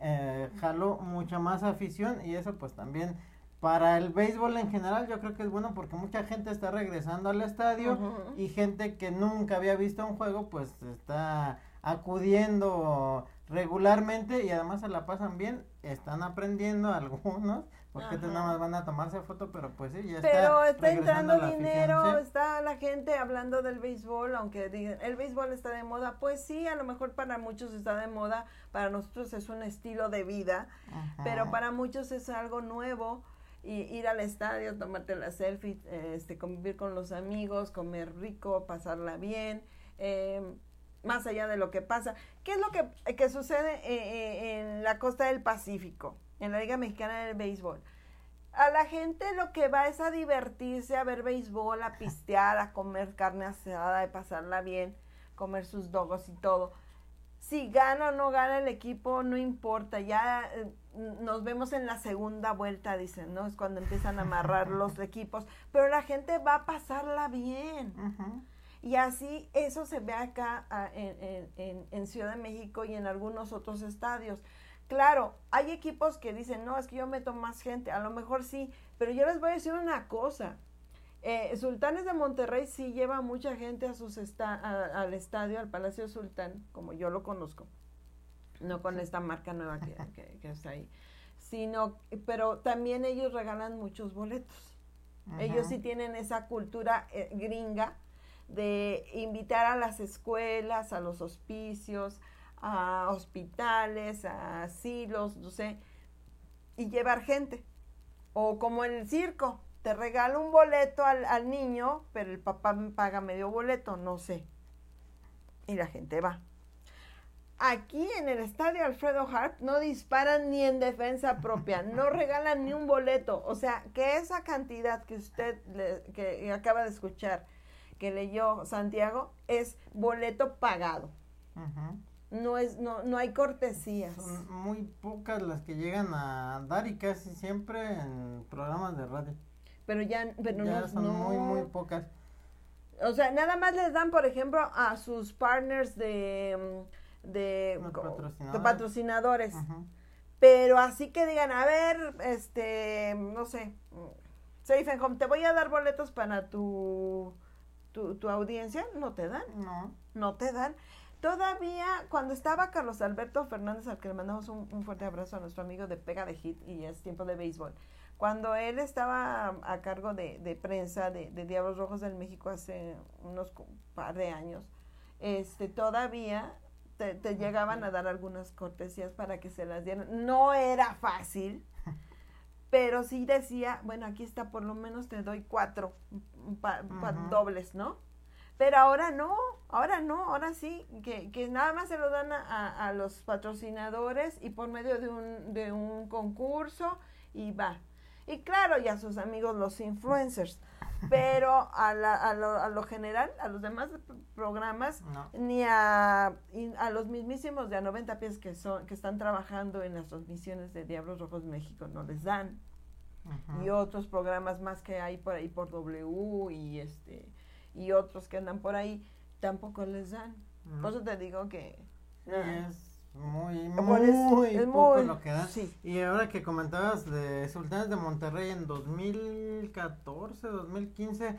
eh, 0.01 0.49
jaló 0.59 0.97
mucha 0.97 1.37
más 1.39 1.63
afición 1.63 2.25
y 2.25 2.35
eso 2.35 2.55
pues 2.55 2.73
también 2.73 3.15
para 3.61 3.97
el 3.97 4.09
béisbol 4.09 4.57
en 4.57 4.69
general 4.69 5.07
yo 5.07 5.21
creo 5.21 5.35
que 5.35 5.43
es 5.43 5.49
bueno 5.49 5.71
porque 5.73 5.95
mucha 5.95 6.25
gente 6.25 6.51
está 6.51 6.69
regresando 6.69 7.29
al 7.29 7.41
estadio 7.41 7.97
y 8.35 8.49
gente 8.49 8.97
que 8.97 9.09
nunca 9.09 9.55
había 9.55 9.77
visto 9.77 10.05
un 10.05 10.17
juego 10.17 10.49
pues 10.49 10.75
está 10.81 11.61
acudiendo 11.83 13.27
regularmente 13.49 14.43
y 14.43 14.49
además 14.49 14.81
se 14.81 14.87
la 14.87 15.05
pasan 15.05 15.37
bien, 15.37 15.65
están 15.83 16.23
aprendiendo 16.23 16.89
algunos, 16.93 17.65
porque 17.91 18.17
nada 18.17 18.47
más 18.47 18.59
van 18.59 18.73
a 18.73 18.85
tomarse 18.85 19.21
foto, 19.21 19.51
pero 19.51 19.75
pues 19.75 19.91
sí, 19.91 20.01
ya 20.09 20.15
está. 20.15 20.31
Pero 20.31 20.63
está 20.63 20.91
entrando 20.91 21.39
dinero, 21.45 22.17
está 22.17 22.59
la 22.61 22.77
gente 22.77 23.13
hablando 23.15 23.61
del 23.61 23.77
béisbol, 23.77 24.35
aunque 24.35 24.69
digan, 24.69 24.97
el 25.01 25.15
béisbol 25.15 25.53
está 25.53 25.69
de 25.69 25.83
moda, 25.83 26.17
pues 26.19 26.43
sí, 26.43 26.67
a 26.67 26.75
lo 26.75 26.85
mejor 26.85 27.11
para 27.11 27.37
muchos 27.37 27.71
está 27.73 27.95
de 27.97 28.07
moda, 28.07 28.45
para 28.71 28.89
nosotros 28.89 29.31
es 29.33 29.47
un 29.49 29.61
estilo 29.61 30.09
de 30.09 30.23
vida, 30.23 30.69
pero 31.23 31.51
para 31.51 31.71
muchos 31.71 32.11
es 32.11 32.29
algo 32.29 32.61
nuevo. 32.61 33.23
Y 33.65 33.83
ir 33.83 34.09
al 34.09 34.19
estadio, 34.19 34.77
tomarte 34.77 35.15
la 35.15 35.31
selfie, 35.31 35.79
este, 36.13 36.37
convivir 36.37 36.75
con 36.75 36.95
los 36.95 37.13
amigos, 37.13 37.71
comer 37.71 38.13
rico, 38.17 38.65
pasarla 38.65 39.15
bien, 39.15 39.63
eh, 39.99 40.41
más 41.03 41.27
allá 41.27 41.47
de 41.47 41.57
lo 41.57 41.71
que 41.71 41.81
pasa. 41.81 42.15
¿Qué 42.43 42.53
es 42.53 42.59
lo 42.59 42.71
que, 42.71 43.15
que 43.15 43.29
sucede 43.29 43.75
eh, 43.75 43.81
eh, 43.93 44.59
en 44.59 44.83
la 44.83 44.99
costa 44.99 45.25
del 45.25 45.41
Pacífico, 45.41 46.17
en 46.39 46.51
la 46.51 46.59
Liga 46.59 46.77
Mexicana 46.77 47.25
del 47.25 47.35
Béisbol? 47.35 47.81
A 48.53 48.69
la 48.69 48.85
gente 48.85 49.33
lo 49.33 49.51
que 49.51 49.67
va 49.67 49.87
es 49.87 49.99
a 49.99 50.11
divertirse, 50.11 50.95
a 50.95 51.03
ver 51.03 51.23
béisbol, 51.23 51.81
a 51.81 51.97
pistear, 51.97 52.59
a 52.59 52.71
comer 52.71 53.15
carne 53.15 53.45
asada, 53.45 54.01
a 54.01 54.11
pasarla 54.11 54.61
bien, 54.61 54.95
comer 55.33 55.65
sus 55.65 55.89
dogos 55.89 56.29
y 56.29 56.33
todo. 56.33 56.73
Si 57.39 57.71
gana 57.71 58.09
o 58.09 58.11
no 58.11 58.29
gana 58.29 58.59
el 58.59 58.67
equipo, 58.67 59.23
no 59.23 59.37
importa, 59.37 59.99
ya 60.01 60.43
eh, 60.53 60.71
nos 60.93 61.43
vemos 61.43 61.73
en 61.73 61.87
la 61.87 61.97
segunda 61.97 62.53
vuelta, 62.53 62.95
dicen, 62.95 63.33
¿no? 63.33 63.47
Es 63.47 63.55
cuando 63.55 63.81
empiezan 63.81 64.19
a 64.19 64.21
amarrar 64.21 64.69
los 64.69 64.99
equipos, 64.99 65.47
pero 65.71 65.87
la 65.87 66.03
gente 66.03 66.37
va 66.37 66.55
a 66.55 66.65
pasarla 66.65 67.29
bien. 67.29 68.45
Y 68.83 68.97
así 68.97 69.49
eso 69.53 69.85
se 69.85 70.01
ve 70.01 70.11
acá 70.11 70.65
ah, 70.69 70.91
en, 70.93 72.05
Ciudad 72.05 72.35
de 72.35 72.41
México 72.41 72.83
y 72.83 72.93
en 72.93 73.07
algunos 73.07 73.53
otros 73.53 73.81
estadios. 73.81 74.39
Claro, 74.89 75.35
hay 75.51 75.71
equipos 75.71 76.17
que 76.17 76.33
dicen, 76.33 76.65
no, 76.65 76.77
es 76.77 76.87
que 76.87 76.97
yo 76.97 77.07
meto 77.07 77.33
más 77.33 77.61
gente, 77.61 77.91
a 77.91 78.01
lo 78.01 78.09
mejor 78.09 78.43
sí, 78.43 78.69
pero 78.97 79.13
yo 79.13 79.25
les 79.25 79.39
voy 79.39 79.51
a 79.51 79.53
decir 79.53 79.71
una 79.71 80.09
cosa. 80.09 80.57
Eh, 81.21 81.55
Sultanes 81.55 82.03
de 82.03 82.11
Monterrey 82.11 82.67
sí 82.67 82.91
lleva 82.91 83.21
mucha 83.21 83.55
gente 83.55 83.87
a 83.87 83.93
sus 83.93 84.17
al 84.41 85.13
estadio, 85.13 85.61
al 85.61 85.69
Palacio 85.69 86.09
Sultán, 86.09 86.65
como 86.73 86.91
yo 86.91 87.09
lo 87.09 87.23
conozco, 87.23 87.65
no 88.59 88.81
con 88.81 88.99
esta 88.99 89.21
marca 89.21 89.53
nueva 89.53 89.79
que, 89.79 89.95
está 90.43 90.71
ahí, 90.71 90.89
sino, 91.37 91.99
pero 92.25 92.57
también 92.59 93.05
ellos 93.05 93.31
regalan 93.31 93.77
muchos 93.77 94.13
boletos. 94.13 94.77
Ellos 95.39 95.67
sí 95.67 95.79
tienen 95.79 96.17
esa 96.17 96.47
cultura 96.47 97.07
eh, 97.13 97.29
gringa 97.31 97.95
de 98.53 99.05
invitar 99.13 99.65
a 99.65 99.75
las 99.75 99.99
escuelas, 99.99 100.93
a 100.93 100.99
los 100.99 101.21
hospicios, 101.21 102.19
a 102.57 103.09
hospitales, 103.09 104.25
a 104.25 104.63
asilos, 104.63 105.35
no 105.37 105.51
sé, 105.51 105.79
y 106.77 106.89
llevar 106.89 107.21
gente. 107.21 107.63
O 108.33 108.59
como 108.59 108.85
en 108.85 108.93
el 108.93 109.09
circo, 109.09 109.59
te 109.81 109.93
regalo 109.93 110.41
un 110.41 110.51
boleto 110.51 111.05
al, 111.05 111.25
al 111.25 111.49
niño, 111.49 112.05
pero 112.13 112.31
el 112.31 112.39
papá 112.39 112.73
me 112.73 112.89
paga 112.89 113.21
medio 113.21 113.49
boleto, 113.51 113.97
no 113.97 114.17
sé. 114.17 114.47
Y 115.67 115.75
la 115.75 115.87
gente 115.87 116.21
va. 116.21 116.41
Aquí 117.59 118.09
en 118.17 118.27
el 118.27 118.39
estadio 118.39 118.83
Alfredo 118.83 119.27
Hart 119.27 119.59
no 119.59 119.79
disparan 119.79 120.49
ni 120.49 120.63
en 120.63 120.79
defensa 120.79 121.37
propia, 121.37 121.81
no 121.83 122.09
regalan 122.09 122.65
ni 122.65 122.73
un 122.73 122.87
boleto. 122.87 123.43
O 123.45 123.55
sea, 123.55 123.83
que 123.93 124.17
esa 124.17 124.43
cantidad 124.43 125.03
que 125.05 125.15
usted 125.15 125.61
que 126.13 126.51
acaba 126.51 126.83
de 126.83 126.89
escuchar 126.89 127.45
que 128.03 128.11
leyó 128.11 128.65
Santiago 128.65 129.31
es 129.47 129.77
boleto 129.93 130.55
pagado. 130.55 131.09
No 132.31 132.57
es, 132.57 132.77
no, 132.77 133.01
no 133.03 133.15
hay 133.15 133.31
cortesías. 133.31 134.13
Son 134.15 134.51
muy 134.51 134.83
pocas 134.83 135.41
las 135.41 135.61
que 135.61 135.75
llegan 135.75 136.13
a 136.13 136.65
dar 136.67 136.85
y 136.87 136.97
casi 136.97 137.33
siempre 137.33 137.93
en 137.93 138.45
programas 138.49 138.97
de 138.97 139.05
radio. 139.05 139.33
Pero 139.85 140.01
ya, 140.01 140.35
pero 140.43 140.65
ya 140.65 140.85
son 140.89 141.07
muy, 141.07 141.37
muy 141.37 141.63
pocas. 141.67 142.05
O 143.01 143.13
sea, 143.13 143.31
nada 143.31 143.55
más 143.55 143.73
les 143.73 143.93
dan, 143.93 144.11
por 144.11 144.25
ejemplo, 144.25 144.59
a 144.59 144.97
sus 144.97 145.31
partners 145.31 145.95
de, 145.95 146.85
mm, 147.23 147.31
de, 147.31 147.79
patrocinadores. 147.85 148.51
de 148.51 148.59
patrocinadores. 148.59 149.55
Ujú. 149.55 149.85
Pero 150.39 150.77
así 150.77 151.13
que 151.13 151.25
digan, 151.25 151.53
a 151.53 151.65
ver, 151.65 152.15
este, 152.19 153.15
no 153.15 153.45
sé, 153.45 153.73
Safe 154.63 154.91
and 154.91 155.01
Home, 155.01 155.15
te 155.15 155.25
voy 155.25 155.45
a 155.45 155.53
dar 155.53 155.69
boletos 155.69 156.11
para 156.11 156.49
tu, 156.49 157.33
tu, 157.93 158.15
tu 158.15 158.29
audiencia, 158.29 158.85
no 158.95 159.13
te 159.13 159.29
dan, 159.29 159.43
No. 159.55 159.91
no 160.13 160.35
te 160.35 160.51
dan. 160.51 160.75
Todavía, 161.21 161.85
cuando 162.09 162.33
estaba 162.33 162.69
Carlos 162.69 163.01
Alberto 163.01 163.45
Fernández, 163.45 163.87
al 163.87 163.97
que 163.97 164.09
le 164.09 164.13
mandamos 164.13 164.49
un, 164.49 164.67
un 164.73 164.83
fuerte 164.83 165.05
abrazo 165.05 165.37
a 165.37 165.39
nuestro 165.39 165.63
amigo 165.63 165.87
de 165.87 165.95
Pega 165.95 166.25
de 166.25 166.35
Hit 166.35 166.61
y 166.67 166.83
es 166.83 167.01
tiempo 167.01 167.23
de 167.23 167.35
béisbol, 167.37 167.73
cuando 168.17 168.55
él 168.55 168.77
estaba 168.77 169.55
a 169.63 169.81
cargo 169.81 170.13
de, 170.13 170.39
de 170.39 170.55
prensa 170.57 171.11
de, 171.11 171.31
de 171.31 171.45
Diablos 171.45 171.77
Rojos 171.77 172.01
del 172.01 172.15
México 172.15 172.49
hace 172.49 172.97
unos 173.21 173.53
par 173.95 174.15
de 174.15 174.29
años, 174.29 174.65
este, 175.19 175.69
todavía 175.69 176.53
te, 176.97 177.15
te 177.15 177.37
llegaban 177.37 177.85
a 177.85 177.91
dar 177.91 178.05
algunas 178.07 178.51
cortesías 178.51 179.13
para 179.13 179.39
que 179.39 179.49
se 179.49 179.65
las 179.65 179.85
dieran. 179.85 180.25
No 180.25 180.53
era 180.53 180.93
fácil, 180.95 181.65
pero 182.73 183.03
sí 183.03 183.25
decía, 183.25 183.81
bueno, 183.83 184.07
aquí 184.07 184.23
está, 184.23 184.49
por 184.49 184.63
lo 184.63 184.73
menos 184.73 185.07
te 185.07 185.21
doy 185.21 185.43
cuatro 185.47 185.93
mm, 186.11 186.55
pa- 186.55 186.81
dobles, 187.29 187.75
¿no? 187.75 187.97
Pero 188.57 188.77
ahora 188.77 189.11
no, 189.11 189.37
ahora 189.69 190.01
no, 190.01 190.25
ahora 190.31 190.55
sí, 190.55 190.87
que, 191.03 191.31
que 191.31 191.49
nada 191.49 191.73
más 191.73 191.89
se 191.89 191.99
lo 191.99 192.09
dan 192.09 192.31
a, 192.33 192.41
a- 192.41 192.87
a 192.87 192.93
los 192.93 193.21
patrocinadores 193.21 194.39
y 194.41 194.49
por 194.49 194.69
medio 194.69 194.97
de 194.99 195.07
un, 195.09 195.53
de 195.53 195.71
un 195.71 196.09
concurso 196.09 196.97
y 197.35 197.51
va. 197.51 197.77
Y 198.27 198.39
claro, 198.41 198.79
y 198.81 198.87
a 198.87 198.97
sus 198.97 199.17
amigos 199.17 199.55
los 199.55 199.79
influencers, 199.81 200.59
pero 201.09 201.69
a, 201.73 201.93
la- 201.93 202.15
a, 202.15 202.33
lo, 202.33 202.51
a 202.57 202.69
lo 202.69 202.83
general, 202.83 203.31
a 203.39 203.47
los 203.49 203.61
demás 203.61 203.89
programas, 204.35 205.01
No. 205.01 205.29
ni 205.33 205.63
a, 205.63 206.27
a 206.77 206.89
los 206.91 207.07
mismísimos 207.07 207.69
de 207.69 207.75
a 207.77 207.81
90 207.81 208.19
pies 208.19 208.39
que, 208.39 208.55
son, 208.55 208.85
que 208.85 208.93
están 208.93 209.17
trabajando 209.17 209.83
en 209.83 209.93
las 209.95 210.07
transmisiones 210.07 210.73
de 210.73 210.85
Diablos 210.85 211.19
Rojos 211.19 211.43
México, 211.43 211.87
no 211.87 212.03
les 212.03 212.23
dan 212.23 212.59
y 213.63 213.69
otros 213.69 214.05
programas 214.07 214.59
más 214.59 214.81
que 214.81 214.99
hay 214.99 215.15
por 215.17 215.33
ahí 215.33 215.47
por 215.47 215.69
W 215.69 216.51
y 216.53 216.81
este 216.81 217.31
y 217.73 217.93
otros 217.93 218.27
que 218.27 218.35
andan 218.37 218.59
por 218.59 218.75
ahí 218.75 219.01
tampoco 219.39 219.85
les 219.85 220.11
dan. 220.11 220.35
Por 220.81 220.91
eso 220.91 221.03
te 221.03 221.15
digo 221.15 221.47
que 221.47 221.79
muy, 223.15 223.57
es- 223.59 224.15
muy 224.15 224.47
es 224.55 224.65
poco 224.65 224.95
muy- 224.95 225.05
lo 225.05 225.19
que 225.21 225.29
dan. 225.31 225.47
sí. 225.47 225.73
Y 225.83 225.99
ahora 226.01 226.29
que 226.29 226.41
comentabas 226.43 227.05
de 227.09 227.47
Sultanes 227.49 227.89
de 227.89 227.95
Monterrey 227.95 228.49
en 228.51 228.65
2014, 228.67 230.47
2015, 230.47 231.37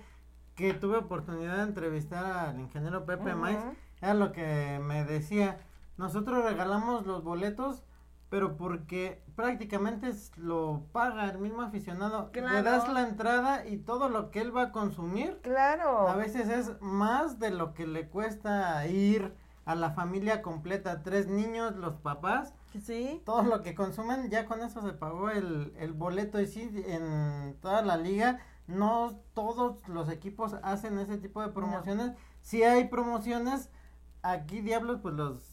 que 0.55 0.75
tuve 0.75 0.99
oportunidad 0.99 1.57
de 1.57 1.63
entrevistar 1.65 2.25
al 2.25 2.61
ingeniero 2.61 3.05
Pepe. 3.05 3.35
Maiz, 3.35 3.59
era 4.01 4.15
lo 4.15 4.33
que 4.33 4.81
me 4.83 5.05
decía. 5.05 5.61
Nosotros 5.97 6.45
regalamos 6.45 7.07
los 7.07 7.23
boletos, 7.25 7.83
pero 8.29 8.57
porque 8.57 9.23
prácticamente 9.37 10.11
lo 10.37 10.87
paga 10.93 11.27
el 11.31 11.39
mismo 11.39 11.63
aficionado. 11.63 12.31
Le 12.35 12.63
das 12.63 12.89
la 12.93 13.07
entrada 13.09 13.67
y 13.67 13.79
todo 13.79 14.09
lo 14.09 14.31
que 14.31 14.41
él 14.41 14.57
va 14.57 14.63
a 14.63 14.73
consumir 14.73 15.39
Claro. 15.43 16.09
a 16.09 16.17
veces 16.17 16.49
es 16.49 16.81
más 16.81 17.39
de 17.39 17.51
lo 17.51 17.75
que 17.75 17.87
le 17.87 18.09
cuesta 18.09 18.87
ir 18.87 19.35
a 19.65 19.75
la 19.75 19.91
familia 19.93 20.43
completa, 20.43 21.03
tres 21.03 21.29
niños, 21.29 21.77
los 21.77 21.97
papás, 21.97 22.55
Sí. 22.83 23.23
todo 23.25 23.43
lo 23.43 23.63
que 23.63 23.75
consumen, 23.75 24.31
ya 24.31 24.47
con 24.47 24.61
eso 24.63 24.83
se 24.83 24.93
pagó 24.93 25.31
el, 25.31 25.73
el 25.79 25.93
boleto. 25.93 26.41
Y 26.41 26.47
sí, 26.47 26.71
en 26.87 27.57
toda 27.61 27.83
la 27.83 27.97
liga, 27.97 28.41
no 28.67 29.21
todos 29.35 29.77
los 29.89 30.09
equipos 30.09 30.55
hacen 30.63 30.99
ese 30.99 31.19
tipo 31.19 31.41
de 31.43 31.49
promociones, 31.49 32.13
si 32.41 32.63
hay 32.63 32.89
promociones, 32.89 33.71
aquí 34.23 34.61
Diablos 34.61 35.01
pues 35.03 35.15
los 35.15 35.51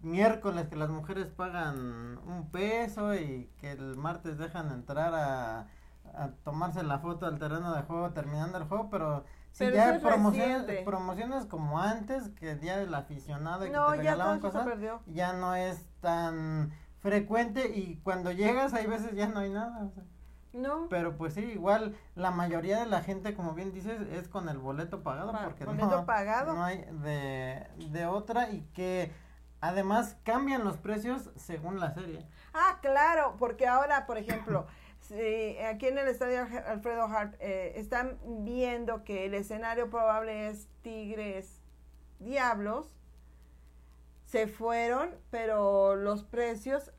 miércoles 0.00 0.68
que 0.68 0.76
las 0.76 0.90
mujeres 0.90 1.26
pagan 1.28 2.18
un 2.26 2.50
peso 2.50 3.14
y 3.14 3.50
que 3.60 3.72
el 3.72 3.96
martes 3.96 4.38
dejan 4.38 4.70
entrar 4.70 5.12
a, 5.14 5.66
a 6.14 6.28
tomarse 6.44 6.82
la 6.82 6.98
foto 7.00 7.26
al 7.26 7.38
terreno 7.38 7.74
de 7.74 7.82
juego 7.82 8.10
terminando 8.12 8.58
el 8.58 8.64
juego, 8.64 8.88
pero 8.90 9.24
si 9.52 9.64
Pero 9.64 9.76
ya 9.76 9.98
promociones, 10.00 10.84
promociones 10.84 11.44
como 11.46 11.80
antes, 11.80 12.28
que 12.30 12.52
el 12.52 12.60
día 12.60 12.76
del 12.78 12.94
aficionado 12.94 13.66
y 13.66 13.70
que 13.70 13.76
te 13.76 13.96
regalaban 13.96 14.40
cosas, 14.40 14.66
ya 15.06 15.32
no 15.32 15.54
es 15.54 15.84
tan 16.00 16.72
frecuente 17.00 17.68
y 17.76 17.96
cuando 18.02 18.30
llegas 18.30 18.74
hay 18.74 18.86
veces 18.86 19.14
ya 19.14 19.28
no 19.28 19.40
hay 19.40 19.50
nada. 19.50 19.84
o 19.84 19.90
sea. 19.90 20.04
No. 20.52 20.88
Pero 20.88 21.16
pues 21.16 21.34
sí, 21.34 21.40
igual 21.42 21.94
la 22.16 22.30
mayoría 22.32 22.80
de 22.80 22.86
la 22.86 23.02
gente, 23.02 23.34
como 23.34 23.54
bien 23.54 23.72
dices, 23.72 24.00
es 24.10 24.28
con 24.28 24.48
el 24.48 24.58
boleto 24.58 25.02
pagado 25.02 25.30
Pa- 25.32 25.44
porque 25.44 25.64
boleto 25.64 25.86
no, 25.88 26.06
pagado. 26.06 26.54
no 26.54 26.64
hay 26.64 26.84
de, 27.02 27.66
de 27.90 28.06
otra 28.06 28.50
y 28.50 28.62
que 28.74 29.12
además 29.60 30.16
cambian 30.24 30.64
los 30.64 30.76
precios 30.76 31.30
según 31.36 31.78
la 31.78 31.92
serie. 31.94 32.26
Ah, 32.52 32.78
claro, 32.82 33.36
porque 33.38 33.66
ahora, 33.68 34.06
por 34.06 34.18
ejemplo, 34.18 34.66
si 35.10 35.58
aquí 35.58 35.88
en 35.88 35.98
el 35.98 36.08
estadio 36.08 36.46
Alfredo 36.66 37.02
Hart 37.04 37.34
eh, 37.40 37.72
están 37.76 38.18
viendo 38.44 39.02
que 39.04 39.26
el 39.26 39.34
escenario 39.34 39.90
probable 39.90 40.48
es 40.48 40.68
Tigres 40.82 41.60
Diablos, 42.20 42.90
se 44.24 44.46
fueron, 44.46 45.10
pero 45.30 45.96
los 45.96 46.22
precios 46.24 46.92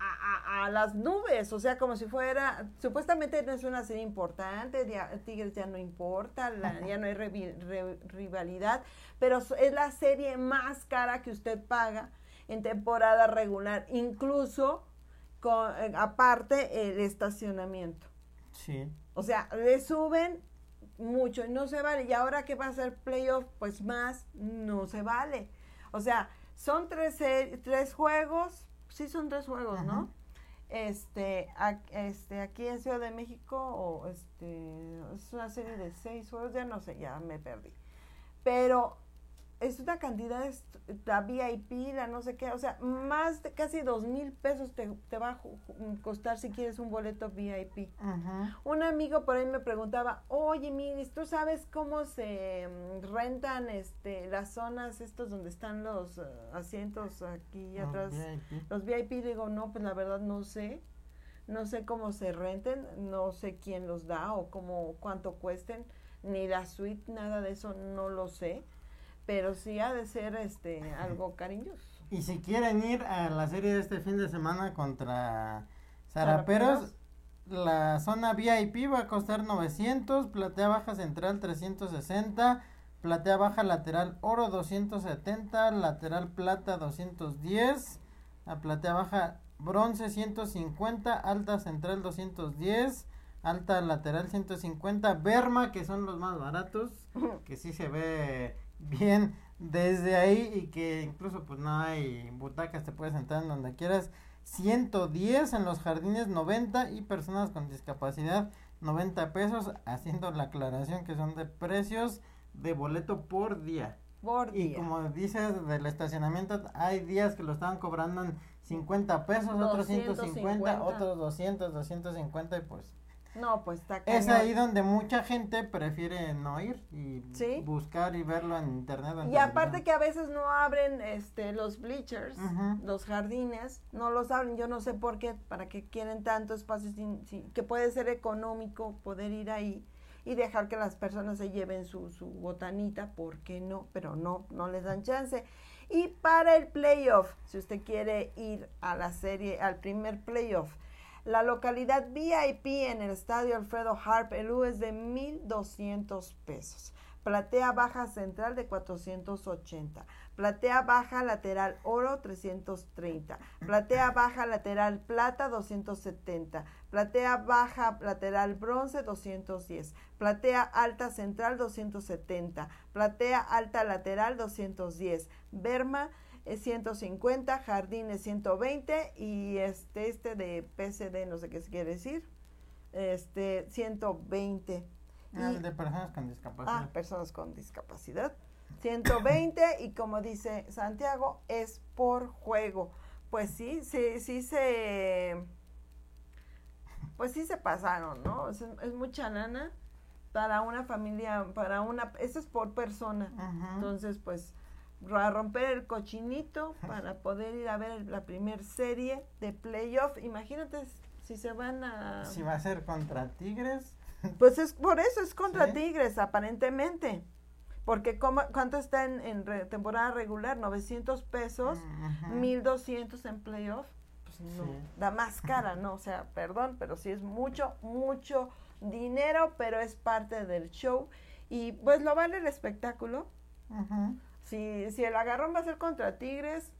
a, 0.00 0.62
a- 0.62 0.64
a 0.64 0.70
las 0.70 0.94
nubes, 0.96 1.52
o 1.52 1.60
sea, 1.60 1.78
como 1.78 1.96
si 1.96 2.06
fuera, 2.06 2.68
supuestamente 2.80 3.42
no 3.44 3.52
es 3.52 3.62
una 3.62 3.84
serie 3.84 4.02
importante, 4.02 4.84
Dia- 4.84 5.10
Tigres 5.24 5.54
ya 5.54 5.66
no 5.66 5.78
importa, 5.78 6.50
la- 6.50 6.80
ya 6.84 6.98
no 6.98 7.06
hay 7.06 7.14
re- 7.14 7.98
rivalidad, 8.08 8.82
pero 9.20 9.38
es 9.38 9.72
la 9.72 9.92
serie 9.92 10.36
más 10.38 10.84
cara 10.86 11.22
que 11.22 11.30
usted 11.30 11.62
paga 11.62 12.10
en 12.48 12.62
temporada 12.64 13.28
regular, 13.28 13.86
incluso 13.90 14.84
con, 15.42 15.76
eh, 15.76 15.92
aparte 15.96 16.88
el 16.88 17.00
estacionamiento. 17.00 18.06
Sí. 18.52 18.90
O 19.12 19.22
sea, 19.22 19.48
le 19.54 19.80
suben 19.80 20.40
mucho 20.96 21.44
y 21.44 21.50
no 21.50 21.66
se 21.66 21.82
vale. 21.82 22.04
Y 22.04 22.12
ahora 22.12 22.44
que 22.44 22.54
va 22.54 22.66
a 22.66 22.72
ser 22.72 22.94
playoff, 22.94 23.44
pues 23.58 23.82
más, 23.82 24.26
no 24.34 24.86
se 24.86 25.02
vale. 25.02 25.50
O 25.90 26.00
sea, 26.00 26.30
son 26.54 26.88
tres, 26.88 27.18
tres 27.62 27.92
juegos, 27.92 28.66
sí 28.88 29.08
son 29.08 29.28
tres 29.28 29.46
juegos, 29.46 29.84
¿no? 29.84 30.10
Este, 30.68 31.52
este, 31.90 32.40
aquí 32.40 32.66
en 32.66 32.78
Ciudad 32.78 33.00
de 33.00 33.10
México, 33.10 33.58
o 33.58 34.06
este, 34.06 35.00
es 35.14 35.32
una 35.32 35.50
serie 35.50 35.76
de 35.76 35.92
seis 35.92 36.30
juegos, 36.30 36.54
ya 36.54 36.64
no 36.64 36.80
sé, 36.80 36.96
ya 36.96 37.18
me 37.20 37.38
perdí. 37.38 37.74
Pero 38.42 38.96
es 39.62 39.80
una 39.80 39.98
cantidad, 39.98 40.44
est- 40.46 40.64
la 41.06 41.20
VIP, 41.22 41.92
la 41.94 42.06
no 42.06 42.20
sé 42.22 42.36
qué, 42.36 42.50
o 42.52 42.58
sea, 42.58 42.76
más 42.80 43.42
de 43.42 43.52
casi 43.52 43.80
dos 43.82 44.04
mil 44.06 44.32
pesos 44.32 44.72
te, 44.74 44.88
te 45.08 45.18
va 45.18 45.30
a 45.30 45.38
ju- 45.42 46.00
costar 46.02 46.38
si 46.38 46.50
quieres 46.50 46.78
un 46.78 46.90
boleto 46.90 47.30
VIP. 47.30 47.90
Un 48.64 48.82
amigo 48.82 49.24
por 49.24 49.36
ahí 49.36 49.46
me 49.46 49.60
preguntaba, 49.60 50.24
oye, 50.28 50.70
Miris, 50.70 51.12
¿tú 51.12 51.24
sabes 51.24 51.66
cómo 51.72 52.04
se 52.04 52.68
mm, 52.68 53.12
rentan 53.12 53.68
este 53.70 54.26
las 54.26 54.50
zonas 54.52 55.00
estos 55.00 55.30
donde 55.30 55.48
están 55.48 55.84
los 55.84 56.18
eh, 56.18 56.22
asientos 56.52 57.22
aquí 57.22 57.76
Los 57.78 57.88
atrás? 57.88 58.12
VIP. 58.50 58.70
Los 58.70 58.84
VIP, 58.84 59.10
digo, 59.24 59.48
no, 59.48 59.72
pues 59.72 59.84
la 59.84 59.94
verdad 59.94 60.20
no 60.20 60.42
sé. 60.42 60.82
No 61.48 61.66
sé 61.66 61.84
cómo 61.84 62.12
se 62.12 62.32
renten, 62.32 62.86
no 63.10 63.32
sé 63.32 63.56
quién 63.56 63.86
los 63.88 64.06
da 64.06 64.32
o 64.32 64.48
cómo, 64.48 64.94
cuánto 65.00 65.34
cuesten, 65.34 65.84
ni 66.22 66.46
la 66.46 66.66
suite, 66.66 67.10
nada 67.10 67.40
de 67.40 67.50
eso, 67.50 67.74
no 67.74 68.08
lo 68.08 68.28
sé. 68.28 68.62
Pero 69.26 69.54
sí 69.54 69.78
ha 69.78 69.92
de 69.92 70.06
ser 70.06 70.36
este 70.36 70.92
algo 70.94 71.34
cariñoso. 71.36 71.86
Y 72.10 72.22
si 72.22 72.40
quieren 72.40 72.84
ir 72.84 73.02
a 73.04 73.30
la 73.30 73.46
serie 73.48 73.72
de 73.72 73.80
este 73.80 74.00
fin 74.00 74.18
de 74.18 74.28
semana 74.28 74.74
contra 74.74 75.66
Zaraperos. 76.12 76.94
La 77.46 77.98
zona 77.98 78.34
VIP 78.34 78.90
va 78.90 79.00
a 79.00 79.06
costar 79.08 79.42
900, 79.42 80.28
platea 80.28 80.68
baja 80.68 80.94
central 80.94 81.40
360, 81.40 82.62
platea 83.00 83.36
baja 83.36 83.64
lateral 83.64 84.16
oro 84.20 84.48
270, 84.48 85.72
lateral 85.72 86.28
plata 86.28 86.78
210, 86.78 87.98
la 88.46 88.60
platea 88.60 88.94
baja 88.94 89.40
bronce 89.58 90.08
150, 90.08 91.12
alta 91.12 91.58
central 91.58 92.02
210, 92.02 93.06
alta 93.42 93.80
lateral 93.80 94.28
150, 94.30 95.14
Berma 95.14 95.72
que 95.72 95.84
son 95.84 96.06
los 96.06 96.16
más 96.18 96.38
baratos, 96.38 96.92
que 97.44 97.56
sí 97.56 97.72
se 97.72 97.88
ve 97.88 98.56
bien 98.88 99.34
desde 99.58 100.16
ahí 100.16 100.52
y 100.54 100.66
que 100.68 101.02
incluso 101.02 101.44
pues 101.44 101.58
no 101.58 101.70
hay 101.78 102.30
butacas, 102.32 102.84
te 102.84 102.92
puedes 102.92 103.14
sentar 103.14 103.42
en 103.42 103.48
donde 103.48 103.74
quieras. 103.74 104.10
110 104.44 105.52
en 105.52 105.64
los 105.64 105.78
jardines 105.78 106.26
90 106.26 106.90
y 106.90 107.02
personas 107.02 107.50
con 107.50 107.68
discapacidad 107.68 108.50
90 108.80 109.32
pesos, 109.32 109.72
haciendo 109.84 110.30
la 110.32 110.44
aclaración 110.44 111.04
que 111.04 111.14
son 111.14 111.36
de 111.36 111.46
precios 111.46 112.20
de 112.52 112.72
boleto 112.72 113.22
por 113.26 113.62
día. 113.62 113.98
Por 114.20 114.54
Y 114.54 114.68
día. 114.68 114.76
como 114.78 115.08
dices 115.10 115.66
del 115.66 115.86
estacionamiento, 115.86 116.62
hay 116.74 117.00
días 117.00 117.34
que 117.34 117.42
lo 117.42 117.52
estaban 117.52 117.78
cobrando 117.78 118.24
en 118.24 118.38
50 118.62 119.26
pesos, 119.26 119.54
otros 119.54 119.86
150, 119.86 120.78
250. 120.78 120.82
otros 120.82 121.18
200, 121.18 121.72
250 121.72 122.56
y 122.56 122.60
pues 122.62 122.92
No, 123.34 123.64
pues 123.64 123.80
está 123.80 123.98
es 124.04 124.26
cañón. 124.26 124.30
ahí 124.40 124.52
donde 124.52 124.82
mucha 124.82 125.24
gente 125.24 125.64
prefiere 125.64 126.34
no 126.34 126.60
ir 126.60 126.82
y 126.92 127.22
Sí. 127.34 127.62
buscar 127.64 128.14
y 128.14 128.22
verlo 128.22 128.58
en 128.58 128.68
internet. 128.68 129.14
en 129.22 129.32
Y 129.32 129.36
aparte 129.38 129.82
que 129.82 129.90
a 129.90 129.98
veces 129.98 130.28
no 130.28 130.48
abren 130.50 131.00
este 131.00 131.52
los 131.52 131.80
bleachers, 131.80 132.36
los 132.84 133.04
jardines, 133.06 133.82
no 133.92 134.10
los 134.10 134.30
abren, 134.30 134.56
yo 134.56 134.68
no 134.68 134.80
sé 134.80 134.92
por 134.94 135.18
qué, 135.18 135.34
para 135.48 135.68
qué 135.68 135.84
quieren 135.88 136.22
tanto 136.24 136.52
espacio, 136.54 136.90
sin- 136.92 137.24
sin- 137.26 137.50
que 137.52 137.62
puede 137.62 137.90
ser 137.90 138.08
económico 138.08 138.98
poder 139.02 139.32
ir 139.32 139.50
ahí 139.50 139.84
y 140.24 140.34
dejar 140.34 140.68
que 140.68 140.76
las 140.76 140.94
personas 140.94 141.38
se 141.38 141.50
lleven 141.50 141.84
su, 141.84 142.10
su 142.10 142.26
botanita, 142.26 143.12
¿por 143.14 143.38
qué 143.38 143.60
no? 143.60 143.88
Pero 143.92 144.14
no, 144.14 144.46
no 144.50 144.68
les 144.68 144.84
dan 144.84 145.02
chance. 145.02 145.42
Y 145.88 146.08
para 146.08 146.56
el 146.56 146.68
playoff, 146.68 147.34
si 147.44 147.58
usted 147.58 147.82
quiere 147.82 148.32
ir 148.36 148.68
a 148.80 148.94
la 148.96 149.10
serie, 149.12 149.60
al 149.60 149.76
primer 149.76 150.20
playoff, 150.20 150.72
la 151.24 151.42
localidad 151.42 152.08
VIP 152.10 152.66
en 152.66 153.02
el 153.02 153.10
estadio 153.10 153.56
Alfredo 153.56 153.98
Harp, 154.04 154.32
el 154.32 154.50
U 154.50 154.64
es 154.64 154.78
de 154.78 154.92
1,200 154.92 156.34
pesos. 156.44 156.92
Platea 157.22 157.70
baja 157.70 158.08
central 158.08 158.56
de 158.56 158.66
480. 158.66 160.04
Platea 160.34 160.82
baja 160.82 161.22
lateral 161.22 161.78
oro 161.84 162.18
330. 162.18 163.38
Platea 163.60 164.10
baja 164.10 164.44
lateral 164.44 164.98
plata 164.98 165.48
270. 165.48 166.64
Platea 166.90 167.36
baja 167.36 167.98
lateral 168.00 168.54
bronce 168.56 169.04
210. 169.04 169.94
Platea 170.18 170.62
alta 170.62 171.10
central 171.10 171.58
270. 171.58 172.68
Platea 172.92 173.38
alta 173.38 173.84
lateral 173.84 174.36
210. 174.36 175.28
Berma 175.52 176.10
150, 176.46 177.58
jardines 177.60 178.22
120 178.22 179.12
y 179.16 179.58
este 179.58 180.08
este 180.08 180.34
de 180.34 180.62
PCD 180.76 181.26
no 181.26 181.38
sé 181.38 181.48
qué 181.48 181.60
quiere 181.60 181.90
decir. 181.90 182.28
Este 182.92 183.66
120. 183.70 184.86
Ah, 185.34 185.52
Y- 185.52 185.58
de 185.62 185.70
personas 185.72 186.10
con 186.12 186.28
discapacidad. 186.28 186.82
Ah, 186.84 186.88
personas 186.92 187.32
con 187.32 187.54
discapacidad. 187.54 188.36
120 188.80 189.62
y 189.80 189.92
como 189.92 190.20
dice 190.20 190.66
Santiago, 190.70 191.42
es 191.48 191.80
por 191.94 192.28
juego. 192.28 192.90
Pues 193.30 193.50
sí, 193.50 193.82
sí, 193.84 194.20
sí 194.20 194.42
se... 194.42 195.42
Pues 197.16 197.32
sí 197.32 197.46
se 197.46 197.56
pasaron, 197.56 198.22
¿no? 198.22 198.48
Es, 198.50 198.62
es 198.82 198.94
mucha 198.94 199.30
lana 199.30 199.70
para 200.32 200.62
una 200.62 200.84
familia, 200.84 201.46
para 201.54 201.80
una... 201.82 202.12
Eso 202.18 202.38
es 202.38 202.46
por 202.46 202.74
persona. 202.74 203.32
Entonces, 203.74 204.18
pues, 204.18 204.54
a 205.10 205.30
romper 205.30 205.64
el 205.70 205.86
cochinito 205.86 206.74
para 206.86 207.14
poder 207.22 207.54
ir 207.54 207.68
a 207.68 207.76
ver 207.76 208.06
la 208.06 208.24
primer 208.24 208.64
serie 208.64 209.24
de 209.40 209.52
playoff. 209.52 210.16
Imagínate 210.18 210.84
si 211.22 211.36
se 211.36 211.52
van 211.52 211.84
a... 211.84 212.24
Si 212.24 212.42
va 212.42 212.54
a 212.54 212.60
ser 212.60 212.84
contra 212.84 213.28
Tigres. 213.30 213.94
Pues 214.38 214.56
es 214.58 214.72
por 214.72 215.00
eso, 215.00 215.20
es 215.20 215.34
contra 215.34 215.66
Sí. 215.66 215.72
Tigres, 215.72 216.16
aparentemente. 216.16 217.24
Porque 217.84 218.20
como, 218.20 218.42
¿cuánto 218.52 218.76
está 218.78 219.04
en, 219.04 219.20
en 219.20 219.44
re- 219.44 219.64
temporada 219.64 220.12
regular? 220.12 220.56
900 220.56 221.24
pesos, 221.24 221.76
Ujú. 221.78 222.34
1200 222.34 223.24
en 223.24 223.40
playoff. 223.40 223.86
Pues 224.24 224.40
no, 224.40 224.64
Sí. 224.64 224.70
da 224.96 225.10
más 225.10 225.42
cara, 225.42 225.74
¿no? 225.74 225.94
O 225.94 225.98
sea, 225.98 226.26
perdón, 226.34 226.76
pero 226.78 226.94
sí 226.96 227.10
es 227.10 227.22
mucho, 227.24 227.74
mucho 227.82 228.50
dinero, 228.80 229.54
pero 229.58 229.80
es 229.80 229.96
parte 229.96 230.46
del 230.46 230.70
show. 230.70 231.08
Y 231.50 231.72
pues 231.72 232.00
lo 232.02 232.14
vale 232.14 232.36
el 232.38 232.46
espectáculo. 232.46 233.26
Ujú. 233.70 234.16
Si, 234.52 234.90
si 234.90 235.02
el 235.02 235.16
agarrón 235.16 235.54
va 235.54 235.60
a 235.60 235.64
ser 235.64 235.78
contra 235.78 236.18
Tigres, 236.18 236.70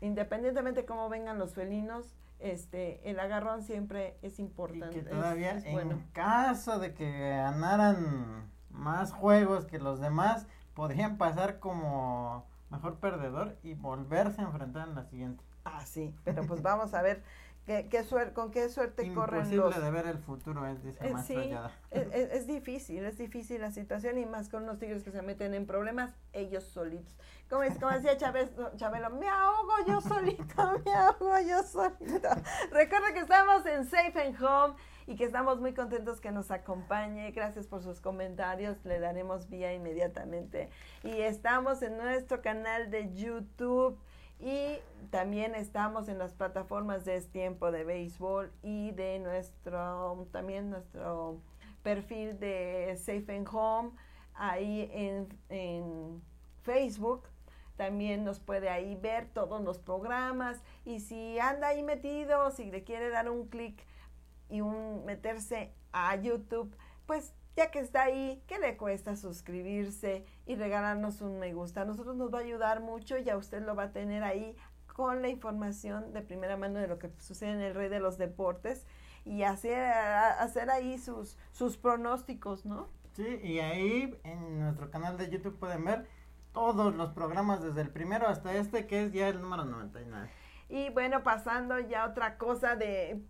independientemente 0.00 0.82
de 0.82 0.86
cómo 0.86 1.08
vengan 1.08 1.40
los 1.40 1.52
felinos, 1.52 2.06
este, 2.38 3.00
el 3.10 3.18
agarrón 3.18 3.62
siempre 3.62 4.16
es 4.22 4.38
Y 4.38 4.42
importante. 4.42 4.90
que 4.90 4.98
es- 5.00 5.10
todavía 5.10 5.56
es 5.56 5.64
en 5.64 5.72
bueno. 5.72 6.00
caso 6.12 6.78
de 6.78 6.94
que 6.94 7.30
ganaran 7.30 8.48
más 8.70 9.10
juegos 9.12 9.64
que 9.66 9.80
los 9.80 9.98
demás, 9.98 10.46
podrían 10.74 11.16
pasar 11.18 11.58
como 11.58 12.46
mejor 12.70 12.94
perdedor 13.00 13.56
y 13.64 13.74
volverse 13.74 14.40
a 14.40 14.44
enfrentar 14.44 14.86
en 14.86 14.94
la 14.94 15.02
siguiente. 15.02 15.42
Ah, 15.64 15.84
sí, 15.84 16.14
pero 16.22 16.44
pues 16.46 16.62
vamos 16.62 16.94
a 16.94 17.02
ver 17.02 17.24
qué, 17.66 17.88
qué 17.90 18.04
suer- 18.04 18.32
con 18.32 18.50
qué 18.50 18.68
suerte 18.68 19.12
corren 19.14 19.40
Imposible 19.40 19.64
los... 19.76 19.82
de 19.82 19.90
ver 19.90 20.06
el 20.06 20.18
futuro, 20.18 20.66
es 20.66 20.82
dice 20.82 20.98
Eh, 21.06 21.14
sí, 21.26 21.54
es, 21.90 22.06
es- 22.12 22.32
es 22.32 22.46
difícil, 22.46 23.04
es 23.04 23.16
difícil 23.18 23.60
la 23.60 23.70
situación 23.70 24.18
y 24.18 24.26
más 24.26 24.48
con 24.48 24.64
unos 24.64 24.78
tigres 24.78 25.02
que 25.04 25.10
se 25.10 25.22
meten 25.22 25.54
en 25.54 25.66
problemas 25.66 26.14
ellos 26.32 26.64
solitos. 26.64 27.16
Como, 27.48 27.62
es, 27.62 27.78
como 27.78 27.92
decía 27.92 28.16
Chávez, 28.16 28.50
Chabelo, 28.76 29.10
me 29.10 29.28
ahogo 29.28 29.74
yo 29.86 30.00
solito, 30.00 30.44
me 30.84 30.92
ahogo 30.94 31.38
yo 31.40 31.62
solito. 31.62 32.28
Recuerda 32.70 33.12
que 33.12 33.20
estamos 33.20 33.64
en 33.66 33.84
Safe 33.84 34.20
and 34.20 34.42
Home 34.42 34.74
y 35.06 35.16
que 35.16 35.24
estamos 35.24 35.60
muy 35.60 35.74
contentos 35.74 36.20
que 36.20 36.32
nos 36.32 36.50
acompañe. 36.50 37.30
Gracias 37.32 37.66
por 37.66 37.82
sus 37.82 38.00
comentarios, 38.00 38.82
le 38.84 38.98
daremos 38.98 39.50
vía 39.50 39.74
inmediatamente. 39.74 40.70
Y 41.02 41.20
estamos 41.20 41.82
en 41.82 41.98
nuestro 41.98 42.40
canal 42.40 42.90
de 42.90 43.12
YouTube. 43.14 43.98
Y 44.40 44.78
también 45.10 45.54
estamos 45.54 46.08
en 46.08 46.18
las 46.18 46.34
plataformas 46.34 47.04
de 47.04 47.16
Es 47.16 47.28
Tiempo 47.28 47.70
de 47.70 47.84
Béisbol 47.84 48.52
y 48.62 48.90
de 48.92 49.18
nuestro, 49.18 50.26
también 50.32 50.70
nuestro 50.70 51.40
perfil 51.82 52.38
de 52.38 52.94
Safe 52.98 53.36
and 53.36 53.48
Home 53.50 53.90
ahí 54.34 54.90
en, 54.92 55.28
en 55.48 56.22
Facebook. 56.62 57.22
También 57.76 58.24
nos 58.24 58.38
puede 58.38 58.68
ahí 58.68 58.94
ver 58.96 59.28
todos 59.28 59.62
los 59.62 59.78
programas 59.78 60.62
y 60.84 61.00
si 61.00 61.38
anda 61.38 61.68
ahí 61.68 61.82
metido, 61.82 62.50
si 62.50 62.70
le 62.70 62.84
quiere 62.84 63.10
dar 63.10 63.28
un 63.28 63.48
clic 63.48 63.84
y 64.48 64.60
un 64.60 65.04
meterse 65.04 65.72
a 65.92 66.14
YouTube, 66.16 66.76
pues 67.06 67.34
ya 67.56 67.70
que 67.70 67.78
está 67.78 68.02
ahí, 68.02 68.42
¿qué 68.46 68.58
le 68.58 68.76
cuesta 68.76 69.16
suscribirse 69.16 70.24
y 70.46 70.56
regalarnos 70.56 71.20
un 71.20 71.38
me 71.38 71.52
gusta? 71.52 71.82
A 71.82 71.84
nosotros 71.84 72.16
nos 72.16 72.32
va 72.32 72.38
a 72.38 72.42
ayudar 72.42 72.80
mucho 72.80 73.18
y 73.18 73.28
a 73.30 73.36
usted 73.36 73.62
lo 73.62 73.74
va 73.74 73.84
a 73.84 73.92
tener 73.92 74.24
ahí 74.24 74.56
con 74.86 75.22
la 75.22 75.28
información 75.28 76.12
de 76.12 76.22
primera 76.22 76.56
mano 76.56 76.78
de 76.78 76.86
lo 76.86 76.98
que 76.98 77.10
sucede 77.18 77.50
en 77.50 77.60
el 77.60 77.74
rey 77.74 77.88
de 77.88 78.00
los 78.00 78.18
deportes 78.18 78.86
y 79.24 79.42
hacer, 79.42 79.84
hacer 79.84 80.70
ahí 80.70 80.98
sus, 80.98 81.38
sus 81.52 81.76
pronósticos, 81.76 82.64
¿no? 82.64 82.88
Sí, 83.12 83.40
y 83.42 83.60
ahí 83.60 84.18
en 84.24 84.60
nuestro 84.60 84.90
canal 84.90 85.16
de 85.16 85.30
YouTube 85.30 85.58
pueden 85.58 85.84
ver 85.84 86.06
todos 86.52 86.94
los 86.94 87.10
programas 87.10 87.62
desde 87.62 87.80
el 87.80 87.90
primero 87.90 88.28
hasta 88.28 88.54
este 88.54 88.86
que 88.86 89.04
es 89.04 89.12
ya 89.12 89.28
el 89.28 89.40
número 89.40 89.64
99. 89.64 90.30
Y 90.68 90.90
bueno, 90.90 91.22
pasando 91.22 91.78
ya 91.78 92.04
a 92.04 92.08
otra 92.08 92.38
cosa 92.38 92.76
de, 92.76 93.20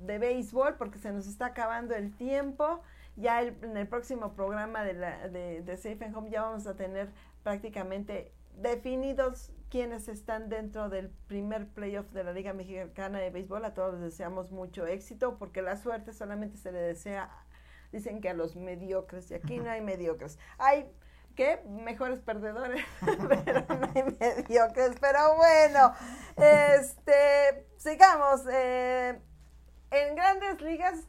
de 0.00 0.18
béisbol, 0.18 0.74
porque 0.76 0.98
se 0.98 1.12
nos 1.12 1.26
está 1.26 1.46
acabando 1.46 1.94
el 1.94 2.14
tiempo. 2.16 2.82
Ya 3.20 3.40
el- 3.42 3.56
en 3.62 3.76
el 3.76 3.88
próximo 3.88 4.34
programa 4.34 4.84
de, 4.84 4.92
la, 4.94 5.28
de, 5.28 5.62
de 5.62 5.76
Safe 5.76 5.98
and 6.04 6.16
Home 6.16 6.30
ya 6.30 6.42
vamos 6.42 6.66
a 6.66 6.76
tener 6.76 7.10
prácticamente 7.42 8.32
definidos 8.54 9.50
quienes 9.70 10.08
están 10.08 10.48
dentro 10.48 10.88
del 10.88 11.10
primer 11.26 11.66
playoff 11.68 12.10
de 12.12 12.24
la 12.24 12.32
Liga 12.32 12.52
Mexicana 12.54 13.18
de 13.18 13.30
Béisbol. 13.30 13.64
A 13.64 13.74
todos 13.74 13.94
les 13.94 14.02
deseamos 14.02 14.50
mucho 14.50 14.86
éxito, 14.86 15.36
porque 15.38 15.62
la 15.62 15.76
suerte 15.76 16.12
solamente 16.12 16.56
se 16.56 16.72
le 16.72 16.78
desea, 16.80 17.28
dicen 17.92 18.20
que 18.20 18.30
a 18.30 18.34
los 18.34 18.56
mediocres, 18.56 19.30
y 19.30 19.34
aquí 19.34 19.58
no 19.58 19.70
hay 19.70 19.80
mediocres. 19.82 20.38
Hay 20.58 20.90
¿qué? 21.34 21.60
Mejores 21.68 22.20
perdedores, 22.20 22.84
pero 23.44 23.60
no 23.68 23.88
hay 23.94 24.02
mediocres. 24.18 24.96
Pero 25.00 25.36
bueno, 25.36 25.92
este, 26.36 27.66
sigamos. 27.76 28.42
eh, 28.50 29.20
en 29.90 30.14
grandes 30.16 30.60
ligas 30.60 31.06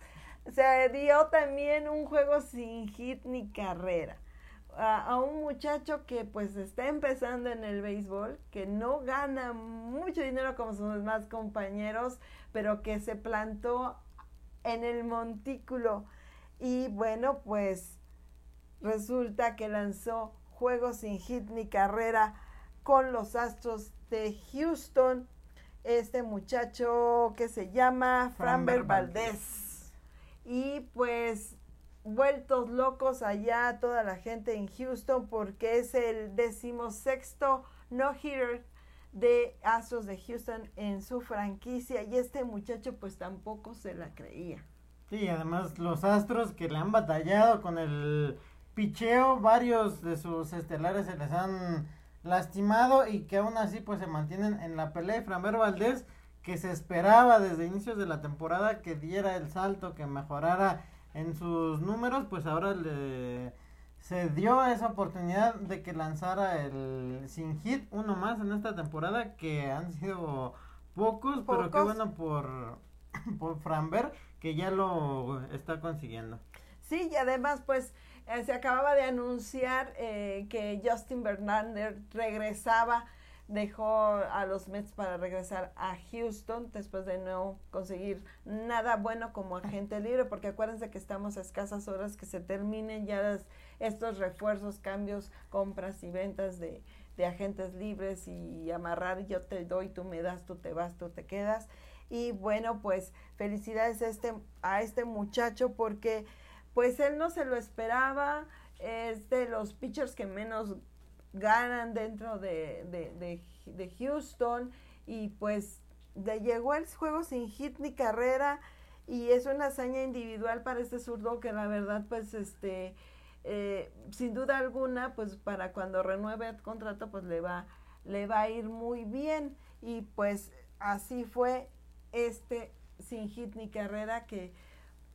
se 0.54 0.90
dio 0.90 1.28
también 1.28 1.88
un 1.90 2.06
juego 2.06 2.42
sin 2.42 2.88
hit 2.90 3.24
ni 3.26 3.50
carrera. 3.52 4.18
A, 4.78 5.04
a 5.04 5.20
un 5.20 5.42
muchacho 5.42 6.06
que 6.06 6.26
pues 6.26 6.56
está 6.56 6.88
empezando 6.88 7.50
en 7.50 7.64
el 7.64 7.82
béisbol, 7.82 8.40
que 8.52 8.66
no 8.66 9.02
gana 9.02 9.52
mucho 9.54 10.22
dinero 10.22 10.56
como 10.56 10.74
sus 10.74 10.94
demás 10.94 11.26
compañeros, 11.26 12.20
pero 12.54 12.82
que 12.82 13.00
se 13.00 13.16
plantó 13.16 13.98
en 14.64 14.84
el 14.84 15.04
montículo. 15.04 16.06
Y 16.60 16.88
bueno, 16.90 17.40
pues 17.40 17.98
resulta 18.82 19.56
que 19.56 19.70
lanzó 19.70 20.34
juegos 20.52 20.98
sin 20.98 21.20
hit 21.20 21.50
ni 21.50 21.68
carrera 21.68 22.36
con 22.84 23.12
los 23.12 23.36
Astros 23.36 23.92
de 24.10 24.38
Houston. 24.52 25.28
Este 25.84 26.24
muchacho 26.24 27.34
que 27.38 27.48
se 27.48 27.72
llama 27.72 28.34
Framber 28.36 28.84
Framber 28.84 28.84
Valdez. 28.84 29.69
Y 30.52 30.80
pues 30.96 31.56
vueltos 32.04 32.72
locos 32.72 33.22
allá 33.22 33.78
toda 33.80 34.04
la 34.04 34.16
gente 34.16 34.56
en 34.56 34.66
Houston 34.66 35.28
porque 35.28 35.78
es 35.78 35.94
el 35.94 36.36
decimosexto 36.36 37.66
no-hitter 37.92 38.66
de 39.12 39.56
Astros 39.62 40.08
de 40.08 40.18
Houston 40.18 40.72
en 40.76 41.04
su 41.04 41.22
franquicia 41.22 42.02
y 42.02 42.16
este 42.16 42.44
muchacho 42.44 42.98
pues 42.98 43.20
tampoco 43.20 43.76
se 43.76 43.94
la 43.94 44.16
creía. 44.16 44.66
Sí, 45.12 45.28
además 45.28 45.78
los 45.78 46.04
Astros 46.04 46.52
que 46.54 46.68
le 46.68 46.80
han 46.80 46.92
batallado 46.92 47.62
con 47.62 47.78
el 47.78 48.40
picheo, 48.74 49.40
varios 49.40 50.02
de 50.02 50.18
sus 50.18 50.52
estelares 50.54 51.06
se 51.06 51.16
les 51.16 51.32
han 51.32 51.88
lastimado 52.24 53.06
y 53.06 53.28
que 53.28 53.38
aún 53.38 53.56
así 53.56 53.82
pues 53.82 54.00
se 54.00 54.08
mantienen 54.08 54.60
en 54.62 54.76
la 54.76 54.94
pelea. 54.94 55.18
Y 55.18 55.24
Framber 55.24 55.58
Valdés, 55.58 56.08
que 56.50 56.58
se 56.58 56.72
esperaba 56.72 57.38
desde 57.40 57.68
inicios 57.68 57.96
de 57.96 58.08
la 58.08 58.22
temporada 58.22 58.82
que 58.82 58.96
diera 58.96 59.36
el 59.36 59.52
salto, 59.52 59.94
que 59.94 60.08
mejorara 60.08 60.84
en 61.14 61.36
sus 61.36 61.80
números, 61.80 62.26
pues 62.28 62.48
ahora 62.48 62.74
le 62.74 63.54
se 64.00 64.30
dio 64.30 64.66
esa 64.66 64.88
oportunidad 64.88 65.54
de 65.54 65.84
que 65.84 65.94
lanzara 65.94 66.64
el 66.66 67.26
sin 67.28 67.60
hit 67.60 67.88
uno 67.92 68.16
más 68.16 68.40
en 68.40 68.52
esta 68.52 68.76
temporada 68.76 69.36
que 69.36 69.72
han 69.72 69.94
sido 69.94 70.56
pocos, 70.96 71.44
pero 71.46 71.70
qué 71.70 71.82
bueno 71.82 72.16
por 72.16 72.80
por 73.38 73.60
Framber 73.60 74.12
que 74.40 74.56
ya 74.56 74.72
lo 74.72 75.44
está 75.52 75.80
consiguiendo. 75.80 76.40
Sí, 76.82 77.10
y 77.12 77.16
además 77.16 77.62
pues 77.64 77.94
eh, 78.26 78.44
se 78.44 78.54
acababa 78.54 78.96
de 78.96 79.04
anunciar 79.04 79.94
eh, 79.98 80.48
que 80.50 80.82
Justin 80.84 81.22
Verlander 81.22 82.02
regresaba 82.10 83.06
dejó 83.50 83.86
a 83.86 84.46
los 84.46 84.68
Mets 84.68 84.92
para 84.92 85.18
regresar 85.18 85.74
a 85.76 85.98
Houston 86.12 86.72
después 86.72 87.08
de 87.08 87.18
no 87.18 87.58
conseguir 87.72 88.24
nada 88.46 88.96
bueno 88.96 89.34
como 89.34 89.58
agente 89.58 90.00
libre, 90.00 90.24
porque 90.26 90.50
acuérdense 90.50 90.92
que 90.92 91.00
estamos 91.00 91.36
a 91.36 91.42
escasas 91.42 91.88
horas 91.88 92.16
que 92.16 92.28
se 92.28 92.40
terminen 92.40 93.08
ya 93.08 93.40
estos 93.80 94.20
refuerzos, 94.20 94.78
cambios, 94.80 95.32
compras 95.50 96.04
y 96.04 96.12
ventas 96.12 96.60
de, 96.60 96.84
de 97.18 97.26
agentes 97.26 97.74
libres 97.74 98.28
y 98.28 98.70
amarrar, 98.70 99.26
yo 99.26 99.42
te 99.42 99.66
doy, 99.66 99.90
tú 99.90 100.04
me 100.04 100.22
das, 100.22 100.46
tú 100.46 100.56
te 100.56 100.72
vas, 100.72 100.96
tú 100.96 101.10
te 101.10 101.26
quedas. 101.26 101.68
Y 102.12 102.34
bueno, 102.34 102.82
pues 102.84 103.14
felicidades 103.36 104.04
a 104.04 104.10
este, 104.10 104.36
a 104.62 104.84
este 104.84 105.06
muchacho 105.06 105.74
porque 105.74 106.26
pues 106.76 107.00
él 107.00 107.18
no 107.18 107.32
se 107.32 107.46
lo 107.46 107.56
esperaba, 107.56 108.46
es 108.78 109.28
de 109.32 109.50
los 109.50 109.74
pitchers 109.74 110.14
que 110.14 110.28
menos 110.28 110.76
ganan 111.34 111.94
dentro 111.94 112.40
de, 112.40 112.86
de, 112.90 113.44
de, 113.66 113.90
Houston 114.00 114.72
y 115.06 115.30
pues 115.30 115.82
llegó 116.16 116.74
el 116.74 116.88
juego 116.88 117.24
sin 117.24 117.48
hit 117.50 117.78
ni 117.80 117.94
carrera 117.94 118.60
y 119.08 119.30
es 119.30 119.46
una 119.46 119.68
hazaña 119.68 120.04
individual 120.04 120.64
para 120.64 120.80
este 120.80 121.00
zurdo 121.00 121.40
que 121.40 121.54
la 121.54 121.68
verdad 121.68 122.06
pues 122.10 122.34
este 122.34 122.96
eh, 123.44 123.92
sin 124.12 124.34
duda 124.34 124.58
alguna 124.58 125.14
pues 125.16 125.36
para 125.36 125.72
cuando 125.72 126.04
renueve 126.04 126.50
el 126.50 126.62
contrato 126.62 127.10
pues 127.10 127.24
le 127.24 127.42
va 127.42 127.68
le 128.06 128.28
va 128.28 128.42
a 128.42 128.50
ir 128.50 128.66
muy 128.66 129.06
bien 129.06 129.56
y 129.82 130.02
pues 130.02 130.52
así 130.80 131.26
fue 131.26 131.70
este 132.12 132.74
sin 133.00 133.30
hit 133.30 133.56
ni 133.56 133.70
carrera 133.70 134.26
que 134.26 134.54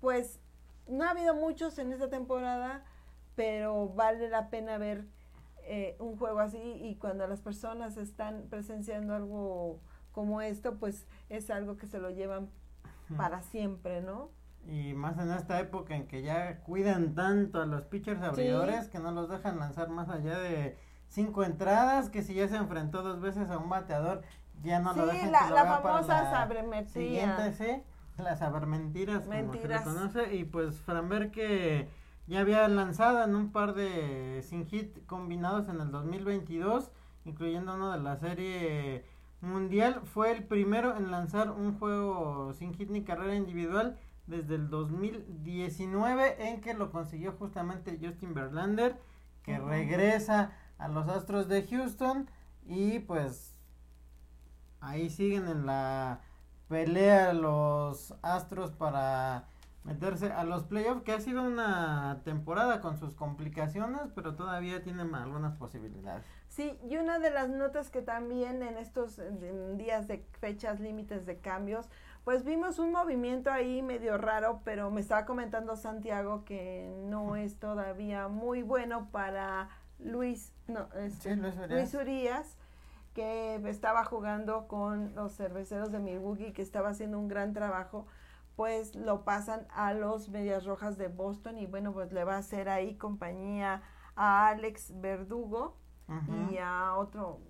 pues 0.01 0.39
no 0.87 1.05
ha 1.05 1.11
habido 1.11 1.35
muchos 1.35 1.79
en 1.79 1.93
esta 1.93 2.09
temporada 2.09 2.85
pero 3.35 3.89
vale 3.89 4.29
la 4.29 4.49
pena 4.49 4.79
ver 4.79 5.05
eh, 5.67 5.97
un 5.99 6.17
juego 6.17 6.41
así 6.41 6.59
y 6.59 6.97
cuando 6.97 7.27
las 7.27 7.41
personas 7.41 7.97
están 7.97 8.47
presenciando 8.51 9.15
algo 9.15 9.81
como 10.13 10.41
esto, 10.41 10.77
pues 10.77 11.07
es 11.29 11.51
algo 11.51 11.77
que 11.77 11.87
se 11.87 11.99
lo 11.99 12.11
llevan 12.11 12.49
para 13.17 13.43
siempre, 13.43 14.01
¿no? 14.01 14.31
Y 14.67 14.95
más 14.95 15.19
en 15.19 15.31
esta 15.31 15.61
época 15.61 15.95
en 15.95 16.07
que 16.07 16.23
ya 16.23 16.61
cuidan 16.61 17.15
tanto 17.15 17.61
a 17.61 17.67
los 17.67 17.83
pitchers 17.83 18.23
abridores 18.23 18.89
que 18.89 18.99
no 18.99 19.11
los 19.11 19.29
dejan 19.29 19.59
lanzar 19.59 19.91
más 19.91 20.09
allá 20.09 20.39
de 20.39 20.79
cinco 21.09 21.45
entradas, 21.45 22.09
que 22.09 22.23
si 22.23 22.35
ya 22.35 22.49
se 22.49 22.57
enfrentó 22.57 23.03
dos 23.03 23.21
veces 23.21 23.51
a 23.51 23.59
un 23.59 23.69
bateador, 23.69 24.23
ya 24.63 24.81
no 24.81 24.95
lo 24.95 25.07
dejan 25.07 25.33
la, 25.33 25.47
que 25.47 25.55
la 25.55 25.81
famosa 25.81 26.31
sabermetría. 26.31 27.21
Sí, 27.21 27.21
las 28.17 28.41
Mentiras. 29.27 29.83
como 29.83 29.95
se 29.95 30.01
conoce, 30.01 30.35
y 30.37 30.45
pues 30.45 30.81
Framber 30.81 31.31
que 31.31 31.89
ya 32.27 32.41
había 32.41 32.67
lanzado 32.69 33.23
en 33.23 33.35
un 33.35 33.53
par 33.53 33.75
de 33.75 34.43
sin 34.43 34.67
hit 34.67 35.05
combinados 35.07 35.69
en 35.69 35.81
el 35.81 35.91
2022, 35.91 36.91
incluyendo 37.25 37.75
uno 37.75 37.93
de 37.93 38.01
la 38.01 38.17
serie 38.17 39.05
mundial. 39.41 40.01
Fue 40.05 40.33
el 40.33 40.45
primero 40.45 40.97
en 40.97 41.11
lanzar 41.11 41.51
un 41.51 41.79
juego 41.79 42.53
sin 42.55 42.75
hit 42.75 42.91
ni 42.91 43.05
carrera 43.05 43.35
individual 43.35 43.99
desde 44.27 44.55
el 44.55 44.71
2019 44.71 46.49
en 46.49 46.61
que 46.61 46.75
lo 46.75 46.91
consiguió 46.91 47.33
justamente 47.33 47.99
Justin 48.03 48.33
Verlander, 48.33 48.99
que 49.43 49.59
regresa 49.59 50.53
a 50.79 50.89
los 50.89 51.09
Astros 51.09 51.49
de 51.49 51.67
Houston 51.67 52.29
y 52.67 53.01
pues 53.01 53.55
ahí 54.81 55.11
siguen 55.11 55.49
en 55.49 55.67
la 55.67 56.21
pelea 56.69 57.35
los 57.35 58.15
Astros 58.23 58.73
para 58.73 59.47
meterse 59.85 60.33
a 60.33 60.45
los 60.45 60.65
playoffs, 60.65 61.03
que 61.03 61.13
ha 61.13 61.21
sido 61.21 61.43
una 61.43 62.23
temporada 62.25 62.81
con 62.81 62.97
sus 62.97 63.15
complicaciones, 63.15 64.11
pero 64.15 64.35
todavía 64.35 64.83
tienen 64.83 65.15
algunas 65.15 65.57
posibilidades. 65.57 66.25
Sí, 66.49 66.79
y 66.89 66.97
una 66.97 67.19
de 67.19 67.31
las 67.31 67.51
notas 67.51 67.91
que 67.91 68.01
también 68.01 68.63
en 68.63 68.79
estos 68.79 69.21
días 69.77 70.09
de 70.09 70.25
fechas 70.41 70.81
límites 70.81 71.27
de 71.27 71.39
cambios, 71.39 71.91
pues 72.25 72.45
vimos 72.45 72.79
un 72.79 72.93
movimiento 72.93 73.51
ahí 73.51 73.83
medio 73.83 74.17
raro, 74.17 74.63
pero 74.65 74.91
me 74.91 75.03
estaba 75.03 75.27
comentando 75.27 75.77
Santiago 75.77 76.45
que 76.47 76.91
no 77.05 77.37
es 77.37 77.57
todavía 77.57 78.29
muy 78.29 78.63
bueno 78.63 79.09
para 79.13 79.69
Luis, 79.99 80.55
no, 80.67 80.89
este, 80.95 81.37
Luis, 81.37 81.55
Urias. 81.55 81.71
Luis 81.71 81.95
Urias 81.95 82.57
que 83.15 83.57
estaba 83.69 84.05
jugando 84.05 84.67
con 84.67 85.15
los 85.15 85.37
cerveceros 85.37 85.93
de 85.93 86.01
Milwaukee, 86.01 86.53
que 86.53 86.63
estaba 86.63 86.89
haciendo 86.89 87.19
un 87.19 87.29
gran 87.29 87.53
trabajo 87.53 88.07
pues 88.57 88.95
lo 88.95 89.25
pasan 89.25 89.67
a 89.71 89.93
los 89.95 90.29
Medias 90.29 90.65
Rojas 90.65 90.97
de 90.97 91.09
Boston 91.09 91.59
y 91.59 91.67
bueno, 91.67 91.93
pues 91.93 92.13
le 92.13 92.25
va 92.25 92.35
a 92.35 92.39
hacer 92.39 92.69
ahí 92.69 92.97
compañía 92.97 93.83
a 94.17 94.49
Alex 94.49 94.93
Verdugo 95.01 95.77
y 96.51 96.59
a 96.59 96.95
otro 96.95 97.41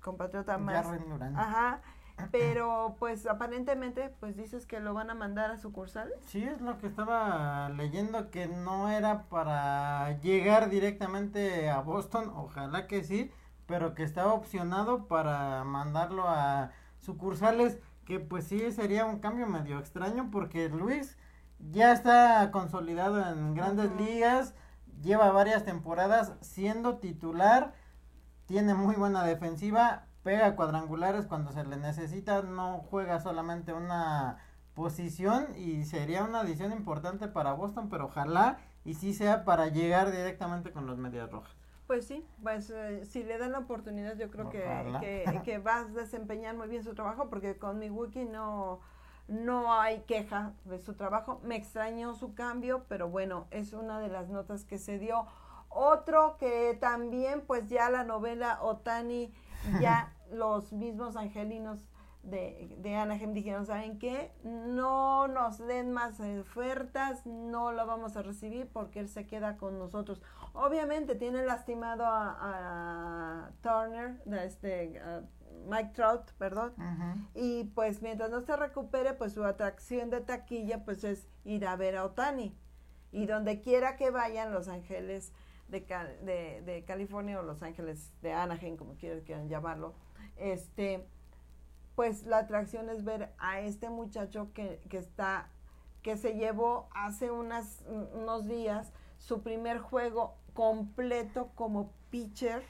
compatriota 0.00 0.58
más. 0.58 0.86
Ajá. 1.34 1.80
Pero 2.30 2.96
pues 2.98 3.26
aparentemente 3.26 4.14
pues 4.20 4.36
dices 4.36 4.66
que 4.66 4.78
lo 4.78 4.92
van 4.92 5.08
a 5.10 5.14
mandar 5.14 5.50
a 5.50 5.56
sucursales. 5.56 6.18
Sí, 6.26 6.44
es 6.44 6.60
lo 6.60 6.78
que 6.78 6.86
estaba 6.86 7.70
leyendo 7.70 8.30
que 8.30 8.46
no 8.46 8.90
era 8.90 9.22
para 9.24 10.18
llegar 10.20 10.68
directamente 10.68 11.70
a 11.70 11.80
Boston, 11.80 12.30
ojalá 12.36 12.86
que 12.86 13.04
sí, 13.04 13.32
pero 13.66 13.94
que 13.94 14.02
estaba 14.02 14.34
opcionado 14.34 15.06
para 15.06 15.64
mandarlo 15.64 16.28
a 16.28 16.72
sucursales 16.98 17.80
que 18.10 18.18
pues 18.18 18.48
sí 18.48 18.72
sería 18.72 19.04
un 19.04 19.20
cambio 19.20 19.46
medio 19.46 19.78
extraño 19.78 20.30
porque 20.32 20.68
Luis 20.68 21.16
ya 21.60 21.92
está 21.92 22.50
consolidado 22.50 23.24
en 23.24 23.54
grandes 23.54 23.92
ligas, 23.92 24.52
lleva 25.00 25.30
varias 25.30 25.64
temporadas 25.64 26.32
siendo 26.40 26.98
titular, 26.98 27.72
tiene 28.46 28.74
muy 28.74 28.96
buena 28.96 29.22
defensiva, 29.22 30.06
pega 30.24 30.56
cuadrangulares 30.56 31.26
cuando 31.26 31.52
se 31.52 31.62
le 31.62 31.76
necesita, 31.76 32.42
no 32.42 32.78
juega 32.90 33.20
solamente 33.20 33.72
una 33.72 34.38
posición 34.74 35.46
y 35.56 35.84
sería 35.84 36.24
una 36.24 36.40
adición 36.40 36.72
importante 36.72 37.28
para 37.28 37.52
Boston, 37.52 37.88
pero 37.90 38.06
ojalá 38.06 38.58
y 38.84 38.94
sí 38.94 39.14
sea 39.14 39.44
para 39.44 39.68
llegar 39.68 40.10
directamente 40.10 40.72
con 40.72 40.84
los 40.84 40.98
medias 40.98 41.30
rojas. 41.30 41.59
Pues 41.90 42.06
sí, 42.06 42.24
pues 42.40 42.70
eh, 42.70 43.04
si 43.04 43.24
le 43.24 43.36
dan 43.36 43.50
la 43.50 43.58
oportunidad 43.58 44.16
yo 44.16 44.30
creo 44.30 44.48
que, 44.48 45.24
que, 45.44 45.58
vas 45.58 45.86
a 45.86 45.88
desempeñar 45.88 46.56
muy 46.56 46.68
bien 46.68 46.84
su 46.84 46.94
trabajo 46.94 47.28
porque 47.28 47.58
con 47.58 47.80
mi 47.80 47.90
wiki 47.90 48.26
no, 48.26 48.78
no 49.26 49.74
hay 49.74 50.02
queja 50.02 50.52
de 50.66 50.78
su 50.78 50.94
trabajo. 50.94 51.40
Me 51.42 51.56
extrañó 51.56 52.14
su 52.14 52.32
cambio, 52.34 52.84
pero 52.88 53.08
bueno, 53.08 53.48
es 53.50 53.72
una 53.72 53.98
de 53.98 54.06
las 54.06 54.28
notas 54.28 54.64
que 54.64 54.78
se 54.78 55.00
dio. 55.00 55.26
Otro 55.68 56.36
que 56.38 56.78
también 56.80 57.42
pues 57.44 57.68
ya 57.68 57.90
la 57.90 58.04
novela 58.04 58.62
Otani, 58.62 59.34
ya 59.80 60.14
los 60.30 60.72
mismos 60.72 61.16
angelinos 61.16 61.90
de, 62.22 62.76
de 62.78 62.96
Anaheim 62.96 63.32
dijeron, 63.32 63.66
¿saben 63.66 63.98
qué? 63.98 64.32
No 64.44 65.26
nos 65.26 65.58
den 65.58 65.90
más 65.90 66.20
ofertas, 66.20 67.26
no 67.26 67.72
lo 67.72 67.86
vamos 67.86 68.16
a 68.16 68.22
recibir 68.22 68.68
porque 68.72 69.00
él 69.00 69.08
se 69.08 69.26
queda 69.26 69.56
con 69.56 69.78
nosotros. 69.78 70.22
Obviamente 70.52 71.14
tiene 71.14 71.44
lastimado 71.44 72.04
a, 72.06 73.50
Turner, 73.62 74.20
este, 74.42 75.00
Mike 75.66 75.92
Trout, 75.94 76.32
perdón, 76.32 76.74
y 77.34 77.64
pues 77.74 78.02
mientras 78.02 78.30
no 78.30 78.40
se 78.40 78.56
recupere, 78.56 79.14
pues 79.14 79.32
su 79.34 79.44
atracción 79.44 80.10
de 80.10 80.20
taquilla 80.20 80.84
pues 80.84 81.04
es 81.04 81.28
ir 81.44 81.66
a 81.66 81.76
ver 81.76 81.96
a 81.96 82.04
Otani. 82.04 82.56
Y 83.12 83.26
donde 83.26 83.60
quiera 83.60 83.96
que 83.96 84.10
vayan 84.10 84.52
los 84.52 84.68
ángeles 84.68 85.32
de, 85.68 85.80
de, 86.22 86.62
de 86.62 86.84
California 86.84 87.40
o 87.40 87.42
los 87.42 87.62
ángeles 87.62 88.12
de 88.22 88.32
Anaheim, 88.32 88.76
como 88.76 88.94
quieran 88.94 89.48
llamarlo, 89.48 89.94
este 90.36 91.06
pues 92.00 92.24
la 92.24 92.38
atracción 92.38 92.88
es 92.88 93.04
ver 93.04 93.34
a 93.38 93.60
este 93.60 93.90
muchacho 93.90 94.54
que, 94.54 94.80
que 94.88 94.96
está, 94.96 95.50
que 96.00 96.16
se 96.16 96.32
llevó 96.32 96.88
hace 96.94 97.30
unas, 97.30 97.84
unos 98.14 98.46
días 98.46 98.90
su 99.18 99.42
primer 99.42 99.80
juego 99.80 100.38
completo 100.52 101.50
como 101.54 101.92
pitcher, 102.10 102.62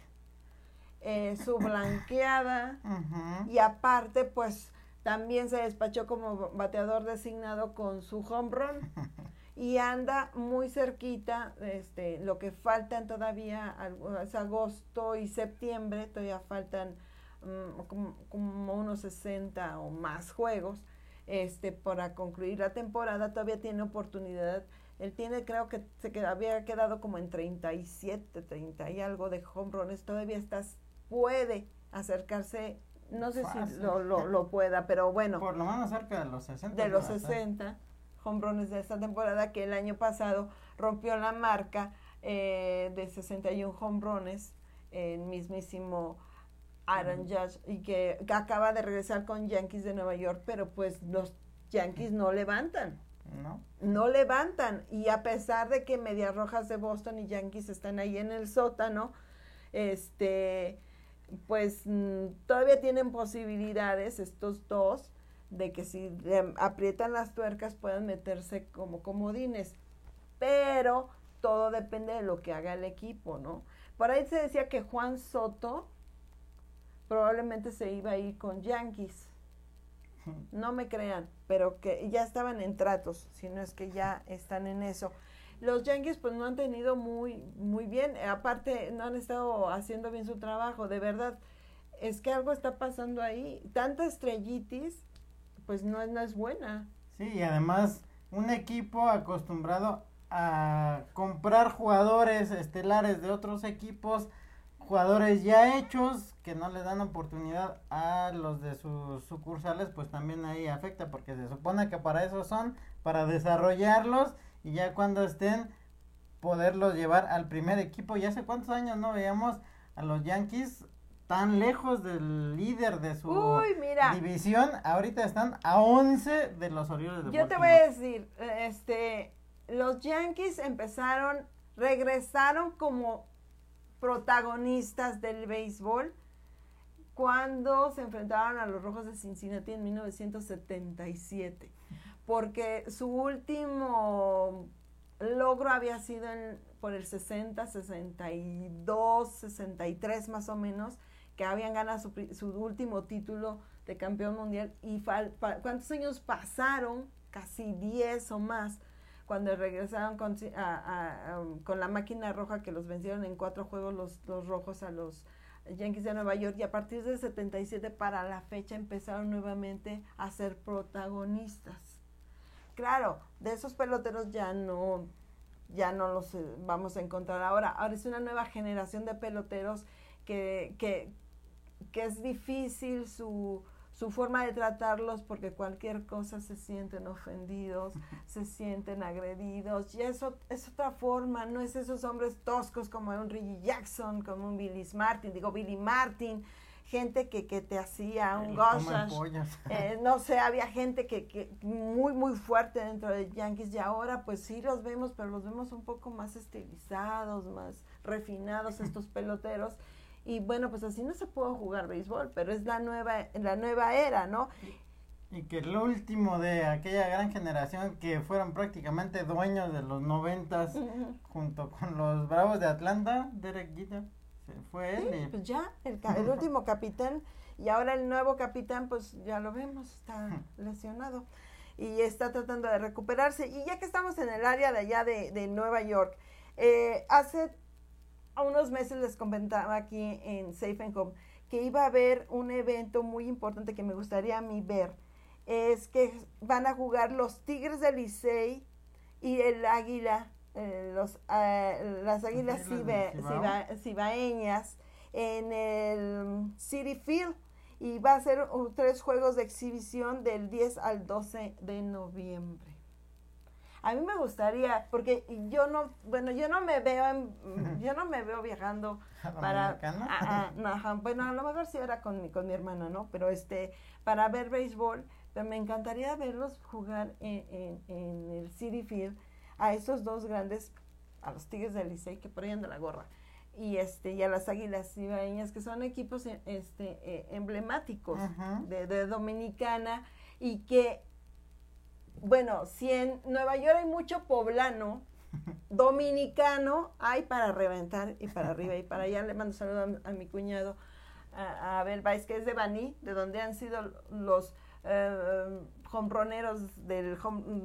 eh, 1.00 1.36
su 1.44 1.58
blanqueada. 1.58 2.78
Y 3.48 3.58
aparte 3.58 4.24
pues 4.24 4.72
también 5.02 5.48
se 5.48 5.56
despachó 5.56 6.06
como 6.06 6.50
bateador 6.50 7.04
designado 7.04 7.74
con 7.74 8.02
su 8.02 8.20
home 8.20 8.50
run. 8.50 8.92
Y 9.56 9.76
anda 9.76 10.30
muy 10.34 10.70
cerquita, 10.70 11.54
este, 11.60 12.18
lo 12.20 12.38
que 12.38 12.50
faltan 12.50 13.06
todavía 13.06 13.76
es 14.22 14.34
agosto 14.34 15.16
y 15.16 15.28
septiembre, 15.28 16.06
todavía 16.06 16.40
faltan 16.40 16.96
mm, 17.42 17.82
como, 17.86 18.16
como 18.30 18.72
unos 18.72 19.00
60 19.00 19.78
o 19.80 19.90
más 19.90 20.32
juegos 20.32 20.82
este, 21.30 21.72
para 21.72 22.14
concluir 22.14 22.58
la 22.58 22.72
temporada, 22.72 23.32
todavía 23.32 23.60
tiene 23.60 23.82
oportunidad. 23.82 24.64
Él 25.00 25.12
tiene, 25.12 25.44
creo 25.44 25.68
que 25.68 25.82
se 25.98 26.26
había 26.26 26.64
quedado 26.64 27.00
como 27.00 27.18
en 27.18 27.30
37, 27.30 28.42
30 28.42 28.90
y 28.90 29.00
algo 29.00 29.30
de 29.30 29.42
home 29.54 29.72
runs. 29.72 30.04
Todavía 30.04 30.36
estás, 30.36 30.78
puede 31.08 31.68
acercarse, 31.90 32.80
no 33.10 33.32
sé 33.32 33.44
si 33.46 33.80
lo, 33.80 33.98
lo, 33.98 34.26
lo, 34.26 34.48
pueda, 34.50 34.86
pero 34.86 35.12
bueno. 35.12 35.40
Por 35.40 35.56
lo 35.56 35.64
menos 35.64 35.90
cerca 35.90 36.22
de 36.22 36.30
los 36.30 36.44
60. 36.44 36.82
De 36.82 36.88
los 36.88 37.04
60 37.06 37.78
home 38.22 38.40
runs 38.40 38.70
de 38.70 38.80
esta 38.80 38.98
temporada, 38.98 39.52
que 39.52 39.64
el 39.64 39.72
año 39.72 39.96
pasado 39.96 40.50
rompió 40.76 41.16
la 41.16 41.32
marca 41.32 41.92
eh, 42.22 42.92
de 42.94 43.08
61 43.08 43.76
home 43.78 44.00
runs, 44.00 44.54
el 44.90 45.20
mismísimo 45.20 46.18
Aaron 46.86 47.28
Judge 47.28 47.60
y 47.66 47.82
que, 47.82 48.18
acaba 48.32 48.72
de 48.72 48.82
regresar 48.82 49.24
con 49.24 49.48
Yankees 49.48 49.84
de 49.84 49.94
Nueva 49.94 50.14
York, 50.16 50.42
pero 50.44 50.70
pues 50.70 51.02
los 51.02 51.34
Yankees 51.70 52.12
no 52.12 52.32
levantan. 52.32 53.00
No. 53.80 54.08
Levantan. 54.08 54.84
Y 54.90 55.08
a 55.08 55.22
pesar 55.22 55.68
de 55.68 55.84
que 55.84 55.98
Medias 55.98 56.34
Rojas 56.34 56.68
de 56.68 56.76
Boston 56.76 57.18
y 57.18 57.26
Yankees 57.26 57.68
están 57.68 57.98
ahí 57.98 58.18
en 58.18 58.32
el 58.32 58.48
sótano, 58.48 59.12
este, 59.72 60.78
pues 61.46 61.82
mm, 61.84 62.26
todavía 62.46 62.80
tienen 62.80 63.12
posibilidades 63.12 64.18
estos 64.18 64.66
dos 64.68 65.10
de 65.50 65.72
que 65.72 65.84
si 65.84 66.16
aprietan 66.58 67.12
las 67.12 67.34
tuercas 67.34 67.74
puedan 67.74 68.06
meterse 68.06 68.66
como 68.68 69.02
comodines. 69.02 69.74
Pero 70.38 71.08
todo 71.40 71.70
depende 71.70 72.14
de 72.14 72.22
lo 72.22 72.42
que 72.42 72.52
haga 72.52 72.74
el 72.74 72.84
equipo, 72.84 73.38
¿no? 73.38 73.62
Por 73.96 74.10
ahí 74.10 74.26
se 74.26 74.36
decía 74.36 74.68
que 74.68 74.82
Juan 74.82 75.18
Soto 75.18 75.88
probablemente 77.08 77.72
se 77.72 77.92
iba 77.92 78.12
a 78.12 78.18
ir 78.18 78.38
con 78.38 78.62
Yankees. 78.62 79.29
No 80.52 80.72
me 80.72 80.88
crean, 80.88 81.28
pero 81.46 81.80
que 81.80 82.08
ya 82.10 82.22
estaban 82.22 82.60
en 82.60 82.76
tratos, 82.76 83.28
si 83.32 83.48
no 83.48 83.60
es 83.60 83.74
que 83.74 83.90
ya 83.90 84.22
están 84.26 84.66
en 84.66 84.82
eso. 84.82 85.12
Los 85.60 85.82
Yankees 85.84 86.16
pues 86.16 86.34
no 86.34 86.44
han 86.46 86.56
tenido 86.56 86.96
muy 86.96 87.38
muy 87.56 87.86
bien, 87.86 88.16
aparte 88.16 88.90
no 88.92 89.04
han 89.04 89.16
estado 89.16 89.68
haciendo 89.68 90.10
bien 90.10 90.24
su 90.24 90.38
trabajo, 90.38 90.88
de 90.88 91.00
verdad. 91.00 91.38
Es 92.00 92.20
que 92.20 92.32
algo 92.32 92.52
está 92.52 92.78
pasando 92.78 93.22
ahí, 93.22 93.62
tanta 93.74 94.06
estrellitis, 94.06 95.04
pues 95.66 95.84
no, 95.84 96.04
no 96.06 96.20
es 96.20 96.34
buena. 96.34 96.88
Sí, 97.18 97.28
y 97.28 97.42
además 97.42 98.02
un 98.30 98.48
equipo 98.50 99.08
acostumbrado 99.08 100.04
a 100.30 101.02
comprar 101.12 101.72
jugadores 101.72 102.50
estelares 102.50 103.20
de 103.20 103.30
otros 103.30 103.64
equipos 103.64 104.28
jugadores 104.90 105.44
ya 105.44 105.78
hechos 105.78 106.34
que 106.42 106.56
no 106.56 106.68
le 106.68 106.82
dan 106.82 107.00
oportunidad 107.00 107.80
a 107.90 108.32
los 108.34 108.60
de 108.60 108.74
sus 108.74 109.22
sucursales, 109.26 109.88
pues 109.94 110.10
también 110.10 110.44
ahí 110.44 110.66
afecta, 110.66 111.12
porque 111.12 111.36
se 111.36 111.48
supone 111.48 111.88
que 111.88 111.98
para 111.98 112.24
eso 112.24 112.42
son, 112.42 112.76
para 113.04 113.24
desarrollarlos 113.24 114.34
y 114.64 114.72
ya 114.72 114.92
cuando 114.94 115.22
estén, 115.22 115.70
poderlos 116.40 116.96
llevar 116.96 117.26
al 117.26 117.46
primer 117.46 117.78
equipo. 117.78 118.16
Y 118.16 118.24
hace 118.24 118.42
cuántos 118.42 118.70
años 118.70 118.96
no 118.96 119.12
veíamos 119.12 119.60
a 119.94 120.02
los 120.02 120.24
Yankees 120.24 120.84
tan 121.28 121.60
lejos 121.60 122.02
del 122.02 122.56
líder 122.56 122.98
de 122.98 123.14
su 123.14 123.62
división, 124.14 124.70
ahorita 124.82 125.22
están 125.22 125.56
a 125.62 125.80
11 125.80 126.48
de 126.48 126.68
los 126.70 126.90
Orioles 126.90 127.26
de 127.26 127.30
Yo 127.30 127.46
te 127.46 127.56
voy 127.56 127.68
a 127.68 127.86
decir, 127.86 128.28
este, 128.58 129.32
los 129.68 130.00
Yankees 130.00 130.58
empezaron, 130.58 131.46
regresaron 131.76 132.72
como 132.72 133.29
protagonistas 134.00 135.20
del 135.20 135.46
béisbol 135.46 136.14
cuando 137.14 137.90
se 137.92 138.00
enfrentaron 138.00 138.58
a 138.58 138.66
los 138.66 138.82
Rojos 138.82 139.04
de 139.04 139.14
Cincinnati 139.14 139.72
en 139.72 139.82
1977, 139.84 141.70
porque 142.24 142.90
su 142.90 143.08
último 143.08 144.68
logro 145.18 145.68
había 145.68 145.98
sido 145.98 146.26
por 146.80 146.94
el 146.94 147.04
60, 147.04 147.66
62, 147.66 149.34
63 149.34 150.28
más 150.30 150.48
o 150.48 150.56
menos, 150.56 150.98
que 151.36 151.44
habían 151.44 151.74
ganado 151.74 152.10
su, 152.32 152.46
último 152.48 153.04
título 153.04 153.60
de 153.86 153.96
campeón 153.96 154.36
mundial 154.36 154.74
y 154.82 155.02
cuántos 155.02 155.90
años 155.90 156.20
pasaron, 156.20 157.10
casi 157.30 157.74
10 157.74 158.32
o 158.32 158.38
más, 158.38 158.80
cuando 159.30 159.54
regresaron 159.54 160.16
con, 160.16 160.34
con 161.62 161.78
la 161.78 161.86
máquina 161.86 162.32
roja 162.32 162.64
que 162.64 162.72
los 162.72 162.88
vencieron 162.88 163.24
en 163.24 163.36
cuatro 163.36 163.64
juegos 163.64 163.94
los, 163.94 164.24
los 164.26 164.48
rojos 164.48 164.82
a 164.82 164.90
los 164.90 165.24
Yankees 165.68 166.02
de 166.02 166.14
Nueva 166.14 166.34
York 166.34 166.56
y 166.58 166.64
a 166.64 166.72
partir 166.72 167.04
del 167.04 167.16
77 167.16 167.90
para 167.90 168.24
la 168.24 168.40
fecha 168.40 168.74
empezaron 168.74 169.30
nuevamente 169.30 170.02
a 170.16 170.32
ser 170.32 170.56
protagonistas. 170.56 172.00
Claro, 172.74 173.20
de 173.38 173.52
esos 173.52 173.72
peloteros 173.72 174.32
ya 174.32 174.52
no 174.52 175.06
ya 175.68 175.92
no 175.92 176.12
los 176.12 176.34
eh, 176.34 176.56
vamos 176.66 176.96
a 176.96 177.00
encontrar 177.00 177.40
ahora. 177.40 177.68
Ahora 177.68 177.94
es 177.94 178.04
una 178.06 178.18
nueva 178.18 178.46
generación 178.46 179.04
de 179.04 179.14
peloteros 179.14 179.84
que, 180.24 180.74
que, 180.76 181.12
que 181.92 182.02
es 182.02 182.20
difícil 182.20 183.06
su, 183.06 183.62
su 184.00 184.10
forma 184.10 184.46
de 184.46 184.54
tratarlos 184.54 185.20
porque 185.20 185.52
cualquier 185.52 186.06
cosa 186.06 186.40
se 186.40 186.56
sienten 186.56 187.06
ofendidos, 187.06 187.92
se 188.24 188.46
sienten 188.46 189.02
agredidos 189.02 189.94
y 189.94 190.00
eso 190.00 190.38
es 190.48 190.66
otra 190.68 190.90
forma, 190.90 191.44
no 191.44 191.60
es 191.60 191.76
esos 191.76 192.02
hombres 192.04 192.34
toscos 192.42 192.88
como 192.88 193.10
un 193.10 193.28
Reggie 193.28 193.60
Jackson, 193.60 194.22
como 194.22 194.48
un 194.48 194.56
Billy 194.56 194.88
Martin, 194.94 195.34
digo 195.34 195.52
Billy 195.52 195.76
Martin, 195.76 196.42
gente 196.86 197.28
que, 197.28 197.46
que 197.46 197.60
te 197.60 197.78
hacía 197.78 198.38
un 198.38 198.54
goshas, 198.54 199.12
eh, 199.68 199.98
no 200.02 200.18
sé, 200.18 200.38
había 200.38 200.66
gente 200.66 201.06
que, 201.06 201.26
que 201.26 201.54
muy 201.60 202.14
muy 202.14 202.36
fuerte 202.36 202.82
dentro 202.82 203.10
de 203.10 203.30
Yankees 203.30 203.74
y 203.74 203.78
ahora 203.78 204.24
pues 204.24 204.40
sí 204.40 204.62
los 204.62 204.82
vemos, 204.82 205.12
pero 205.14 205.28
los 205.28 205.44
vemos 205.44 205.72
un 205.72 205.84
poco 205.84 206.08
más 206.08 206.36
estilizados, 206.36 207.44
más 207.48 207.84
refinados 208.02 208.80
estos 208.80 209.08
peloteros 209.08 209.76
y 210.24 210.40
bueno, 210.40 210.70
pues 210.70 210.82
así 210.84 211.02
no 211.02 211.14
se 211.14 211.26
puede 211.26 211.54
jugar 211.54 211.88
béisbol, 211.88 212.32
pero 212.34 212.52
es 212.52 212.64
la 212.64 212.78
nueva, 212.78 213.28
la 213.34 213.56
nueva 213.56 213.94
era, 213.94 214.26
¿no? 214.26 214.48
Y 215.30 215.44
que 215.44 215.60
lo 215.60 215.84
último 215.84 216.38
de 216.38 216.66
aquella 216.66 217.08
gran 217.08 217.32
generación 217.32 217.96
que 218.00 218.20
fueron 218.20 218.52
prácticamente 218.52 219.22
dueños 219.24 219.72
de 219.72 219.82
los 219.82 220.02
noventas 220.02 220.76
junto 221.28 221.70
con 221.70 221.96
los 221.96 222.28
Bravos 222.28 222.58
de 222.58 222.66
Atlanta, 222.66 223.30
Derek 223.32 223.74
Jeter, 223.76 224.02
fue 224.70 224.96
él. 224.96 225.28
Pues 225.30 225.44
ya, 225.44 225.72
el, 225.84 226.00
el 226.16 226.28
último 226.28 226.64
capitán 226.64 227.22
y 227.58 227.68
ahora 227.68 227.94
el 227.94 228.08
nuevo 228.08 228.36
capitán, 228.36 228.88
pues 228.88 229.12
ya 229.24 229.38
lo 229.38 229.52
vemos, 229.52 229.92
está 229.92 230.30
lesionado 230.56 231.26
y 231.76 232.00
está 232.00 232.32
tratando 232.32 232.68
de 232.68 232.78
recuperarse. 232.78 233.46
Y 233.48 233.64
ya 233.66 233.78
que 233.78 233.84
estamos 233.84 234.18
en 234.18 234.30
el 234.30 234.44
área 234.44 234.72
de 234.72 234.78
allá 234.78 235.04
de, 235.04 235.30
de 235.32 235.46
Nueva 235.46 235.82
York, 235.82 236.16
eh, 236.56 237.06
hace 237.08 237.50
unos 238.36 238.70
meses 238.70 238.98
les 238.98 239.16
comentaba 239.16 239.76
aquí 239.76 240.20
en 240.24 240.52
Safe 240.54 240.82
and 240.82 240.96
Home 240.96 241.12
que 241.48 241.62
iba 241.62 241.82
a 241.82 241.86
haber 241.86 242.26
un 242.30 242.50
evento 242.50 243.02
muy 243.02 243.26
importante 243.26 243.74
que 243.74 243.82
me 243.82 243.94
gustaría 243.94 244.38
a 244.38 244.40
mí 244.40 244.60
ver. 244.60 244.92
Es 245.46 245.88
que 245.88 246.16
van 246.40 246.66
a 246.66 246.74
jugar 246.74 247.12
los 247.12 247.40
Tigres 247.44 247.80
del 247.80 247.96
Licey 247.96 248.64
y 249.20 249.40
el 249.40 249.66
Águila, 249.66 250.30
eh, 250.54 250.92
los, 250.94 251.18
eh, 251.28 252.00
las 252.04 252.24
Águilas 252.24 252.62
Cibaeñas 253.82 254.78
en 255.12 255.52
el 255.52 256.52
City 256.56 256.94
Field 256.94 257.34
y 257.80 257.98
va 257.98 258.14
a 258.14 258.20
ser 258.20 258.46
tres 258.76 259.02
juegos 259.02 259.36
de 259.36 259.42
exhibición 259.42 260.22
del 260.22 260.50
10 260.50 260.78
al 260.78 261.06
12 261.06 261.56
de 261.60 261.82
noviembre. 261.82 262.69
A 263.82 263.94
mí 263.94 264.00
me 264.02 264.16
gustaría, 264.16 264.86
porque 264.90 265.24
yo 265.48 265.66
no, 265.66 265.94
bueno, 266.04 266.30
yo 266.32 266.48
no 266.48 266.60
me 266.60 266.80
veo, 266.80 267.06
en, 267.06 267.80
yo 267.80 267.94
no 267.94 268.04
me 268.04 268.22
veo 268.22 268.42
viajando 268.42 269.00
para, 269.40 269.78
bueno, 271.02 271.24
a 271.24 271.32
lo 271.32 271.42
mejor 271.42 271.66
sí 271.66 271.78
era 271.78 272.02
con 272.02 272.20
mi, 272.20 272.30
con 272.30 272.46
mi 272.46 272.52
hermana, 272.52 272.90
¿no? 272.90 273.08
Pero 273.10 273.30
este, 273.30 273.72
para 274.04 274.28
ver 274.28 274.50
béisbol, 274.50 275.04
pero 275.32 275.48
me 275.48 275.56
encantaría 275.56 276.14
verlos 276.16 276.60
jugar 276.64 277.14
en, 277.20 277.80
en, 277.88 278.30
el 278.30 278.50
City 278.50 278.82
Field 278.82 279.16
a 279.56 279.72
esos 279.72 280.04
dos 280.04 280.26
grandes, 280.26 280.72
a 281.22 281.32
los 281.32 281.46
Tigres 281.46 281.72
del 281.72 281.88
Licey, 281.88 282.18
que 282.18 282.28
por 282.28 282.44
ahí 282.44 282.50
anda 282.50 282.68
la 282.68 282.78
gorra, 282.78 283.06
y 283.56 283.78
este 283.78 284.12
y 284.12 284.22
a 284.22 284.28
las 284.28 284.48
Águilas 284.48 284.92
Cibaeñas, 284.92 285.52
que 285.52 285.60
son 285.62 285.82
equipos 285.82 286.26
este 286.26 286.98
eh, 287.02 287.26
emblemáticos 287.30 288.20
de, 288.68 288.86
de 288.86 289.06
Dominicana 289.06 290.04
y 290.38 290.60
que 290.60 291.02
bueno, 292.22 292.66
si 292.66 292.90
en 292.90 293.20
Nueva 293.24 293.56
York 293.56 293.76
hay 293.78 293.86
mucho 293.86 294.24
poblano, 294.24 295.02
dominicano, 295.70 296.92
hay 296.98 297.22
para 297.22 297.52
reventar 297.52 298.16
y 298.18 298.28
para 298.28 298.50
arriba 298.50 298.76
y 298.76 298.82
para 298.82 299.04
allá. 299.04 299.22
Le 299.22 299.34
mando 299.34 299.52
saludos 299.52 300.00
a, 300.04 300.12
mi 300.12 300.26
cuñado, 300.26 300.76
a, 301.32 301.80
Abel 301.80 302.02
Baez, 302.02 302.26
que 302.26 302.36
es 302.36 302.44
de 302.44 302.54
Baní, 302.54 302.96
de 303.02 303.12
donde 303.12 303.40
han 303.40 303.54
sido 303.54 303.92
los 304.10 304.54
eh, 304.84 305.60
del 306.76 307.18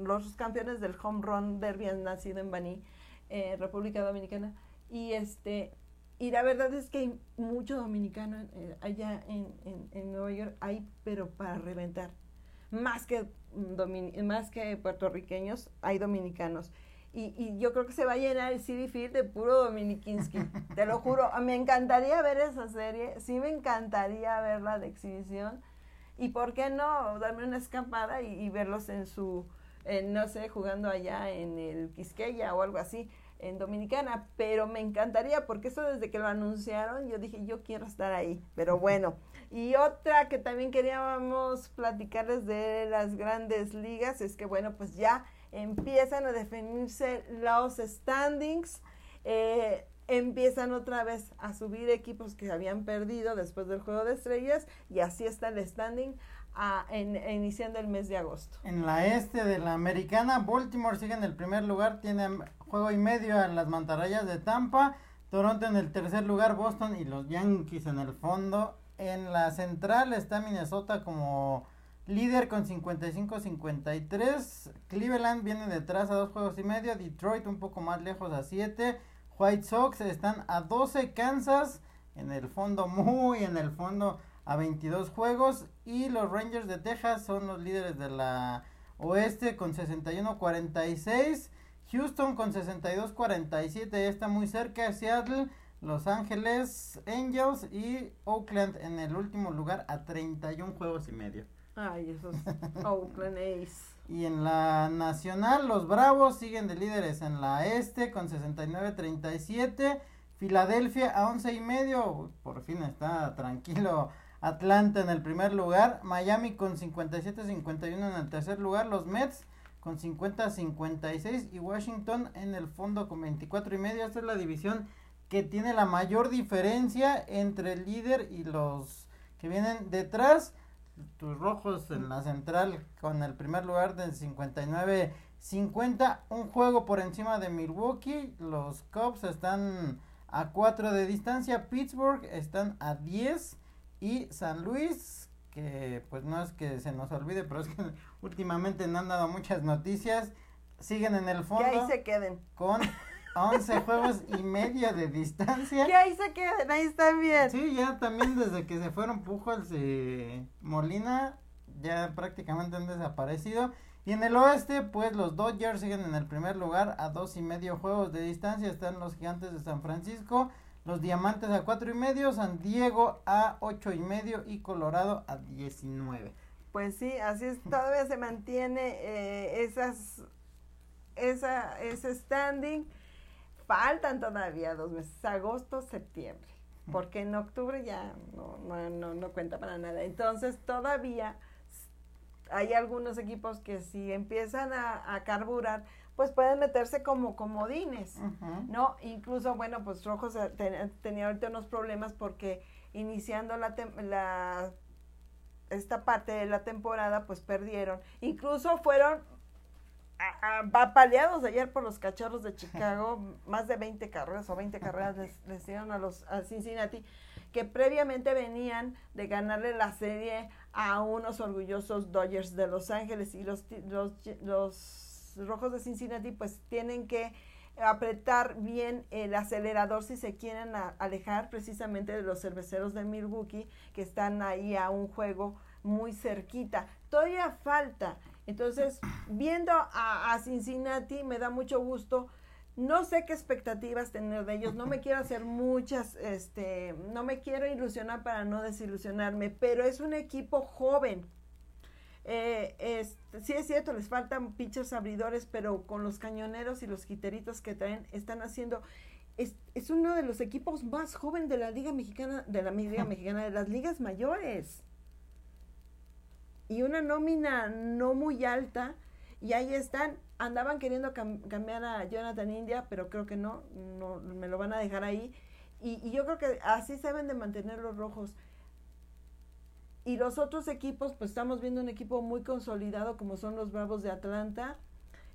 los 0.04 0.36
campeones 0.36 0.82
del 0.82 0.96
home 1.02 1.22
run 1.22 1.60
derby 1.60 1.88
han 1.88 2.04
nacido 2.04 2.40
en 2.40 2.52
Baní, 2.52 2.84
eh, 3.30 3.56
República 3.60 4.02
Dominicana. 4.04 4.54
Y 4.90 5.14
este 5.14 5.74
y 6.18 6.32
la 6.32 6.44
verdad 6.44 6.74
es 6.74 6.90
que 6.90 7.00
hay 7.00 7.20
mucho 7.36 7.76
dominicano 7.76 8.38
eh, 8.54 8.78
allá 8.80 9.22
en, 9.28 9.54
en, 9.92 10.12
Nueva 10.14 10.32
York, 10.32 10.56
hay, 10.62 10.88
pero 11.04 11.30
para 11.30 11.58
reventar. 11.58 12.12
Más 12.82 13.06
que, 13.06 13.26
más 14.24 14.52
que 14.52 14.78
puertorriqueños, 14.78 15.70
hay 15.82 15.98
dominicanos. 15.98 16.72
Y, 17.14 17.34
y, 17.38 17.58
yo 17.60 17.72
creo 17.72 17.86
que 17.86 17.94
se 17.94 18.04
va 18.04 18.14
a 18.14 18.18
llenar 18.18 18.52
el 18.52 18.60
City 18.60 18.90
Field 18.90 19.14
de 19.14 19.24
puro 19.24 19.64
Dominikinski. 19.64 20.40
Te 20.76 20.86
lo 20.86 21.00
juro, 21.00 21.32
me 21.42 21.56
encantaría 21.56 22.22
ver 22.22 22.38
esa 22.40 22.68
serie, 22.68 23.18
sí 23.22 23.40
me 23.40 23.50
encantaría 23.50 24.42
verla 24.42 24.80
de 24.80 24.88
exhibición. 24.88 25.62
Y 26.18 26.30
por 26.30 26.54
qué 26.54 26.70
no 26.70 27.18
darme 27.20 27.46
una 27.46 27.58
escapada 27.58 28.22
y, 28.22 28.50
verlos 28.50 28.90
en 28.90 29.06
su, 29.06 29.48
no 30.06 30.28
sé, 30.28 30.50
jugando 30.50 30.90
allá 30.90 31.30
en 31.30 31.58
el 31.58 31.90
Quisqueya 31.92 32.54
o 32.54 32.62
algo 32.62 32.78
así 32.78 33.10
en 33.40 33.58
Dominicana, 33.58 34.28
pero 34.38 34.68
me 34.68 34.80
encantaría 34.80 35.46
porque 35.46 35.68
eso 35.68 35.82
desde 35.82 36.10
que 36.10 36.20
lo 36.20 36.28
anunciaron 36.28 37.08
yo 37.08 37.18
dije 37.18 37.46
yo 37.46 37.64
quiero 37.64 37.86
estar 37.86 38.14
ahí, 38.14 38.42
pero 38.56 38.80
bueno. 38.80 39.16
Y 39.52 39.76
otra 39.76 40.28
que 40.28 40.38
también 40.38 40.72
queríamos 40.72 41.70
platicarles 41.70 42.46
de 42.46 42.88
las 42.90 43.16
grandes 43.16 43.74
ligas 43.74 44.22
es 44.22 44.36
que 44.36 44.46
bueno, 44.46 44.76
pues 44.76 44.96
ya 44.96 45.26
empiezan 45.52 46.26
a 46.26 46.32
definirse 46.32 47.24
los 47.42 47.78
standings, 47.78 48.82
eh, 49.24 49.88
empiezan 50.08 50.74
otra 50.74 51.04
vez 51.04 51.34
a 51.38 51.54
subir 51.54 51.90
equipos 51.90 52.36
que 52.36 52.52
habían 52.52 52.86
perdido 52.86 53.36
después 53.36 53.68
del 53.68 53.80
juego 53.80 54.04
de 54.04 54.14
estrellas 54.14 54.68
y 54.90 55.00
así 55.00 55.26
está 55.26 55.50
el 55.50 55.66
standing 55.66 56.16
en, 56.90 57.16
iniciando 57.30 57.80
el 57.80 57.88
mes 57.88 58.08
de 58.08 58.18
agosto. 58.18 58.60
En 58.64 58.86
la 58.86 59.06
este 59.08 59.44
de 59.44 59.60
la 59.60 59.74
americana, 59.74 60.40
Baltimore 60.40 60.98
sigue 60.98 61.14
en 61.14 61.24
el 61.24 61.36
primer 61.36 61.64
lugar, 61.64 62.00
tiene 62.02 62.30
juego 62.68 62.92
y 62.92 62.98
medio 62.98 63.44
en 63.44 63.56
las 63.56 63.68
mantarrayas 63.68 64.26
de 64.26 64.40
Tampa, 64.40 64.96
Toronto 65.30 65.66
en 65.66 65.76
el 65.76 65.92
tercer 65.92 66.24
lugar, 66.24 66.56
Boston 66.56 66.96
y 66.96 67.04
los 67.04 67.28
Yankees 67.28 67.88
en 67.88 68.00
el 68.00 68.14
fondo. 68.14 68.78
En 68.98 69.34
la 69.34 69.52
central 69.52 70.14
está 70.14 70.40
Minnesota 70.40 71.04
como 71.04 71.68
líder 72.08 72.48
con 72.48 72.66
55-53. 72.66 74.72
Cleveland 74.88 75.44
viene 75.44 75.68
detrás 75.68 76.10
a 76.10 76.16
dos 76.16 76.32
juegos 76.32 76.58
y 76.58 76.64
medio. 76.64 76.96
Detroit 76.96 77.46
un 77.48 77.60
poco 77.60 77.82
más 77.82 78.02
lejos 78.02 78.32
a 78.32 78.44
7. 78.44 78.98
White 79.38 79.64
Sox 79.64 80.00
están 80.02 80.46
a 80.48 80.62
12. 80.62 81.14
Kansas 81.14 81.82
en 82.16 82.32
el 82.32 82.48
fondo, 82.48 82.88
muy 82.88 83.44
en 83.44 83.58
el 83.58 83.72
fondo 83.72 84.20
a 84.46 84.56
22 84.56 85.10
juegos 85.10 85.66
y 85.86 86.10
los 86.10 86.30
Rangers 86.30 86.68
de 86.68 86.78
Texas 86.78 87.26
son 87.26 87.48
los 87.48 87.60
líderes 87.60 87.98
de 87.98 88.10
la 88.10 88.64
oeste 88.98 89.56
con 89.56 89.74
61-46. 89.74 91.50
Houston 91.96 92.36
con 92.36 92.52
62-47 92.54 93.94
está 93.94 94.28
muy 94.28 94.48
cerca. 94.48 94.92
Seattle, 94.92 95.48
Los 95.82 96.08
Ángeles 96.08 97.00
Angels 97.08 97.72
y 97.72 98.12
Oakland 98.26 98.76
en 98.82 99.00
el 99.00 99.16
último 99.16 99.52
lugar 99.52 99.86
a 99.88 100.04
31 100.04 100.74
juegos 100.74 101.08
y 101.08 101.14
medio. 101.14 101.46
Ay, 101.78 102.10
esos 102.10 102.36
Oakland 102.84 103.38
Ace. 103.38 103.96
Y 104.10 104.26
en 104.26 104.44
la 104.44 104.90
nacional, 104.90 105.70
los 105.70 105.88
Bravos 105.88 106.38
siguen 106.38 106.68
de 106.68 106.76
líderes 106.76 107.22
en 107.22 107.40
la 107.40 107.66
este 107.66 108.12
con 108.12 108.28
69-37. 108.28 110.02
Filadelfia 110.38 111.12
a 111.12 111.30
11 111.30 111.54
y 111.54 111.62
medio. 111.62 112.30
Por 112.44 112.62
fin 112.62 112.84
está 112.84 113.36
tranquilo 113.38 114.10
Atlanta 114.42 115.00
en 115.00 115.10
el 115.10 115.22
primer 115.22 115.54
lugar, 115.54 116.02
Miami 116.04 116.56
con 116.56 116.78
57-51 116.78 117.84
en 117.84 118.04
el 118.04 118.30
tercer 118.30 118.60
lugar, 118.60 118.86
los 118.88 119.06
Mets 119.06 119.46
con 119.86 119.98
50-56 120.00 121.54
y 121.54 121.60
Washington 121.60 122.32
en 122.34 122.56
el 122.56 122.68
fondo 122.68 123.08
con 123.08 123.22
24 123.22 123.76
y 123.76 123.78
medio. 123.78 124.04
Esta 124.04 124.18
es 124.18 124.26
la 124.26 124.34
división 124.34 124.88
que 125.30 125.44
tiene 125.44 125.76
la 125.76 125.86
mayor 125.86 126.30
diferencia 126.30 127.24
entre 127.28 127.74
el 127.74 127.86
líder 127.86 128.30
y 128.32 128.46
los 128.46 129.06
que 129.38 129.48
vienen 129.48 129.92
detrás. 129.92 130.56
Tus 131.18 131.38
rojos 131.38 131.92
en 131.92 132.10
la 132.10 132.24
central 132.24 132.84
con 133.00 133.22
el 133.22 133.36
primer 133.36 133.64
lugar 133.64 133.96
del 133.96 134.16
59-50, 134.16 136.22
un 136.30 136.50
juego 136.50 136.88
por 136.88 137.00
encima 137.00 137.38
de 137.38 137.50
Milwaukee. 137.50 138.34
Los 138.40 138.82
Cubs 138.92 139.24
están 139.24 140.00
a 140.30 140.50
4 140.50 140.94
de 140.94 141.06
distancia, 141.06 141.70
Pittsburgh 141.70 142.26
están 142.32 142.76
a 142.80 142.96
10 142.96 143.58
y 144.00 144.26
San 144.32 144.64
Luis, 144.64 145.30
que 145.56 146.06
pues 146.10 146.26
no 146.26 146.44
es 146.44 146.52
que 146.52 146.82
se 146.82 146.92
nos 146.92 147.10
olvide, 147.14 147.46
pero 147.46 147.62
es 147.62 147.70
que 147.70 147.76
últimamente 148.22 148.88
no 148.88 149.00
han 149.00 149.08
dado 149.08 149.30
muchas 149.30 149.64
noticias, 149.64 150.34
siguen 150.80 151.16
en 151.16 151.30
el 151.30 151.46
fondo. 151.46 151.64
Que 151.64 151.80
ahí 151.80 151.88
se 151.88 152.04
queden. 152.04 152.42
Con 152.56 152.82
11 153.36 153.82
juegos 153.82 154.22
y 154.38 154.44
medio 154.44 154.92
de 154.94 155.08
distancia. 155.08 155.86
Que 155.86 155.96
ahí 155.96 156.14
se 156.16 156.34
queden, 156.34 156.70
ahí 156.70 156.82
están 156.82 157.22
bien. 157.22 157.50
Sí, 157.50 157.74
ya 157.74 157.98
también 158.00 158.38
desde 158.38 158.68
que 158.68 158.80
se 158.80 158.92
fueron 158.92 159.24
Pujols 159.24 159.72
y 159.72 160.46
Molina, 160.60 161.40
ya 161.82 162.12
prácticamente 162.16 162.76
han 162.76 162.88
desaparecido. 162.88 163.72
Y 164.04 164.12
en 164.12 164.24
el 164.24 164.36
oeste, 164.36 164.82
pues 164.82 165.14
los 165.16 165.38
Dodgers 165.38 165.80
siguen 165.80 166.02
en 166.02 166.16
el 166.16 166.28
primer 166.28 166.58
lugar 166.58 166.96
a 167.00 167.10
dos 167.10 167.38
y 167.38 167.42
medio 167.42 167.78
juegos 167.78 168.12
de 168.12 168.22
distancia. 168.22 168.70
Están 168.70 169.00
los 169.00 169.16
Gigantes 169.16 169.54
de 169.54 169.60
San 169.62 169.82
Francisco 169.82 170.52
los 170.86 171.02
Diamantes 171.02 171.50
a 171.50 171.66
cuatro 171.66 171.90
y 171.92 171.96
medio, 171.96 172.32
San 172.32 172.60
Diego 172.62 173.22
a 173.26 173.58
ocho 173.60 173.92
y 173.92 174.00
medio 174.00 174.44
y 174.46 174.60
Colorado 174.60 175.24
a 175.28 175.38
19. 175.38 176.32
Pues 176.72 176.96
sí, 176.98 177.18
así 177.18 177.46
es, 177.46 177.62
todavía 177.64 178.06
se 178.06 178.18
mantiene 178.18 178.98
eh, 179.02 179.64
esas, 179.64 180.24
esa, 181.16 181.82
ese 181.82 182.14
standing. 182.14 182.88
Faltan 183.66 184.20
todavía 184.20 184.76
dos 184.76 184.92
meses, 184.92 185.26
agosto, 185.26 185.82
septiembre, 185.82 186.52
porque 186.92 187.22
en 187.22 187.34
octubre 187.34 187.84
ya 187.84 188.14
no, 188.36 188.60
no, 188.68 188.90
no, 188.92 189.16
no 189.16 189.30
cuenta 189.30 189.58
para 189.58 189.80
nada. 189.80 190.04
Entonces 190.04 190.60
todavía 190.66 191.38
hay 192.52 192.74
algunos 192.74 193.18
equipos 193.18 193.60
que 193.62 193.82
si 193.82 194.12
empiezan 194.12 194.72
a, 194.72 195.16
a 195.16 195.24
carburar, 195.24 195.84
pues 196.16 196.32
pueden 196.32 196.60
meterse 196.60 197.04
como 197.04 197.36
comodines, 197.36 198.18
¿no? 198.68 198.96
Incluso, 199.02 199.56
bueno, 199.56 199.84
pues 199.84 200.04
Rojos 200.06 200.38
tenía 201.02 201.28
ahorita 201.28 201.50
unos 201.50 201.66
problemas 201.66 202.14
porque 202.14 202.64
iniciando 202.94 203.58
la, 203.58 203.76
la 204.02 204.72
esta 205.70 206.06
parte 206.06 206.32
de 206.32 206.46
la 206.46 206.64
temporada, 206.64 207.26
pues 207.26 207.42
perdieron. 207.42 208.00
Incluso 208.22 208.78
fueron 208.78 209.22
apaleados 210.74 211.44
ayer 211.44 211.72
por 211.72 211.84
los 211.84 212.00
cachorros 212.00 212.44
de 212.44 212.56
Chicago, 212.56 213.38
más 213.46 213.68
de 213.68 213.76
20 213.76 214.10
carreras 214.10 214.50
o 214.50 214.56
20 214.56 214.80
carreras 214.80 215.18
les, 215.48 215.66
dieron 215.66 215.92
a 215.92 215.98
los 215.98 216.24
a 216.30 216.44
Cincinnati, 216.44 217.04
que 217.52 217.66
previamente 217.66 218.34
venían 218.34 218.96
de 219.14 219.28
ganarle 219.28 219.76
la 219.76 219.92
serie 219.94 220.50
a 220.72 221.02
unos 221.02 221.40
orgullosos 221.40 222.12
Dodgers 222.12 222.56
de 222.56 222.68
Los 222.68 222.92
Ángeles 222.92 223.34
y 223.36 223.44
los, 223.44 223.66
los, 223.88 224.14
los 224.42 225.05
rojos 225.36 225.72
de 225.72 225.80
Cincinnati 225.80 226.32
pues 226.32 226.62
tienen 226.70 227.08
que 227.08 227.34
apretar 227.78 228.56
bien 228.62 229.06
el 229.12 229.36
acelerador 229.36 230.04
si 230.04 230.16
se 230.18 230.38
quieren 230.38 230.74
alejar 230.98 231.50
precisamente 231.50 232.14
de 232.14 232.22
los 232.22 232.42
cerveceros 232.42 232.94
de 232.94 233.04
Milwaukee 233.04 233.70
que 233.94 234.02
están 234.02 234.42
ahí 234.42 234.76
a 234.76 234.90
un 234.90 235.08
juego 235.08 235.60
muy 235.84 236.14
cerquita. 236.14 236.88
Todavía 237.10 237.52
falta. 237.64 238.18
Entonces, 238.48 239.00
viendo 239.28 239.72
a, 239.74 240.38
Cincinnati 240.44 241.24
me 241.24 241.38
da 241.38 241.50
mucho 241.50 241.80
gusto. 241.80 242.28
No 242.76 243.06
sé 243.06 243.26
qué 243.26 243.32
expectativas 243.32 244.12
tener 244.12 244.44
de 244.46 244.56
ellos, 244.56 244.76
no 244.76 244.86
me 244.86 245.00
quiero 245.00 245.20
hacer 245.20 245.46
muchas, 245.46 246.18
este, 246.18 246.94
no 247.14 247.24
me 247.24 247.40
quiero 247.40 247.66
ilusionar 247.66 248.22
para 248.22 248.44
no 248.44 248.62
desilusionarme, 248.62 249.50
pero 249.50 249.86
es 249.86 250.02
un 250.02 250.14
equipo 250.14 250.60
joven, 250.60 251.26
eh, 252.26 252.76
es, 252.80 253.18
sí 253.44 253.54
es 253.54 253.68
cierto, 253.68 253.94
les 253.94 254.10
faltan 254.10 254.54
pinches 254.54 254.94
abridores, 254.94 255.46
pero 255.46 255.86
con 255.86 256.04
los 256.04 256.20
cañoneros 256.20 256.84
y 256.84 256.88
los 256.88 257.06
jiteritos 257.06 257.62
que 257.62 257.76
traen, 257.76 258.08
están 258.12 258.42
haciendo... 258.42 258.82
Es, 259.38 259.54
es 259.74 259.90
uno 259.90 260.16
de 260.16 260.24
los 260.24 260.40
equipos 260.40 260.84
más 260.84 261.16
jóvenes 261.16 261.50
de 261.50 261.58
la 261.58 261.70
Liga 261.70 261.92
Mexicana, 261.92 262.44
de 262.48 262.62
la 262.62 262.72
Liga 262.72 263.04
Mexicana, 263.04 263.44
de 263.44 263.52
las 263.52 263.68
ligas 263.68 264.00
mayores. 264.00 264.82
Y 266.68 266.82
una 266.82 267.02
nómina 267.02 267.68
no 267.68 268.14
muy 268.14 268.46
alta, 268.46 268.96
y 269.42 269.54
ahí 269.54 269.74
están, 269.74 270.18
andaban 270.40 270.80
queriendo 270.80 271.14
cambiar 271.14 271.84
a 271.84 272.04
Jonathan 272.06 272.50
India, 272.50 272.86
pero 272.90 273.10
creo 273.10 273.26
que 273.26 273.36
no, 273.36 273.64
no 274.00 274.20
me 274.20 274.48
lo 274.48 274.58
van 274.58 274.74
a 274.74 274.80
dejar 274.80 275.04
ahí. 275.04 275.34
Y, 275.82 276.00
y, 276.02 276.12
yo 276.12 276.26
creo 276.26 276.38
que 276.38 276.60
así 276.64 276.98
se 276.98 277.08
deben 277.08 277.28
de 277.28 277.34
mantener 277.36 277.80
los 277.80 277.96
rojos. 277.98 278.34
Y 280.06 280.18
los 280.18 280.38
otros 280.38 280.68
equipos, 280.70 281.14
pues 281.14 281.32
estamos 281.32 281.62
viendo 281.62 281.82
un 281.82 281.90
equipo 281.90 282.22
muy 282.22 282.44
consolidado 282.44 283.18
como 283.18 283.38
son 283.38 283.56
los 283.58 283.72
Bravos 283.72 284.04
de 284.04 284.12
Atlanta, 284.12 284.78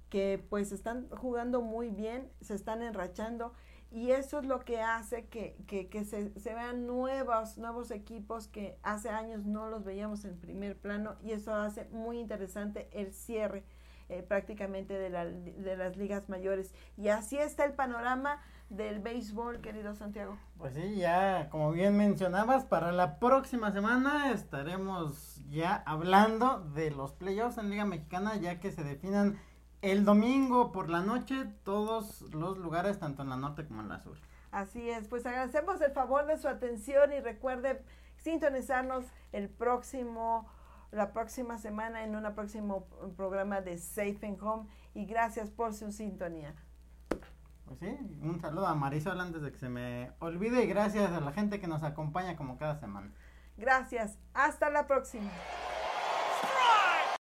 que 0.08 0.44
pues 0.48 0.72
están 0.72 1.08
jugando 1.10 1.60
muy 1.60 1.90
bien, 1.90 2.30
se 2.40 2.54
están 2.54 2.82
enrachando 2.82 3.52
y 3.90 4.12
eso 4.12 4.38
es 4.40 4.46
lo 4.46 4.60
que 4.60 4.80
hace 4.80 5.26
que, 5.26 5.56
que, 5.66 5.88
que 5.88 6.04
se, 6.04 6.30
vean 6.44 6.86
nuevos, 6.86 7.58
nuevos 7.58 7.90
equipos 7.90 8.46
que 8.48 8.78
hace 8.82 9.08
años 9.10 9.44
no 9.44 9.68
los 9.68 9.84
veíamos 9.84 10.24
en 10.24 10.38
primer 10.38 10.76
plano 10.78 11.16
y 11.22 11.32
eso 11.32 11.54
hace 11.54 11.86
muy 11.90 12.18
interesante 12.20 12.88
el 12.92 13.12
cierre. 13.12 13.64
eh, 14.08 14.22
prácticamente 14.22 14.94
de, 14.94 15.08
la, 15.10 15.24
de 15.26 15.76
las 15.76 15.96
ligas 15.96 16.28
mayores. 16.28 16.74
Y 16.96 17.08
así 17.08 17.38
está 17.38 17.64
el 17.64 17.74
panorama 17.74 18.40
del 18.70 19.00
béisbol, 19.00 19.60
querido 19.60 19.94
Santiago. 19.94 20.38
Pues 20.56 20.74
sí, 20.74 20.96
ya 20.96 21.50
como 21.50 21.72
bien 21.72 21.96
mencionabas, 21.96 22.64
para 22.64 22.92
la 22.92 23.18
próxima 23.18 23.72
semana 23.72 24.32
estaremos 24.32 25.42
ya 25.50 25.82
hablando 25.86 26.60
de 26.60 26.90
los 26.92 27.12
playoffs 27.12 27.58
en 27.58 27.70
Liga 27.70 27.84
Mexicana, 27.84 28.36
ya 28.36 28.60
que 28.60 28.70
se 28.70 28.84
definan 28.84 29.38
el 29.82 30.04
domingo 30.04 30.72
por 30.72 30.88
la 30.88 31.00
noche 31.00 31.46
todos 31.64 32.22
los 32.32 32.58
lugares, 32.58 32.98
tanto 32.98 33.22
en 33.22 33.30
la 33.30 33.36
norte 33.36 33.66
como 33.66 33.82
en 33.82 33.88
la 33.88 34.00
sur. 34.00 34.16
Así 34.52 34.88
es, 34.88 35.08
pues 35.08 35.26
agradecemos 35.26 35.80
el 35.80 35.92
favor 35.92 36.26
de 36.26 36.38
su 36.38 36.48
atención 36.48 37.12
y 37.12 37.20
recuerde 37.20 37.82
sintonizarnos 38.16 39.04
el 39.32 39.48
próximo, 39.48 40.48
la 40.92 41.12
próxima 41.12 41.58
semana 41.58 42.04
en 42.04 42.14
un 42.14 42.32
próximo 42.34 42.86
programa 43.16 43.60
de 43.60 43.78
Safe 43.78 44.18
and 44.22 44.42
Home 44.42 44.68
y 44.94 45.06
gracias 45.06 45.50
por 45.50 45.74
su 45.74 45.90
sintonía. 45.92 46.54
Pues 47.70 47.78
sí, 47.78 48.18
un 48.20 48.40
saludo 48.40 48.66
a 48.66 48.74
Marisol 48.74 49.20
antes 49.20 49.42
de 49.42 49.52
que 49.52 49.58
se 49.58 49.68
me 49.68 50.10
olvide 50.18 50.64
y 50.64 50.66
gracias 50.66 51.12
a 51.12 51.20
la 51.20 51.30
gente 51.30 51.60
que 51.60 51.68
nos 51.68 51.84
acompaña 51.84 52.34
como 52.34 52.58
cada 52.58 52.80
semana. 52.80 53.12
Gracias, 53.56 54.18
hasta 54.34 54.70
la 54.70 54.88
próxima. 54.88 55.30